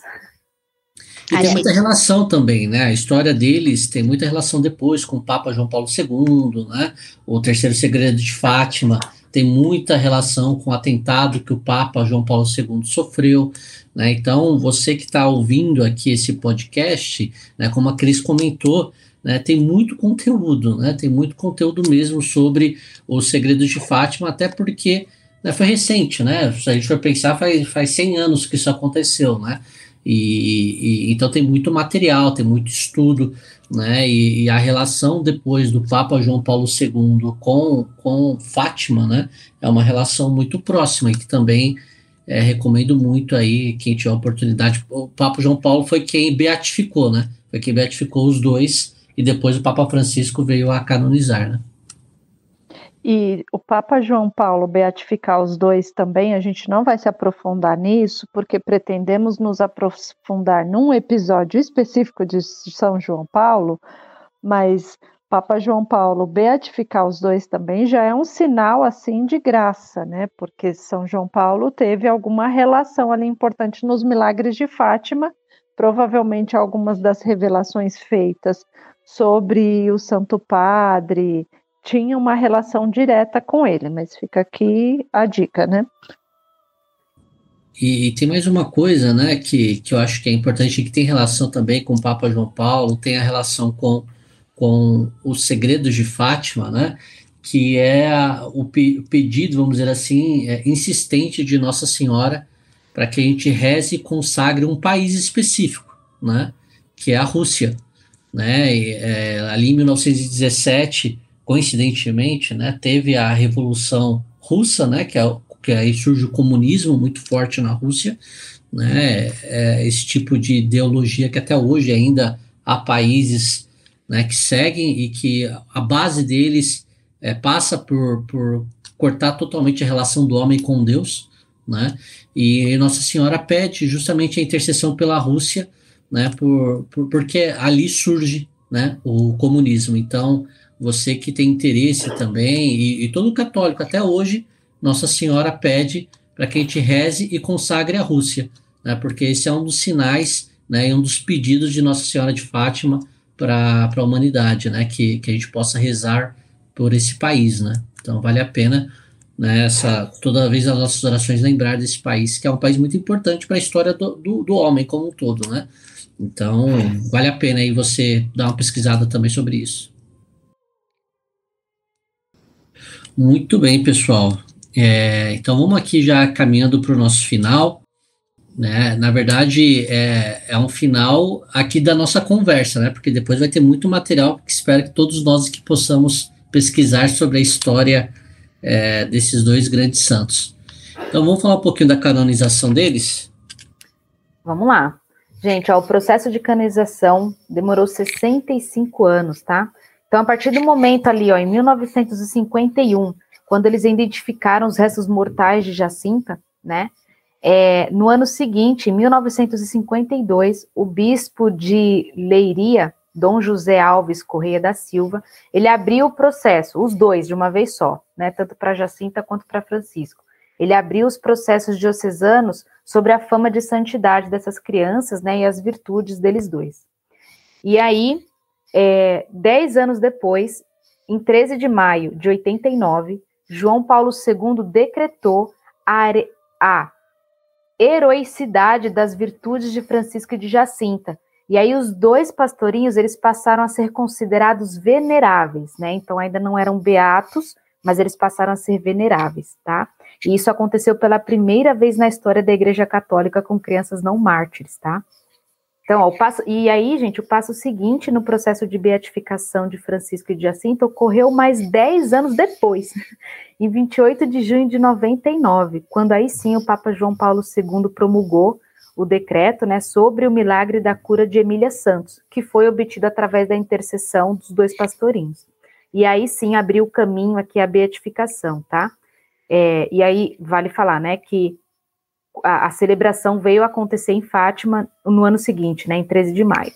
E 1.31 1.35
A 1.35 1.37
tem 1.37 1.45
gente- 1.45 1.53
muita 1.55 1.71
relação 1.71 2.27
também, 2.27 2.67
né? 2.67 2.83
A 2.83 2.91
história 2.91 3.33
deles 3.33 3.87
tem 3.87 4.03
muita 4.03 4.25
relação 4.25 4.59
depois 4.61 5.05
com 5.05 5.17
o 5.17 5.21
Papa 5.21 5.53
João 5.53 5.67
Paulo 5.69 5.87
II, 5.87 6.67
né? 6.67 6.93
O 7.25 7.39
Terceiro 7.39 7.75
Segredo 7.75 8.17
de 8.17 8.33
Fátima 8.33 8.99
tem 9.31 9.43
muita 9.43 9.95
relação 9.97 10.55
com 10.59 10.69
o 10.69 10.73
atentado 10.73 11.39
que 11.39 11.53
o 11.53 11.57
Papa 11.59 12.05
João 12.05 12.23
Paulo 12.23 12.45
II 12.45 12.83
sofreu, 12.85 13.51
né? 13.95 14.11
Então, 14.11 14.59
você 14.59 14.95
que 14.95 15.05
está 15.05 15.27
ouvindo 15.27 15.83
aqui 15.83 16.11
esse 16.11 16.33
podcast, 16.33 17.31
né? 17.57 17.69
Como 17.69 17.89
a 17.89 17.95
Cris 17.95 18.19
comentou, 18.21 18.91
né? 19.23 19.39
Tem 19.39 19.59
muito 19.59 19.95
conteúdo, 19.95 20.77
né? 20.77 20.93
Tem 20.93 21.09
muito 21.09 21.35
conteúdo 21.35 21.89
mesmo 21.89 22.21
sobre 22.21 22.77
os 23.07 23.29
Segredos 23.29 23.69
de 23.69 23.79
Fátima, 23.79 24.29
até 24.29 24.47
porque 24.47 25.07
né, 25.43 25.51
foi 25.51 25.65
recente, 25.67 26.23
né? 26.23 26.51
Se 26.51 26.69
a 26.69 26.73
gente 26.73 26.87
for 26.87 26.99
pensar, 26.99 27.37
faz, 27.37 27.67
faz 27.67 27.91
100 27.91 28.17
anos 28.17 28.45
que 28.45 28.55
isso 28.55 28.69
aconteceu, 28.69 29.39
né? 29.39 29.61
E, 30.05 31.07
e- 31.09 31.11
então 31.13 31.31
tem 31.31 31.41
muito 31.41 31.71
material, 31.71 32.33
tem 32.33 32.45
muito 32.45 32.67
estudo, 32.67 33.33
né? 33.71 34.07
E, 34.07 34.43
e 34.43 34.49
a 34.49 34.57
relação 34.57 35.23
depois 35.23 35.71
do 35.71 35.81
Papa 35.81 36.21
João 36.21 36.41
Paulo 36.41 36.65
II 36.67 37.33
com, 37.39 37.85
com 37.97 38.37
Fátima, 38.39 39.07
né? 39.07 39.29
É 39.61 39.69
uma 39.69 39.83
relação 39.83 40.29
muito 40.33 40.59
próxima 40.59 41.11
e 41.11 41.15
que 41.15 41.27
também 41.27 41.77
é, 42.27 42.41
recomendo 42.41 42.95
muito 42.97 43.35
aí 43.35 43.73
quem 43.73 43.95
tiver 43.95 44.11
oportunidade. 44.11 44.83
O 44.89 45.07
Papa 45.07 45.41
João 45.41 45.55
Paulo 45.55 45.85
foi 45.85 46.01
quem 46.01 46.35
beatificou, 46.35 47.11
né? 47.11 47.29
foi 47.53 47.59
quem 47.59 47.73
beatificou 47.73 48.27
os 48.27 48.41
dois, 48.41 48.95
e 49.15 49.23
depois 49.23 49.57
o 49.57 49.63
Papa 49.63 49.89
Francisco 49.89 50.43
veio 50.43 50.71
a 50.71 50.83
canonizar, 50.83 51.49
né? 51.49 51.59
E 53.05 53.43
o 53.51 53.59
Papa 53.59 53.99
João 53.99 54.29
Paulo 54.29 54.65
beatificar 54.65 55.41
os 55.41 55.57
dois 55.57 55.91
também, 55.91 56.33
a 56.33 56.39
gente 56.39 56.69
não 56.69 56.85
vai 56.85 56.97
se 56.97 57.09
aprofundar 57.09 57.77
nisso, 57.77 58.25
porque 58.31 58.57
pretendemos 58.57 59.37
nos 59.37 59.59
aprofundar 59.59 60.65
num 60.65 60.93
episódio 60.93 61.59
específico 61.59 62.25
de 62.25 62.41
São 62.41 62.97
João 63.01 63.25
Paulo, 63.29 63.77
mas 64.41 64.97
Papa 65.29 65.59
João 65.59 65.83
Paulo 65.83 66.25
beatificar 66.25 67.05
os 67.05 67.19
dois 67.19 67.45
também 67.45 67.85
já 67.85 68.03
é 68.03 68.15
um 68.15 68.23
sinal 68.23 68.83
assim 68.83 69.25
de 69.25 69.37
graça, 69.37 70.05
né? 70.05 70.27
Porque 70.37 70.73
São 70.73 71.05
João 71.05 71.27
Paulo 71.27 71.71
teve 71.71 72.07
alguma 72.07 72.47
relação 72.47 73.11
ali 73.11 73.25
importante 73.25 73.85
nos 73.85 74.01
milagres 74.01 74.55
de 74.55 74.65
Fátima, 74.65 75.33
provavelmente 75.75 76.55
algumas 76.55 77.01
das 77.01 77.21
revelações 77.21 77.97
feitas 77.97 78.63
sobre 79.05 79.91
o 79.91 79.97
Santo 79.97 80.39
Padre 80.39 81.47
tinha 81.83 82.17
uma 82.17 82.33
relação 82.33 82.89
direta 82.89 83.41
com 83.41 83.67
ele, 83.67 83.89
mas 83.89 84.15
fica 84.15 84.39
aqui 84.39 85.05
a 85.11 85.25
dica, 85.25 85.67
né? 85.67 85.85
E, 87.79 88.07
e, 88.07 88.11
tem 88.13 88.27
mais 88.27 88.45
uma 88.45 88.65
coisa, 88.69 89.13
né, 89.13 89.35
que, 89.35 89.77
que 89.77 89.93
eu 89.93 89.97
acho 89.97 90.21
que 90.21 90.29
é 90.29 90.31
importante, 90.31 90.83
que 90.83 90.91
tem 90.91 91.03
relação 91.03 91.49
também 91.49 91.83
com 91.83 91.95
o 91.95 92.01
Papa 92.01 92.29
João 92.29 92.47
Paulo, 92.47 92.95
tem 92.95 93.17
a 93.17 93.23
relação 93.23 93.71
com, 93.71 94.05
com 94.55 95.11
os 95.23 95.45
segredos 95.45 95.95
de 95.95 96.03
Fátima, 96.03 96.69
né, 96.69 96.97
que 97.41 97.77
é 97.77 98.13
a, 98.13 98.47
o, 98.53 98.63
pe, 98.63 98.99
o, 98.99 99.03
pedido, 99.03 99.57
vamos 99.57 99.77
dizer 99.77 99.89
assim, 99.89 100.47
é, 100.47 100.61
insistente 100.67 101.43
de 101.43 101.57
Nossa 101.57 101.87
Senhora 101.87 102.47
para 102.93 103.07
que 103.07 103.19
a 103.19 103.23
gente 103.23 103.49
reze 103.49 103.95
e 103.95 103.99
consagre 103.99 104.65
um 104.65 104.79
país 104.79 105.15
específico, 105.15 105.97
né, 106.21 106.53
que 106.95 107.11
é 107.11 107.17
a 107.17 107.23
Rússia. 107.23 107.75
Né, 108.33 108.75
e, 108.75 108.91
é, 108.93 109.39
ali 109.41 109.69
em 109.69 109.75
1917, 109.75 111.19
coincidentemente, 111.45 112.53
né, 112.55 112.77
teve 112.81 113.15
a 113.15 113.31
Revolução 113.31 114.25
Russa, 114.39 114.87
né, 114.87 115.05
que, 115.05 115.19
é, 115.19 115.35
que 115.61 115.71
aí 115.71 115.93
surge 115.93 116.25
o 116.25 116.31
comunismo 116.31 116.97
muito 116.97 117.21
forte 117.21 117.61
na 117.61 117.71
Rússia, 117.71 118.17
né, 118.71 119.31
é 119.43 119.87
esse 119.87 120.03
tipo 120.05 120.35
de 120.37 120.55
ideologia 120.55 121.29
que 121.29 121.37
até 121.37 121.55
hoje 121.55 121.91
ainda 121.91 122.39
há 122.65 122.77
países 122.77 123.67
né, 124.09 124.23
que 124.23 124.35
seguem 124.35 125.01
e 125.01 125.09
que 125.09 125.45
a 125.71 125.79
base 125.79 126.23
deles 126.23 126.87
é, 127.21 127.35
passa 127.35 127.77
por, 127.77 128.23
por 128.23 128.65
cortar 128.97 129.33
totalmente 129.33 129.83
a 129.83 129.87
relação 129.87 130.25
do 130.25 130.35
homem 130.35 130.57
com 130.57 130.83
Deus, 130.83 131.29
né, 131.67 131.95
e 132.35 132.75
Nossa 132.77 133.01
Senhora 133.01 133.37
pede 133.37 133.87
justamente 133.87 134.39
a 134.39 134.43
intercessão 134.43 134.95
pela 134.95 135.19
Rússia, 135.19 135.69
né, 136.13 136.29
por, 136.37 136.85
por 136.91 137.09
porque 137.09 137.55
ali 137.57 137.89
surge 137.89 138.47
né, 138.69 138.97
o 139.03 139.33
comunismo. 139.33 139.97
Então, 139.97 140.45
você 140.79 141.15
que 141.15 141.31
tem 141.31 141.49
interesse 141.49 142.15
também, 142.15 142.75
e, 142.75 143.05
e 143.05 143.11
todo 143.11 143.33
católico 143.33 143.81
até 143.81 144.01
hoje, 144.01 144.45
Nossa 144.79 145.07
Senhora 145.07 145.51
pede 145.51 146.07
para 146.35 146.45
que 146.45 146.59
a 146.59 146.61
gente 146.61 146.79
reze 146.79 147.27
e 147.31 147.39
consagre 147.39 147.97
a 147.97 148.03
Rússia, 148.03 148.47
né, 148.83 148.95
porque 148.95 149.25
esse 149.25 149.49
é 149.49 149.51
um 149.51 149.63
dos 149.63 149.79
sinais 149.79 150.51
né, 150.69 150.89
e 150.89 150.93
um 150.93 151.01
dos 151.01 151.17
pedidos 151.17 151.73
de 151.73 151.81
Nossa 151.81 152.05
Senhora 152.05 152.31
de 152.31 152.41
Fátima 152.41 152.99
para 153.35 153.89
a 153.95 154.03
humanidade, 154.03 154.69
né, 154.69 154.85
que, 154.85 155.17
que 155.17 155.31
a 155.31 155.33
gente 155.33 155.49
possa 155.49 155.79
rezar 155.79 156.35
por 156.75 156.93
esse 156.93 157.15
país. 157.15 157.59
Né? 157.59 157.73
Então 157.99 158.21
vale 158.21 158.39
a 158.39 158.45
pena 158.45 158.91
né, 159.37 159.67
toda 160.21 160.47
vez 160.47 160.67
as 160.67 160.77
nossas 160.77 161.03
orações 161.03 161.41
lembrar 161.41 161.75
desse 161.75 161.97
país, 161.99 162.37
que 162.37 162.45
é 162.45 162.51
um 162.51 162.57
país 162.57 162.77
muito 162.77 162.95
importante 162.95 163.47
para 163.47 163.55
a 163.55 163.59
história 163.59 163.93
do, 163.93 164.15
do, 164.15 164.43
do, 164.43 164.55
homem 164.55 164.85
como 164.85 165.07
um 165.07 165.11
todo. 165.11 165.49
Né? 165.49 165.67
Então 166.19 166.67
vale 167.11 167.27
a 167.27 167.37
pena 167.37 167.59
aí 167.59 167.71
você 167.71 168.27
dar 168.35 168.45
uma 168.45 168.55
pesquisada 168.55 169.05
também 169.05 169.29
sobre 169.29 169.57
isso. 169.57 169.91
Muito 173.15 173.59
bem, 173.59 173.83
pessoal. 173.83 174.39
É, 174.75 175.33
então 175.35 175.57
vamos 175.57 175.77
aqui 175.77 176.01
já 176.01 176.27
caminhando 176.27 176.81
para 176.81 176.95
o 176.95 176.97
nosso 176.97 177.27
final. 177.27 177.83
Né? 178.57 178.95
Na 178.95 179.11
verdade, 179.11 179.85
é, 179.87 180.43
é 180.47 180.57
um 180.57 180.69
final 180.69 181.43
aqui 181.53 181.79
da 181.79 181.95
nossa 181.95 182.21
conversa, 182.21 182.79
né? 182.79 182.89
Porque 182.89 183.11
depois 183.11 183.39
vai 183.39 183.47
ter 183.47 183.59
muito 183.59 183.89
material 183.89 184.37
que 184.37 184.51
espero 184.51 184.83
que 184.83 184.91
todos 184.91 185.23
nós 185.23 185.49
que 185.49 185.61
possamos 185.61 186.31
pesquisar 186.51 187.09
sobre 187.09 187.39
a 187.39 187.41
história 187.41 188.13
é, 188.61 189.05
desses 189.05 189.43
dois 189.43 189.67
grandes 189.67 190.01
santos. 190.01 190.55
Então 191.09 191.25
vamos 191.25 191.41
falar 191.41 191.55
um 191.55 191.61
pouquinho 191.61 191.89
da 191.89 191.97
canonização 191.97 192.73
deles? 192.73 193.31
Vamos 194.43 194.67
lá. 194.67 194.99
Gente, 195.43 195.69
ó, 195.69 195.77
o 195.77 195.83
processo 195.83 196.31
de 196.31 196.39
canonização 196.39 197.35
demorou 197.49 197.85
65 197.85 199.03
anos, 199.03 199.41
tá? 199.41 199.69
Então, 200.07 200.21
a 200.21 200.23
partir 200.23 200.51
do 200.51 200.63
momento 200.63 201.07
ali, 201.07 201.33
ó, 201.33 201.37
em 201.37 201.45
1951, 201.45 203.13
quando 203.45 203.65
eles 203.65 203.83
identificaram 203.83 204.65
os 204.65 204.77
restos 204.77 205.05
mortais 205.05 205.65
de 205.65 205.73
Jacinta, 205.73 206.39
né? 206.63 206.89
É, 207.41 207.89
no 207.91 208.07
ano 208.07 208.25
seguinte, 208.25 208.89
em 208.89 208.93
1952, 208.93 210.65
o 210.73 210.85
bispo 210.85 211.51
de 211.51 212.13
Leiria, 212.15 212.93
Dom 213.13 213.41
José 213.41 213.81
Alves 213.81 214.23
Correia 214.23 214.61
da 214.61 214.73
Silva, 214.73 215.21
ele 215.53 215.67
abriu 215.67 216.05
o 216.05 216.11
processo, 216.11 216.81
os 216.81 216.95
dois 216.95 217.27
de 217.27 217.33
uma 217.33 217.49
vez 217.49 217.75
só, 217.75 218.01
né, 218.15 218.31
tanto 218.31 218.55
para 218.55 218.73
Jacinta 218.73 219.21
quanto 219.21 219.45
para 219.45 219.61
Francisco. 219.61 220.22
Ele 220.59 220.73
abriu 220.73 221.07
os 221.07 221.17
processos 221.17 221.79
diocesanos 221.79 222.65
sobre 222.85 223.11
a 223.11 223.19
fama 223.19 223.49
de 223.49 223.61
santidade 223.61 224.29
dessas 224.29 224.59
crianças, 224.59 225.21
né, 225.21 225.39
e 225.39 225.45
as 225.45 225.59
virtudes 225.59 226.19
deles 226.19 226.47
dois. 226.47 226.85
E 227.63 227.79
aí, 227.79 228.25
é, 228.73 229.25
dez 229.29 229.77
anos 229.77 229.99
depois, 229.99 230.63
em 231.07 231.19
13 231.19 231.57
de 231.57 231.67
maio 231.67 232.15
de 232.15 232.29
89, 232.29 233.21
João 233.49 233.83
Paulo 233.83 234.09
II 234.11 234.63
decretou 234.63 235.53
a, 235.85 236.11
a 236.59 236.91
heroicidade 237.79 238.89
das 238.89 239.13
virtudes 239.13 239.71
de 239.71 239.81
Francisco 239.81 240.35
e 240.35 240.37
de 240.37 240.47
Jacinta. 240.47 241.19
E 241.49 241.57
aí 241.57 241.75
os 241.75 241.93
dois 241.93 242.31
pastorinhos, 242.31 242.95
eles 242.95 243.15
passaram 243.15 243.63
a 243.63 243.67
ser 243.67 243.91
considerados 243.91 244.77
veneráveis, 244.77 245.73
né? 245.77 245.91
Então 245.91 246.17
ainda 246.17 246.39
não 246.39 246.57
eram 246.57 246.79
beatos, 246.79 247.55
mas 247.83 247.99
eles 247.99 248.15
passaram 248.15 248.53
a 248.53 248.55
ser 248.55 248.79
veneráveis, 248.79 249.57
tá? 249.63 249.89
E 250.25 250.35
isso 250.35 250.49
aconteceu 250.49 250.95
pela 250.95 251.19
primeira 251.19 251.73
vez 251.73 251.97
na 251.97 252.07
história 252.07 252.41
da 252.41 252.53
Igreja 252.53 252.85
Católica 252.85 253.41
com 253.41 253.59
crianças 253.59 254.01
não 254.01 254.17
mártires, 254.17 254.77
tá? 254.77 255.03
Então, 255.83 256.01
ó, 256.01 256.11
passo, 256.11 256.41
e 256.47 256.69
aí, 256.69 256.97
gente, 256.97 257.19
o 257.19 257.27
passo 257.27 257.53
seguinte 257.53 258.09
no 258.09 258.21
processo 258.21 258.65
de 258.65 258.77
beatificação 258.77 259.67
de 259.67 259.77
Francisco 259.77 260.31
e 260.31 260.35
de 260.35 260.43
Jacinto 260.43 260.85
ocorreu 260.85 261.29
mais 261.29 261.69
10 261.69 262.13
anos 262.13 262.35
depois, 262.37 262.93
em 263.59 263.69
28 263.69 264.25
de 264.25 264.41
junho 264.41 264.69
de 264.69 264.79
99, 264.79 265.83
quando 265.89 266.13
aí 266.13 266.29
sim 266.29 266.55
o 266.55 266.65
Papa 266.65 266.93
João 266.93 267.13
Paulo 267.15 267.41
II 267.41 267.89
promulgou 267.93 268.61
o 268.95 269.05
decreto 269.05 269.65
né, 269.65 269.81
sobre 269.81 270.25
o 270.25 270.31
milagre 270.31 270.79
da 270.79 270.95
cura 270.95 271.27
de 271.27 271.39
Emília 271.39 271.71
Santos, 271.71 272.21
que 272.29 272.41
foi 272.41 272.67
obtido 272.67 273.05
através 273.05 273.49
da 273.49 273.55
intercessão 273.55 274.35
dos 274.35 274.51
dois 274.51 274.75
pastorinhos. 274.75 275.45
E 275.93 276.05
aí 276.05 276.27
sim 276.27 276.55
abriu 276.55 276.85
o 276.85 276.89
caminho 276.89 277.37
aqui 277.37 277.59
à 277.59 277.67
beatificação, 277.67 278.63
tá? 278.69 278.91
É, 279.55 279.87
e 279.91 280.01
aí 280.01 280.35
vale 280.39 280.67
falar, 280.67 280.99
né, 280.99 281.15
que 281.15 281.59
a, 282.43 282.65
a, 282.65 282.71
celebração 282.71 283.39
veio 283.39 283.63
acontecer 283.63 284.11
em 284.11 284.21
Fátima 284.21 284.89
no 285.05 285.23
ano 285.23 285.37
seguinte, 285.37 285.87
né, 285.87 285.95
em 285.95 286.03
13 286.03 286.33
de 286.33 286.43
maio. 286.43 286.71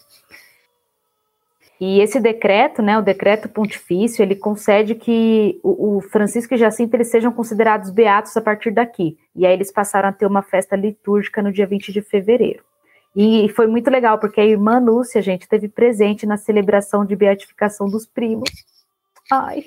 E 1.81 1.99
esse 1.99 2.19
decreto, 2.19 2.83
né, 2.83 2.95
o 2.95 3.01
decreto 3.01 3.49
pontifício, 3.49 4.21
ele 4.21 4.35
concede 4.35 4.93
que 4.93 5.59
o, 5.63 5.97
o 5.97 6.01
Francisco 6.01 6.53
e 6.53 6.57
Jacinto 6.57 6.95
eles 6.95 7.09
sejam 7.09 7.31
considerados 7.31 7.89
beatos 7.89 8.37
a 8.37 8.41
partir 8.41 8.69
daqui. 8.69 9.17
E 9.35 9.43
aí 9.43 9.53
eles 9.53 9.71
passaram 9.71 10.09
a 10.09 10.13
ter 10.13 10.27
uma 10.27 10.43
festa 10.43 10.75
litúrgica 10.75 11.41
no 11.41 11.51
dia 11.51 11.65
20 11.65 11.91
de 11.91 12.01
fevereiro. 12.03 12.63
E 13.15 13.49
foi 13.55 13.65
muito 13.65 13.89
legal, 13.89 14.19
porque 14.19 14.39
a 14.39 14.45
irmã 14.45 14.77
Lúcia, 14.77 15.19
gente, 15.19 15.49
teve 15.49 15.67
presente 15.67 16.27
na 16.27 16.37
celebração 16.37 17.03
de 17.03 17.15
beatificação 17.15 17.89
dos 17.89 18.05
primos. 18.05 18.51
Ai, 19.31 19.65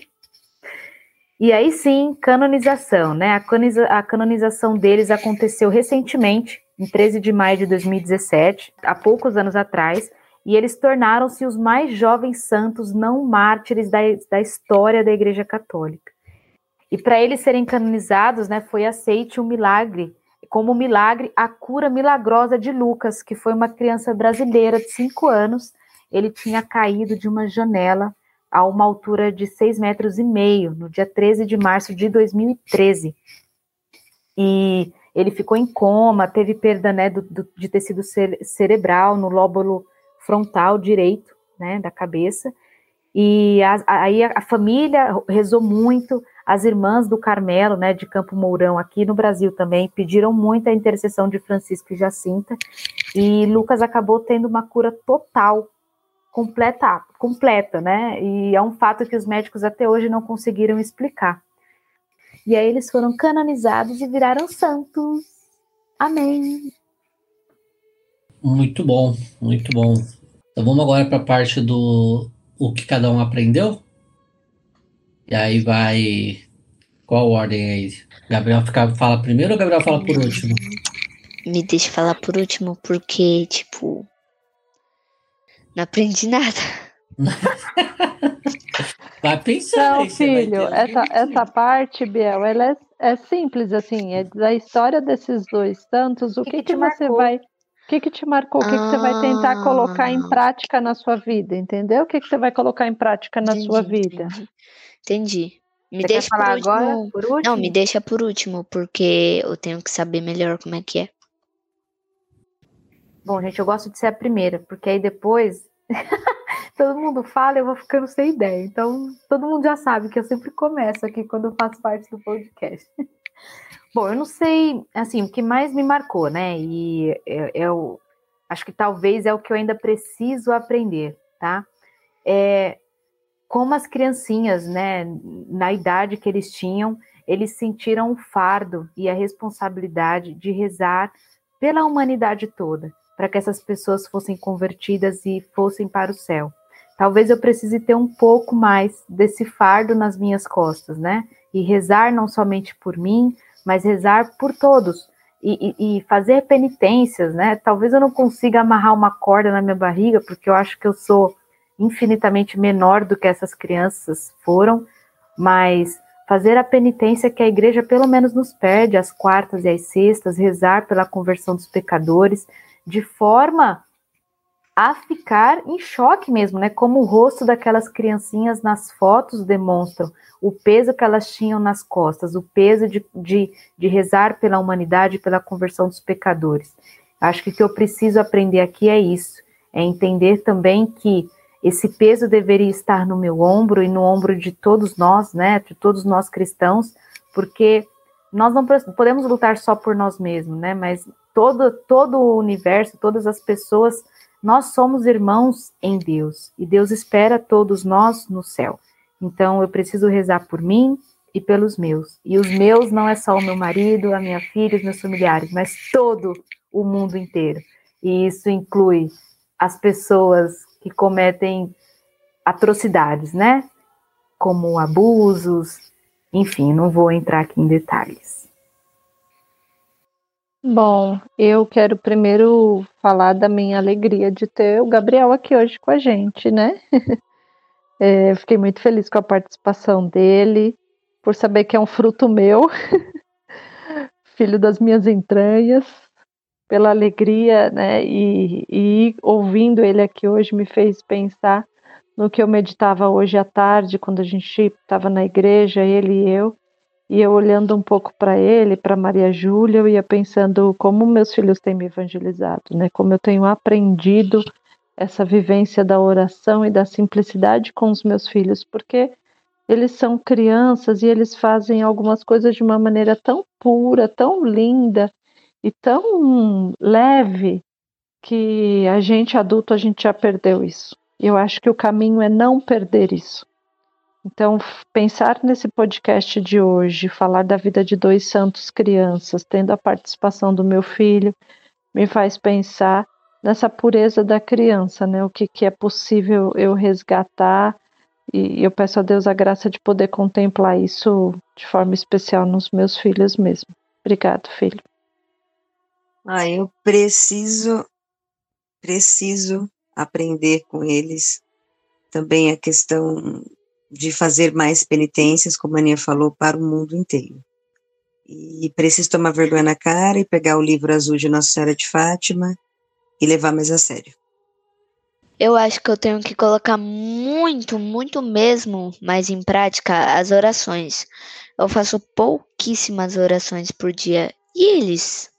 e 1.40 1.54
aí 1.54 1.72
sim, 1.72 2.14
canonização, 2.20 3.14
né? 3.14 3.34
A, 3.34 3.40
canoniza 3.40 3.86
a 3.86 4.02
canonização 4.02 4.76
deles 4.76 5.10
aconteceu 5.10 5.70
recentemente, 5.70 6.60
em 6.78 6.86
13 6.86 7.18
de 7.18 7.32
maio 7.32 7.56
de 7.56 7.66
2017, 7.66 8.74
há 8.82 8.94
poucos 8.94 9.38
anos 9.38 9.56
atrás, 9.56 10.10
e 10.44 10.54
eles 10.54 10.76
tornaram-se 10.76 11.46
os 11.46 11.56
mais 11.56 11.94
jovens 11.94 12.44
santos 12.44 12.92
não 12.92 13.24
mártires 13.24 13.90
da, 13.90 14.00
da 14.30 14.38
história 14.38 15.02
da 15.02 15.12
Igreja 15.12 15.42
Católica. 15.42 16.12
E 16.92 16.98
para 16.98 17.18
eles 17.18 17.40
serem 17.40 17.64
canonizados, 17.64 18.46
né, 18.46 18.60
foi 18.60 18.84
aceite 18.84 19.40
um 19.40 19.44
milagre, 19.44 20.14
como 20.50 20.74
milagre 20.74 21.32
a 21.34 21.48
cura 21.48 21.88
milagrosa 21.88 22.58
de 22.58 22.70
Lucas, 22.70 23.22
que 23.22 23.34
foi 23.34 23.54
uma 23.54 23.68
criança 23.68 24.12
brasileira 24.12 24.78
de 24.78 24.90
cinco 24.90 25.26
anos. 25.26 25.72
Ele 26.12 26.28
tinha 26.28 26.60
caído 26.60 27.16
de 27.16 27.28
uma 27.28 27.48
janela 27.48 28.14
a 28.51 28.64
uma 28.64 28.85
altura 28.85 29.31
de 29.31 29.47
6 29.47 29.78
metros 29.78 30.18
e 30.18 30.24
meio, 30.24 30.74
no 30.74 30.89
dia 30.89 31.06
13 31.06 31.47
de 31.47 31.56
março 31.56 31.94
de 31.94 32.09
2013. 32.09 33.14
E 34.36 34.93
ele 35.14 35.31
ficou 35.31 35.56
em 35.56 35.66
coma, 35.66 36.27
teve 36.27 36.55
perda 36.55 36.93
né, 36.93 37.10
do, 37.10 37.22
do, 37.22 37.47
de 37.56 37.68
tecido 37.68 38.01
cerebral 38.43 39.16
no 39.16 39.28
lóbulo 39.28 39.85
frontal 40.24 40.78
direito, 40.78 41.35
né, 41.59 41.78
da 41.78 41.90
cabeça. 41.90 42.52
E 43.14 43.60
a, 43.62 43.82
aí 43.86 44.22
a, 44.22 44.32
a, 44.36 44.40
família 44.40 45.16
rezou 45.28 45.60
muito, 45.60 46.22
as 46.47 46.64
irmãs 46.64 47.09
do 47.09 47.18
Carmelo, 47.18 47.77
né, 47.77 47.93
de 47.93 48.06
Campo 48.06 48.36
Mourão, 48.36 48.78
aqui 48.78 49.05
no 49.05 49.14
Brasil 49.14 49.52
também, 49.52 49.89
pediram 49.89 50.32
muito 50.32 50.68
a 50.68 50.72
intercessão 50.72 51.28
de 51.28 51.39
Francisco 51.40 51.93
e 51.93 51.97
Jacinta, 51.97 52.56
e 53.14 53.47
Lucas 53.47 53.82
acabou 53.82 54.20
tendo 54.20 54.47
uma 54.47 54.62
cura 54.62 54.97
total, 55.05 55.68
completa, 56.32 57.05
completa, 57.19 57.81
né, 57.81 58.23
e 58.23 58.55
é 58.55 58.62
um 58.62 58.73
fato 58.73 59.07
que 59.07 59.16
os 59.16 59.27
médicos 59.27 59.65
até 59.65 59.89
hoje 59.89 60.09
não 60.09 60.23
conseguiram 60.23 60.78
explicar. 60.78 61.43
E 62.47 62.57
aí 62.57 62.66
eles 62.66 62.90
foram 62.90 63.16
canonizados 63.16 64.01
e 64.01 64.09
viraram 64.09 64.48
santos. 64.48 65.24
Amém. 65.98 66.73
Muito 68.43 68.85
bom, 68.85 69.15
muito 69.40 69.70
bom. 69.73 69.94
Então 70.52 70.65
vamos 70.65 70.81
agora 70.81 71.05
para 71.05 71.19
a 71.19 71.24
parte 71.24 71.61
do 71.61 72.31
o 72.59 72.73
que 72.73 72.86
cada 72.86 73.11
um 73.11 73.20
aprendeu. 73.20 73.82
E 75.28 75.35
aí 75.35 75.61
vai. 75.61 76.40
Qual 77.07 77.31
ordem 77.31 77.70
aí? 77.70 77.93
Gabriel 78.28 78.65
fica, 78.65 78.94
fala 78.94 79.23
primeiro 79.23 79.52
ou 79.52 79.59
Gabriel 79.59 79.81
fala 79.81 80.05
por 80.05 80.16
último? 80.16 80.55
Me 81.47 81.62
deixa 81.62 81.90
falar 81.90 82.15
por 82.15 82.36
último, 82.36 82.77
porque, 82.82 83.47
tipo. 83.47 84.07
Não 85.74 85.84
aprendi 85.84 86.28
nada. 86.28 86.60
vai 89.22 89.42
pensando. 89.42 90.01
Não, 90.01 90.10
filho, 90.10 90.62
essa, 90.74 91.05
essa 91.10 91.47
parte, 91.47 92.05
Biel, 92.06 92.44
ela 92.44 92.70
é, 92.70 92.76
é 92.98 93.16
simples, 93.16 93.72
assim, 93.72 94.14
é 94.14 94.24
da 94.24 94.52
história 94.52 95.01
desses 95.01 95.44
dois 95.51 95.78
santos, 95.88 96.36
o 96.36 96.42
que, 96.42 96.51
que, 96.51 96.62
que, 96.62 96.72
que 96.72 96.76
você 96.76 97.09
vai 97.09 97.40
que, 97.90 98.01
que 98.01 98.10
te 98.10 98.24
marcou? 98.24 98.62
O 98.62 98.64
que, 98.64 98.70
ah. 98.70 98.78
que 98.78 98.90
você 98.90 98.98
vai 98.98 99.20
tentar 99.20 99.64
colocar 99.64 100.10
em 100.10 100.18
ah. 100.18 100.28
prática 100.28 100.80
na 100.80 100.94
sua 100.94 101.16
vida? 101.16 101.56
Entendeu? 101.56 102.05
O 102.05 102.06
que, 102.06 102.20
que 102.20 102.28
você 102.28 102.38
vai 102.38 102.52
colocar 102.52 102.86
em 102.86 102.94
prática 102.94 103.40
na 103.40 103.52
entendi, 103.52 103.66
sua 103.66 103.82
vida? 103.82 104.22
Entendi. 104.22 104.48
entendi. 105.02 105.60
Me 105.90 106.02
você 106.02 106.06
deixa 106.06 106.28
quer 106.30 106.36
falar 106.36 106.60
por 106.60 106.70
agora? 106.70 107.10
Por 107.10 107.24
último? 107.24 107.42
Não, 107.44 107.56
me 107.56 107.68
deixa 107.68 108.01
por 108.01 108.22
último, 108.22 108.62
porque 108.62 109.40
eu 109.42 109.56
tenho 109.56 109.82
que 109.82 109.90
saber 109.90 110.20
melhor 110.20 110.56
como 110.59 110.76
é 110.76 110.82
que 110.82 111.01
é. 111.01 111.09
Bom, 113.24 113.40
gente, 113.40 113.59
eu 113.59 113.64
gosto 113.64 113.90
de 113.90 113.98
ser 113.98 114.06
a 114.06 114.12
primeira, 114.12 114.59
porque 114.59 114.90
aí 114.90 114.98
depois 114.98 115.68
todo 116.76 116.98
mundo 116.98 117.22
fala 117.22 117.59
e 117.59 117.60
eu 117.60 117.66
vou 117.66 117.76
ficando 117.76 118.06
sem 118.06 118.30
ideia. 118.30 118.64
Então, 118.64 119.09
todo 119.28 119.47
mundo 119.47 119.64
já 119.64 119.76
sabe 119.76 120.09
que 120.09 120.18
eu 120.18 120.24
sempre 120.24 120.51
começo 120.51 121.05
aqui 121.05 121.24
quando 121.24 121.47
eu 121.47 121.55
faço 121.59 121.80
parte 121.80 122.10
do 122.10 122.18
podcast. 122.18 122.88
Bom, 123.94 124.09
eu 124.09 124.14
não 124.14 124.24
sei, 124.24 124.84
assim, 124.94 125.22
o 125.22 125.30
que 125.30 125.42
mais 125.42 125.74
me 125.74 125.82
marcou, 125.82 126.30
né? 126.30 126.56
E 126.59 127.20
eu, 127.55 128.01
acho 128.48 128.64
que 128.64 128.72
talvez 128.72 129.26
é 129.26 129.32
o 129.34 129.38
que 129.38 129.52
eu 129.52 129.56
ainda 129.56 129.74
preciso 129.74 130.52
aprender, 130.52 131.16
tá? 131.38 131.64
É 132.24 132.78
como 133.48 133.74
as 133.74 133.84
criancinhas, 133.84 134.64
né, 134.68 135.05
na 135.48 135.72
idade 135.72 136.16
que 136.16 136.28
eles 136.28 136.52
tinham, 136.52 136.97
eles 137.26 137.56
sentiram 137.56 138.12
o 138.12 138.16
fardo 138.16 138.88
e 138.97 139.09
a 139.09 139.14
responsabilidade 139.14 140.34
de 140.34 140.52
rezar 140.52 141.12
pela 141.59 141.84
humanidade 141.84 142.47
toda, 142.47 142.94
para 143.20 143.28
que 143.28 143.36
essas 143.36 143.60
pessoas 143.60 144.06
fossem 144.06 144.34
convertidas 144.34 145.26
e 145.26 145.44
fossem 145.55 145.86
para 145.86 146.10
o 146.10 146.14
céu. 146.14 146.51
Talvez 146.97 147.28
eu 147.28 147.38
precise 147.38 147.78
ter 147.78 147.94
um 147.94 148.09
pouco 148.09 148.55
mais 148.55 149.05
desse 149.06 149.44
fardo 149.44 149.94
nas 149.94 150.16
minhas 150.16 150.47
costas, 150.47 150.97
né? 150.97 151.24
E 151.52 151.60
rezar 151.60 152.10
não 152.14 152.26
somente 152.26 152.74
por 152.76 152.97
mim, 152.97 153.36
mas 153.62 153.84
rezar 153.84 154.38
por 154.38 154.55
todos 154.56 155.06
e, 155.42 155.74
e, 155.78 155.98
e, 155.98 156.01
fazer 156.05 156.47
penitências, 156.47 157.34
né? 157.34 157.56
Talvez 157.56 157.92
eu 157.92 158.01
não 158.01 158.10
consiga 158.10 158.62
amarrar 158.62 158.94
uma 158.94 159.10
corda 159.10 159.52
na 159.52 159.60
minha 159.60 159.76
barriga, 159.76 160.22
porque 160.26 160.48
eu 160.48 160.55
acho 160.55 160.78
que 160.78 160.88
eu 160.88 160.94
sou 160.94 161.36
infinitamente 161.78 162.59
menor 162.59 163.05
do 163.05 163.18
que 163.18 163.28
essas 163.28 163.52
crianças 163.52 164.32
foram, 164.42 164.86
mas 165.36 166.01
fazer 166.26 166.56
a 166.56 166.64
penitência 166.64 167.28
que 167.28 167.42
a 167.42 167.48
igreja 167.48 167.82
pelo 167.82 168.06
menos 168.06 168.32
nos 168.32 168.51
pede, 168.55 168.97
as 168.97 169.12
quartas 169.12 169.66
e 169.66 169.68
as 169.68 169.82
sextas, 169.88 170.38
rezar 170.38 170.86
pela 170.86 171.05
conversão 171.05 171.55
dos 171.55 171.66
pecadores, 171.66 172.47
de 172.90 173.02
forma 173.02 173.84
a 174.74 174.94
ficar 174.94 175.62
em 175.66 175.78
choque 175.78 176.30
mesmo, 176.30 176.58
né? 176.58 176.68
Como 176.68 177.00
o 177.00 177.04
rosto 177.04 177.44
daquelas 177.44 177.88
criancinhas 177.88 178.62
nas 178.62 178.90
fotos 178.92 179.44
demonstram 179.44 180.10
o 180.40 180.50
peso 180.50 180.94
que 180.94 181.04
elas 181.04 181.30
tinham 181.32 181.60
nas 181.60 181.82
costas, 181.82 182.34
o 182.34 182.42
peso 182.42 182.88
de, 182.88 183.04
de, 183.14 183.52
de 183.76 183.88
rezar 183.88 184.40
pela 184.40 184.58
humanidade, 184.58 185.18
pela 185.18 185.38
conversão 185.38 185.86
dos 185.86 186.00
pecadores. 186.00 186.74
Acho 187.20 187.42
que 187.44 187.50
o 187.50 187.54
que 187.54 187.62
eu 187.62 187.74
preciso 187.74 188.18
aprender 188.18 188.60
aqui 188.60 188.88
é 188.88 188.98
isso, 188.98 189.42
é 189.72 189.82
entender 189.82 190.38
também 190.38 190.86
que 190.86 191.28
esse 191.62 191.88
peso 191.88 192.26
deveria 192.26 192.70
estar 192.70 193.06
no 193.06 193.18
meu 193.18 193.40
ombro 193.42 193.82
e 193.82 193.88
no 193.88 194.00
ombro 194.00 194.34
de 194.34 194.50
todos 194.50 194.96
nós, 194.96 195.34
né? 195.34 195.60
De 195.60 195.74
todos 195.74 196.04
nós 196.04 196.30
cristãos, 196.30 196.94
porque 197.34 197.86
nós 198.32 198.54
não 198.54 198.64
podemos 198.96 199.26
lutar 199.26 199.58
só 199.58 199.76
por 199.76 199.94
nós 199.94 200.18
mesmos, 200.18 200.58
né? 200.58 200.72
Mas 200.72 201.06
todo, 201.35 201.70
todo 201.70 202.19
o 202.19 202.39
universo, 202.39 202.98
todas 202.98 203.27
as 203.27 203.40
pessoas 203.40 204.02
nós 204.43 204.73
somos 204.73 205.05
irmãos 205.05 205.73
em 205.82 205.98
Deus 205.98 206.52
e 206.59 206.65
Deus 206.65 206.90
espera 206.90 207.39
todos 207.39 207.85
nós 207.85 208.28
no 208.28 208.43
céu. 208.43 208.81
Então 209.20 209.61
eu 209.61 209.69
preciso 209.69 210.09
rezar 210.09 210.47
por 210.48 210.62
mim 210.62 210.98
e 211.35 211.40
pelos 211.40 211.77
meus. 211.77 212.19
E 212.24 212.39
os 212.39 212.48
meus 212.48 212.90
não 212.90 213.09
é 213.09 213.15
só 213.15 213.36
o 213.36 213.43
meu 213.43 213.55
marido, 213.55 214.15
a 214.15 214.20
minha 214.20 214.40
filha, 214.40 214.77
os 214.77 214.82
meus 214.82 215.01
familiares, 215.01 215.52
mas 215.52 215.77
todo 215.93 216.32
o 216.73 216.82
mundo 216.82 217.16
inteiro. 217.16 217.61
E 218.02 218.27
isso 218.27 218.48
inclui 218.48 219.09
as 219.59 219.78
pessoas 219.78 220.65
que 220.81 220.90
cometem 220.90 221.74
atrocidades, 222.44 223.35
né? 223.35 223.69
Como 224.39 224.78
abusos, 224.78 225.93
enfim, 226.32 226.73
não 226.73 226.89
vou 226.89 227.12
entrar 227.12 227.40
aqui 227.40 227.61
em 227.61 227.66
detalhes. 227.66 228.39
Bom, 230.62 231.19
eu 231.39 231.65
quero 231.65 231.97
primeiro 231.97 232.87
falar 233.01 233.32
da 233.32 233.49
minha 233.49 233.78
alegria 233.78 234.31
de 234.31 234.47
ter 234.47 234.82
o 234.82 234.87
Gabriel 234.87 235.32
aqui 235.32 235.57
hoje 235.57 235.78
com 235.81 235.91
a 235.91 235.99
gente, 235.99 236.51
né? 236.51 236.78
é, 237.99 238.35
fiquei 238.35 238.59
muito 238.59 238.78
feliz 238.78 239.09
com 239.09 239.16
a 239.16 239.23
participação 239.23 240.07
dele, 240.07 240.77
por 241.23 241.35
saber 241.35 241.65
que 241.65 241.77
é 241.77 241.81
um 241.81 241.87
fruto 241.87 242.28
meu, 242.28 242.69
filho 244.37 244.59
das 244.59 244.78
minhas 244.78 245.07
entranhas, 245.07 245.87
pela 246.69 246.91
alegria, 246.91 247.70
né? 247.70 248.05
E, 248.05 248.66
e 248.69 249.16
ouvindo 249.23 249.82
ele 249.82 250.03
aqui 250.03 250.28
hoje 250.28 250.55
me 250.55 250.66
fez 250.66 251.01
pensar 251.03 251.65
no 252.15 252.28
que 252.28 252.43
eu 252.43 252.47
meditava 252.47 253.09
hoje 253.09 253.39
à 253.39 253.45
tarde, 253.45 253.99
quando 253.99 254.20
a 254.20 254.24
gente 254.24 254.61
estava 254.61 255.09
na 255.09 255.24
igreja, 255.24 255.82
ele 255.82 256.27
e 256.27 256.28
eu 256.28 256.55
e 257.11 257.20
eu 257.20 257.32
olhando 257.32 257.77
um 257.77 257.82
pouco 257.82 258.15
para 258.16 258.39
ele, 258.39 258.77
para 258.77 258.95
Maria 258.95 259.32
Júlia, 259.32 259.78
eu 259.78 259.89
ia 259.89 260.01
pensando 260.01 260.73
como 260.78 261.05
meus 261.05 261.35
filhos 261.35 261.59
têm 261.59 261.74
me 261.74 261.87
evangelizado, 261.87 262.62
né? 262.73 262.89
Como 262.89 263.12
eu 263.12 263.19
tenho 263.19 263.45
aprendido 263.45 264.45
essa 264.97 265.24
vivência 265.24 265.85
da 265.85 265.99
oração 265.99 266.65
e 266.65 266.70
da 266.70 266.85
simplicidade 266.85 267.73
com 267.73 267.91
os 267.91 268.05
meus 268.05 268.28
filhos, 268.28 268.62
porque 268.62 269.11
eles 269.69 269.91
são 269.91 270.16
crianças 270.16 271.03
e 271.03 271.07
eles 271.07 271.35
fazem 271.35 271.82
algumas 271.82 272.23
coisas 272.23 272.55
de 272.55 272.62
uma 272.62 272.78
maneira 272.78 273.16
tão 273.16 273.45
pura, 273.59 274.07
tão 274.07 274.45
linda 274.45 275.11
e 275.65 275.73
tão 275.73 276.73
leve 276.81 277.61
que 278.23 278.87
a 278.87 279.01
gente 279.01 279.37
adulto 279.37 279.74
a 279.74 279.77
gente 279.77 280.05
já 280.05 280.15
perdeu 280.15 280.62
isso. 280.62 280.97
Eu 281.19 281.37
acho 281.37 281.61
que 281.61 281.69
o 281.69 281.74
caminho 281.74 282.23
é 282.23 282.28
não 282.28 282.61
perder 282.61 283.12
isso. 283.12 283.45
Então, 284.24 284.59
pensar 284.92 285.40
nesse 285.42 285.66
podcast 285.66 286.40
de 286.40 286.60
hoje, 286.60 287.09
falar 287.09 287.42
da 287.42 287.56
vida 287.56 287.82
de 287.82 287.97
dois 287.97 288.26
santos 288.28 288.70
crianças, 288.70 289.44
tendo 289.44 289.70
a 289.70 289.78
participação 289.78 290.55
do 290.55 290.62
meu 290.62 290.82
filho, 290.82 291.34
me 291.94 292.06
faz 292.06 292.36
pensar 292.36 293.06
nessa 293.42 293.70
pureza 293.70 294.22
da 294.22 294.38
criança, 294.38 295.06
né? 295.06 295.24
O 295.24 295.30
que, 295.30 295.48
que 295.48 295.64
é 295.64 295.70
possível 295.70 296.52
eu 296.55 296.74
resgatar, 296.74 297.74
e 298.32 298.62
eu 298.62 298.70
peço 298.70 299.01
a 299.01 299.02
Deus 299.02 299.26
a 299.26 299.32
graça 299.32 299.70
de 299.70 299.80
poder 299.80 300.09
contemplar 300.09 300.78
isso 300.78 301.34
de 301.56 301.66
forma 301.66 301.94
especial 301.94 302.44
nos 302.44 302.70
meus 302.70 302.98
filhos 302.98 303.38
mesmo. 303.38 303.74
Obrigado, 304.05 304.48
filho. 304.51 304.82
Ah, 306.26 306.47
eu 306.47 306.70
preciso, 306.84 307.86
preciso 308.82 309.68
aprender 309.97 310.60
com 310.68 310.84
eles 310.84 311.42
também 312.10 312.51
a 312.52 312.56
questão 312.56 313.42
de 313.90 314.12
fazer 314.12 314.52
mais 314.54 314.84
penitências, 314.84 315.56
como 315.56 315.76
a 315.76 315.80
Aninha 315.80 315.96
falou, 315.96 316.30
para 316.30 316.56
o 316.56 316.60
mundo 316.60 316.96
inteiro. 316.96 317.42
E 318.28 318.72
preciso 318.76 319.10
tomar 319.10 319.32
vergonha 319.32 319.62
na 319.62 319.74
cara 319.74 320.18
e 320.18 320.24
pegar 320.24 320.56
o 320.56 320.62
livro 320.62 320.94
azul 320.94 321.16
de 321.16 321.28
Nossa 321.28 321.48
Senhora 321.48 321.74
de 321.74 321.88
Fátima 321.88 322.56
e 323.20 323.26
levar 323.26 323.52
mais 323.52 323.70
a 323.70 323.78
sério. 323.78 324.14
Eu 325.38 325.56
acho 325.56 325.82
que 325.82 325.90
eu 325.90 325.96
tenho 325.96 326.20
que 326.20 326.34
colocar 326.34 326.76
muito, 326.76 327.78
muito 327.78 328.20
mesmo 328.20 328.94
mais 329.00 329.30
em 329.30 329.42
prática 329.42 330.18
as 330.18 330.30
orações. 330.30 331.06
Eu 331.58 331.68
faço 331.68 331.98
pouquíssimas 331.98 333.16
orações 333.16 333.70
por 333.70 333.90
dia. 333.90 334.32
E 334.54 334.78
eles? 334.78 335.30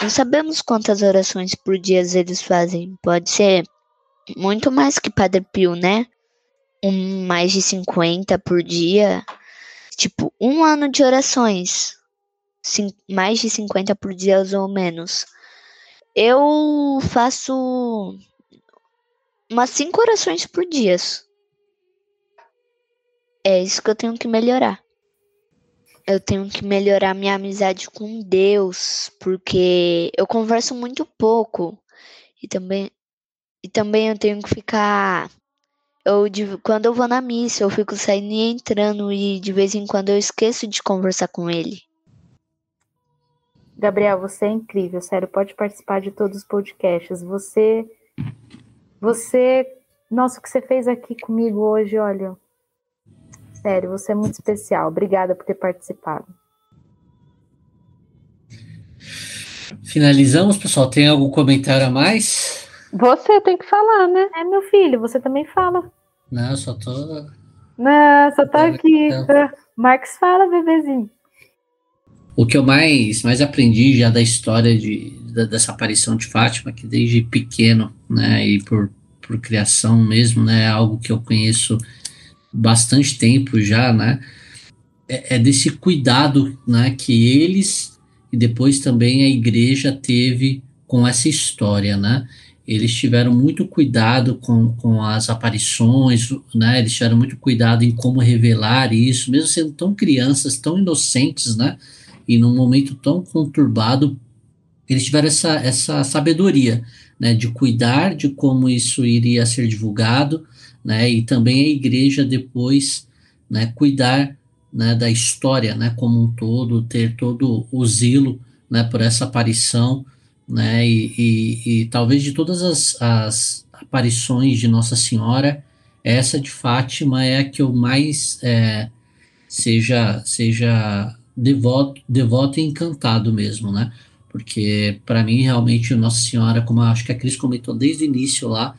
Não 0.00 0.10
sabemos 0.10 0.60
quantas 0.60 1.00
orações 1.00 1.54
por 1.54 1.78
dia 1.78 2.00
eles 2.00 2.42
fazem. 2.42 2.94
Pode 3.02 3.30
ser 3.30 3.64
muito 4.36 4.70
mais 4.70 4.98
que 4.98 5.10
Padre 5.10 5.40
Pio, 5.40 5.74
né? 5.74 6.06
Um, 6.88 7.26
mais 7.26 7.52
de 7.52 7.60
50 7.60 8.38
por 8.38 8.62
dia. 8.62 9.24
Tipo, 9.96 10.32
um 10.40 10.62
ano 10.62 10.88
de 10.88 11.02
orações. 11.02 11.96
Mais 13.10 13.40
de 13.40 13.50
50 13.50 13.94
por 13.96 14.14
dia 14.14 14.42
ou 14.54 14.68
menos. 14.68 15.26
Eu 16.14 16.98
faço 17.10 18.18
umas 19.50 19.70
5 19.70 20.00
orações 20.00 20.46
por 20.46 20.64
dia. 20.64 20.96
É 23.44 23.62
isso 23.62 23.82
que 23.82 23.90
eu 23.90 23.94
tenho 23.94 24.14
que 24.14 24.28
melhorar. 24.28 24.80
Eu 26.06 26.20
tenho 26.20 26.48
que 26.48 26.64
melhorar 26.64 27.14
minha 27.14 27.34
amizade 27.34 27.90
com 27.90 28.20
Deus, 28.20 29.10
porque 29.20 30.10
eu 30.16 30.26
converso 30.26 30.74
muito 30.74 31.04
pouco. 31.04 31.76
E 32.42 32.46
também 32.46 32.90
e 33.66 33.68
também 33.68 34.08
eu 34.08 34.16
tenho 34.16 34.40
que 34.40 34.48
ficar. 34.48 35.28
Eu, 36.08 36.24
quando 36.62 36.86
eu 36.86 36.94
vou 36.94 37.08
na 37.08 37.20
missa, 37.20 37.64
eu 37.64 37.68
fico 37.68 37.96
saindo 37.96 38.30
e 38.32 38.52
entrando, 38.52 39.12
e 39.12 39.40
de 39.40 39.52
vez 39.52 39.74
em 39.74 39.84
quando 39.84 40.10
eu 40.10 40.16
esqueço 40.16 40.64
de 40.68 40.80
conversar 40.80 41.26
com 41.26 41.50
ele. 41.50 41.82
Gabriel, 43.76 44.20
você 44.20 44.44
é 44.44 44.50
incrível, 44.50 45.00
sério, 45.00 45.26
pode 45.26 45.52
participar 45.54 46.00
de 46.00 46.12
todos 46.12 46.36
os 46.38 46.44
podcasts. 46.44 47.24
Você. 47.24 47.84
Você. 49.00 49.66
Nossa, 50.08 50.38
o 50.38 50.42
que 50.42 50.48
você 50.48 50.62
fez 50.62 50.86
aqui 50.86 51.16
comigo 51.20 51.58
hoje, 51.58 51.98
olha. 51.98 52.36
Sério, 53.60 53.90
você 53.90 54.12
é 54.12 54.14
muito 54.14 54.34
especial. 54.34 54.86
Obrigada 54.86 55.34
por 55.34 55.44
ter 55.44 55.54
participado. 55.54 56.26
Finalizamos, 59.82 60.56
pessoal. 60.56 60.88
Tem 60.88 61.08
algum 61.08 61.30
comentário 61.30 61.84
a 61.84 61.90
mais? 61.90 62.68
Você 62.92 63.40
tem 63.40 63.58
que 63.58 63.68
falar, 63.68 64.06
né? 64.06 64.28
É, 64.36 64.44
meu 64.44 64.62
filho, 64.62 65.00
você 65.00 65.18
também 65.18 65.44
fala. 65.44 65.95
Não, 66.30 66.56
só 66.56 66.74
tô. 66.74 67.26
Não, 67.78 68.34
só 68.34 68.46
tô 68.46 68.58
aqui. 68.58 69.08
Marcos 69.76 70.10
fala, 70.18 70.48
bebezinho. 70.48 71.10
O 72.34 72.44
que 72.44 72.56
eu 72.56 72.62
mais, 72.62 73.22
mais 73.22 73.40
aprendi 73.40 73.96
já 73.96 74.10
da 74.10 74.20
história 74.20 74.76
de, 74.76 75.10
da, 75.32 75.44
dessa 75.44 75.72
aparição 75.72 76.16
de 76.16 76.26
Fátima, 76.26 76.72
que 76.72 76.86
desde 76.86 77.22
pequeno, 77.22 77.94
né, 78.08 78.46
e 78.46 78.62
por, 78.62 78.90
por 79.22 79.38
criação 79.40 80.02
mesmo, 80.02 80.44
né, 80.44 80.64
é 80.64 80.68
algo 80.68 80.98
que 80.98 81.10
eu 81.10 81.18
conheço 81.18 81.78
bastante 82.52 83.18
tempo 83.18 83.58
já, 83.58 83.90
né, 83.90 84.20
é, 85.08 85.36
é 85.36 85.38
desse 85.38 85.70
cuidado, 85.70 86.58
né, 86.68 86.94
que 86.98 87.40
eles 87.40 87.98
e 88.30 88.36
depois 88.36 88.80
também 88.80 89.24
a 89.24 89.28
igreja 89.28 89.92
teve 89.92 90.62
com 90.86 91.08
essa 91.08 91.28
história, 91.30 91.96
né, 91.96 92.28
eles 92.66 92.92
tiveram 92.92 93.32
muito 93.32 93.66
cuidado 93.66 94.36
com, 94.36 94.72
com 94.72 95.00
as 95.00 95.30
aparições, 95.30 96.30
né? 96.52 96.80
Eles 96.80 96.92
tiveram 96.92 97.16
muito 97.16 97.36
cuidado 97.36 97.84
em 97.84 97.92
como 97.92 98.18
revelar 98.18 98.92
isso, 98.92 99.30
mesmo 99.30 99.46
sendo 99.46 99.70
tão 99.72 99.94
crianças, 99.94 100.58
tão 100.58 100.76
inocentes, 100.76 101.56
né? 101.56 101.78
E 102.26 102.36
num 102.38 102.56
momento 102.56 102.96
tão 102.96 103.22
conturbado, 103.22 104.18
eles 104.88 105.04
tiveram 105.04 105.28
essa, 105.28 105.54
essa 105.54 106.02
sabedoria, 106.02 106.82
né? 107.20 107.34
De 107.34 107.48
cuidar 107.48 108.16
de 108.16 108.30
como 108.30 108.68
isso 108.68 109.06
iria 109.06 109.46
ser 109.46 109.68
divulgado, 109.68 110.44
né? 110.84 111.08
E 111.08 111.22
também 111.22 111.66
a 111.66 111.68
igreja 111.68 112.24
depois, 112.24 113.06
né? 113.48 113.72
Cuidar 113.76 114.36
né, 114.72 114.92
da 114.96 115.08
história, 115.08 115.76
né? 115.76 115.94
Como 115.96 116.20
um 116.20 116.32
todo, 116.32 116.82
ter 116.82 117.14
todo 117.14 117.64
o 117.70 117.86
zelo, 117.86 118.40
né? 118.68 118.82
Por 118.82 119.00
essa 119.00 119.24
aparição, 119.24 120.04
né? 120.48 120.86
E, 120.86 121.14
e, 121.18 121.80
e 121.82 121.86
talvez 121.86 122.22
de 122.22 122.32
todas 122.32 122.62
as, 122.62 123.00
as, 123.02 123.66
aparições 123.72 124.58
de 124.58 124.68
Nossa 124.68 124.96
Senhora, 124.96 125.64
essa 126.02 126.40
de 126.40 126.50
Fátima 126.50 127.24
é 127.24 127.38
a 127.38 127.44
que 127.44 127.60
eu 127.60 127.72
mais 127.72 128.38
é, 128.42 128.88
seja 129.48 130.22
seja 130.24 131.14
devoto, 131.36 132.00
devoto 132.08 132.60
e 132.60 132.62
encantado 132.62 133.32
mesmo, 133.32 133.72
né? 133.72 133.92
Porque 134.30 135.00
para 135.04 135.22
mim 135.22 135.42
realmente 135.42 135.94
Nossa 135.94 136.20
Senhora, 136.20 136.62
como 136.62 136.80
acho 136.82 137.04
que 137.04 137.12
a 137.12 137.14
Cris 137.14 137.36
comentou 137.36 137.74
desde 137.74 138.04
o 138.04 138.06
início 138.06 138.48
lá, 138.48 138.76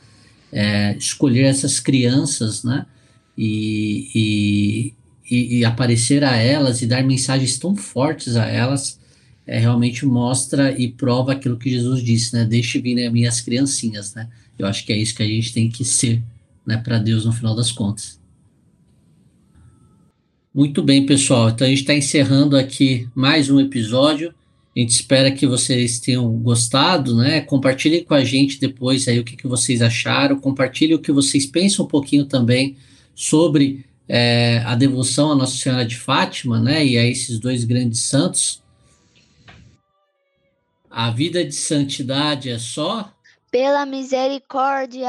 é, 0.52 0.96
escolher 0.96 1.44
essas 1.44 1.78
crianças, 1.80 2.64
né? 2.64 2.86
E, 3.36 4.94
e, 5.30 5.58
e, 5.58 5.64
aparecer 5.64 6.24
a 6.24 6.34
elas 6.34 6.82
e 6.82 6.86
dar 6.86 7.04
mensagens 7.04 7.56
tão 7.56 7.76
fortes 7.76 8.34
a 8.34 8.46
elas 8.46 8.98
é, 9.48 9.58
realmente 9.58 10.04
mostra 10.04 10.78
e 10.78 10.88
prova 10.88 11.32
aquilo 11.32 11.56
que 11.56 11.70
Jesus 11.70 12.02
disse, 12.02 12.34
né? 12.34 12.44
Deixe 12.44 12.78
vir 12.78 12.94
né, 12.94 13.08
minhas 13.08 13.40
criancinhas, 13.40 14.14
né? 14.14 14.28
Eu 14.58 14.66
acho 14.66 14.84
que 14.84 14.92
é 14.92 14.96
isso 14.98 15.14
que 15.14 15.22
a 15.22 15.26
gente 15.26 15.54
tem 15.54 15.70
que 15.70 15.86
ser, 15.86 16.22
né, 16.66 16.76
para 16.76 16.98
Deus 16.98 17.24
no 17.24 17.32
final 17.32 17.56
das 17.56 17.72
contas. 17.72 18.20
Muito 20.54 20.82
bem, 20.82 21.06
pessoal. 21.06 21.48
Então 21.48 21.66
a 21.66 21.70
gente 21.70 21.80
está 21.80 21.94
encerrando 21.94 22.58
aqui 22.58 23.08
mais 23.14 23.48
um 23.48 23.58
episódio. 23.58 24.34
A 24.76 24.80
gente 24.80 24.90
espera 24.90 25.32
que 25.32 25.46
vocês 25.46 25.98
tenham 25.98 26.30
gostado, 26.40 27.16
né? 27.16 27.40
Compartilhem 27.40 28.04
com 28.04 28.12
a 28.12 28.24
gente 28.24 28.60
depois 28.60 29.08
aí 29.08 29.18
o 29.18 29.24
que, 29.24 29.34
que 29.34 29.46
vocês 29.46 29.80
acharam. 29.80 30.38
Compartilhem 30.38 30.94
o 30.94 31.00
que 31.00 31.10
vocês 31.10 31.46
pensam 31.46 31.86
um 31.86 31.88
pouquinho 31.88 32.26
também 32.26 32.76
sobre 33.14 33.86
é, 34.06 34.62
a 34.66 34.74
devoção 34.74 35.32
à 35.32 35.34
Nossa 35.34 35.56
Senhora 35.56 35.86
de 35.86 35.96
Fátima, 35.96 36.60
né? 36.60 36.84
E 36.84 36.98
a 36.98 37.06
esses 37.06 37.38
dois 37.38 37.64
grandes 37.64 38.00
santos. 38.00 38.67
A 41.00 41.10
vida 41.10 41.44
de 41.44 41.54
santidade 41.54 42.50
é 42.50 42.58
só 42.58 43.08
pela 43.52 43.86
misericórdia. 43.86 45.08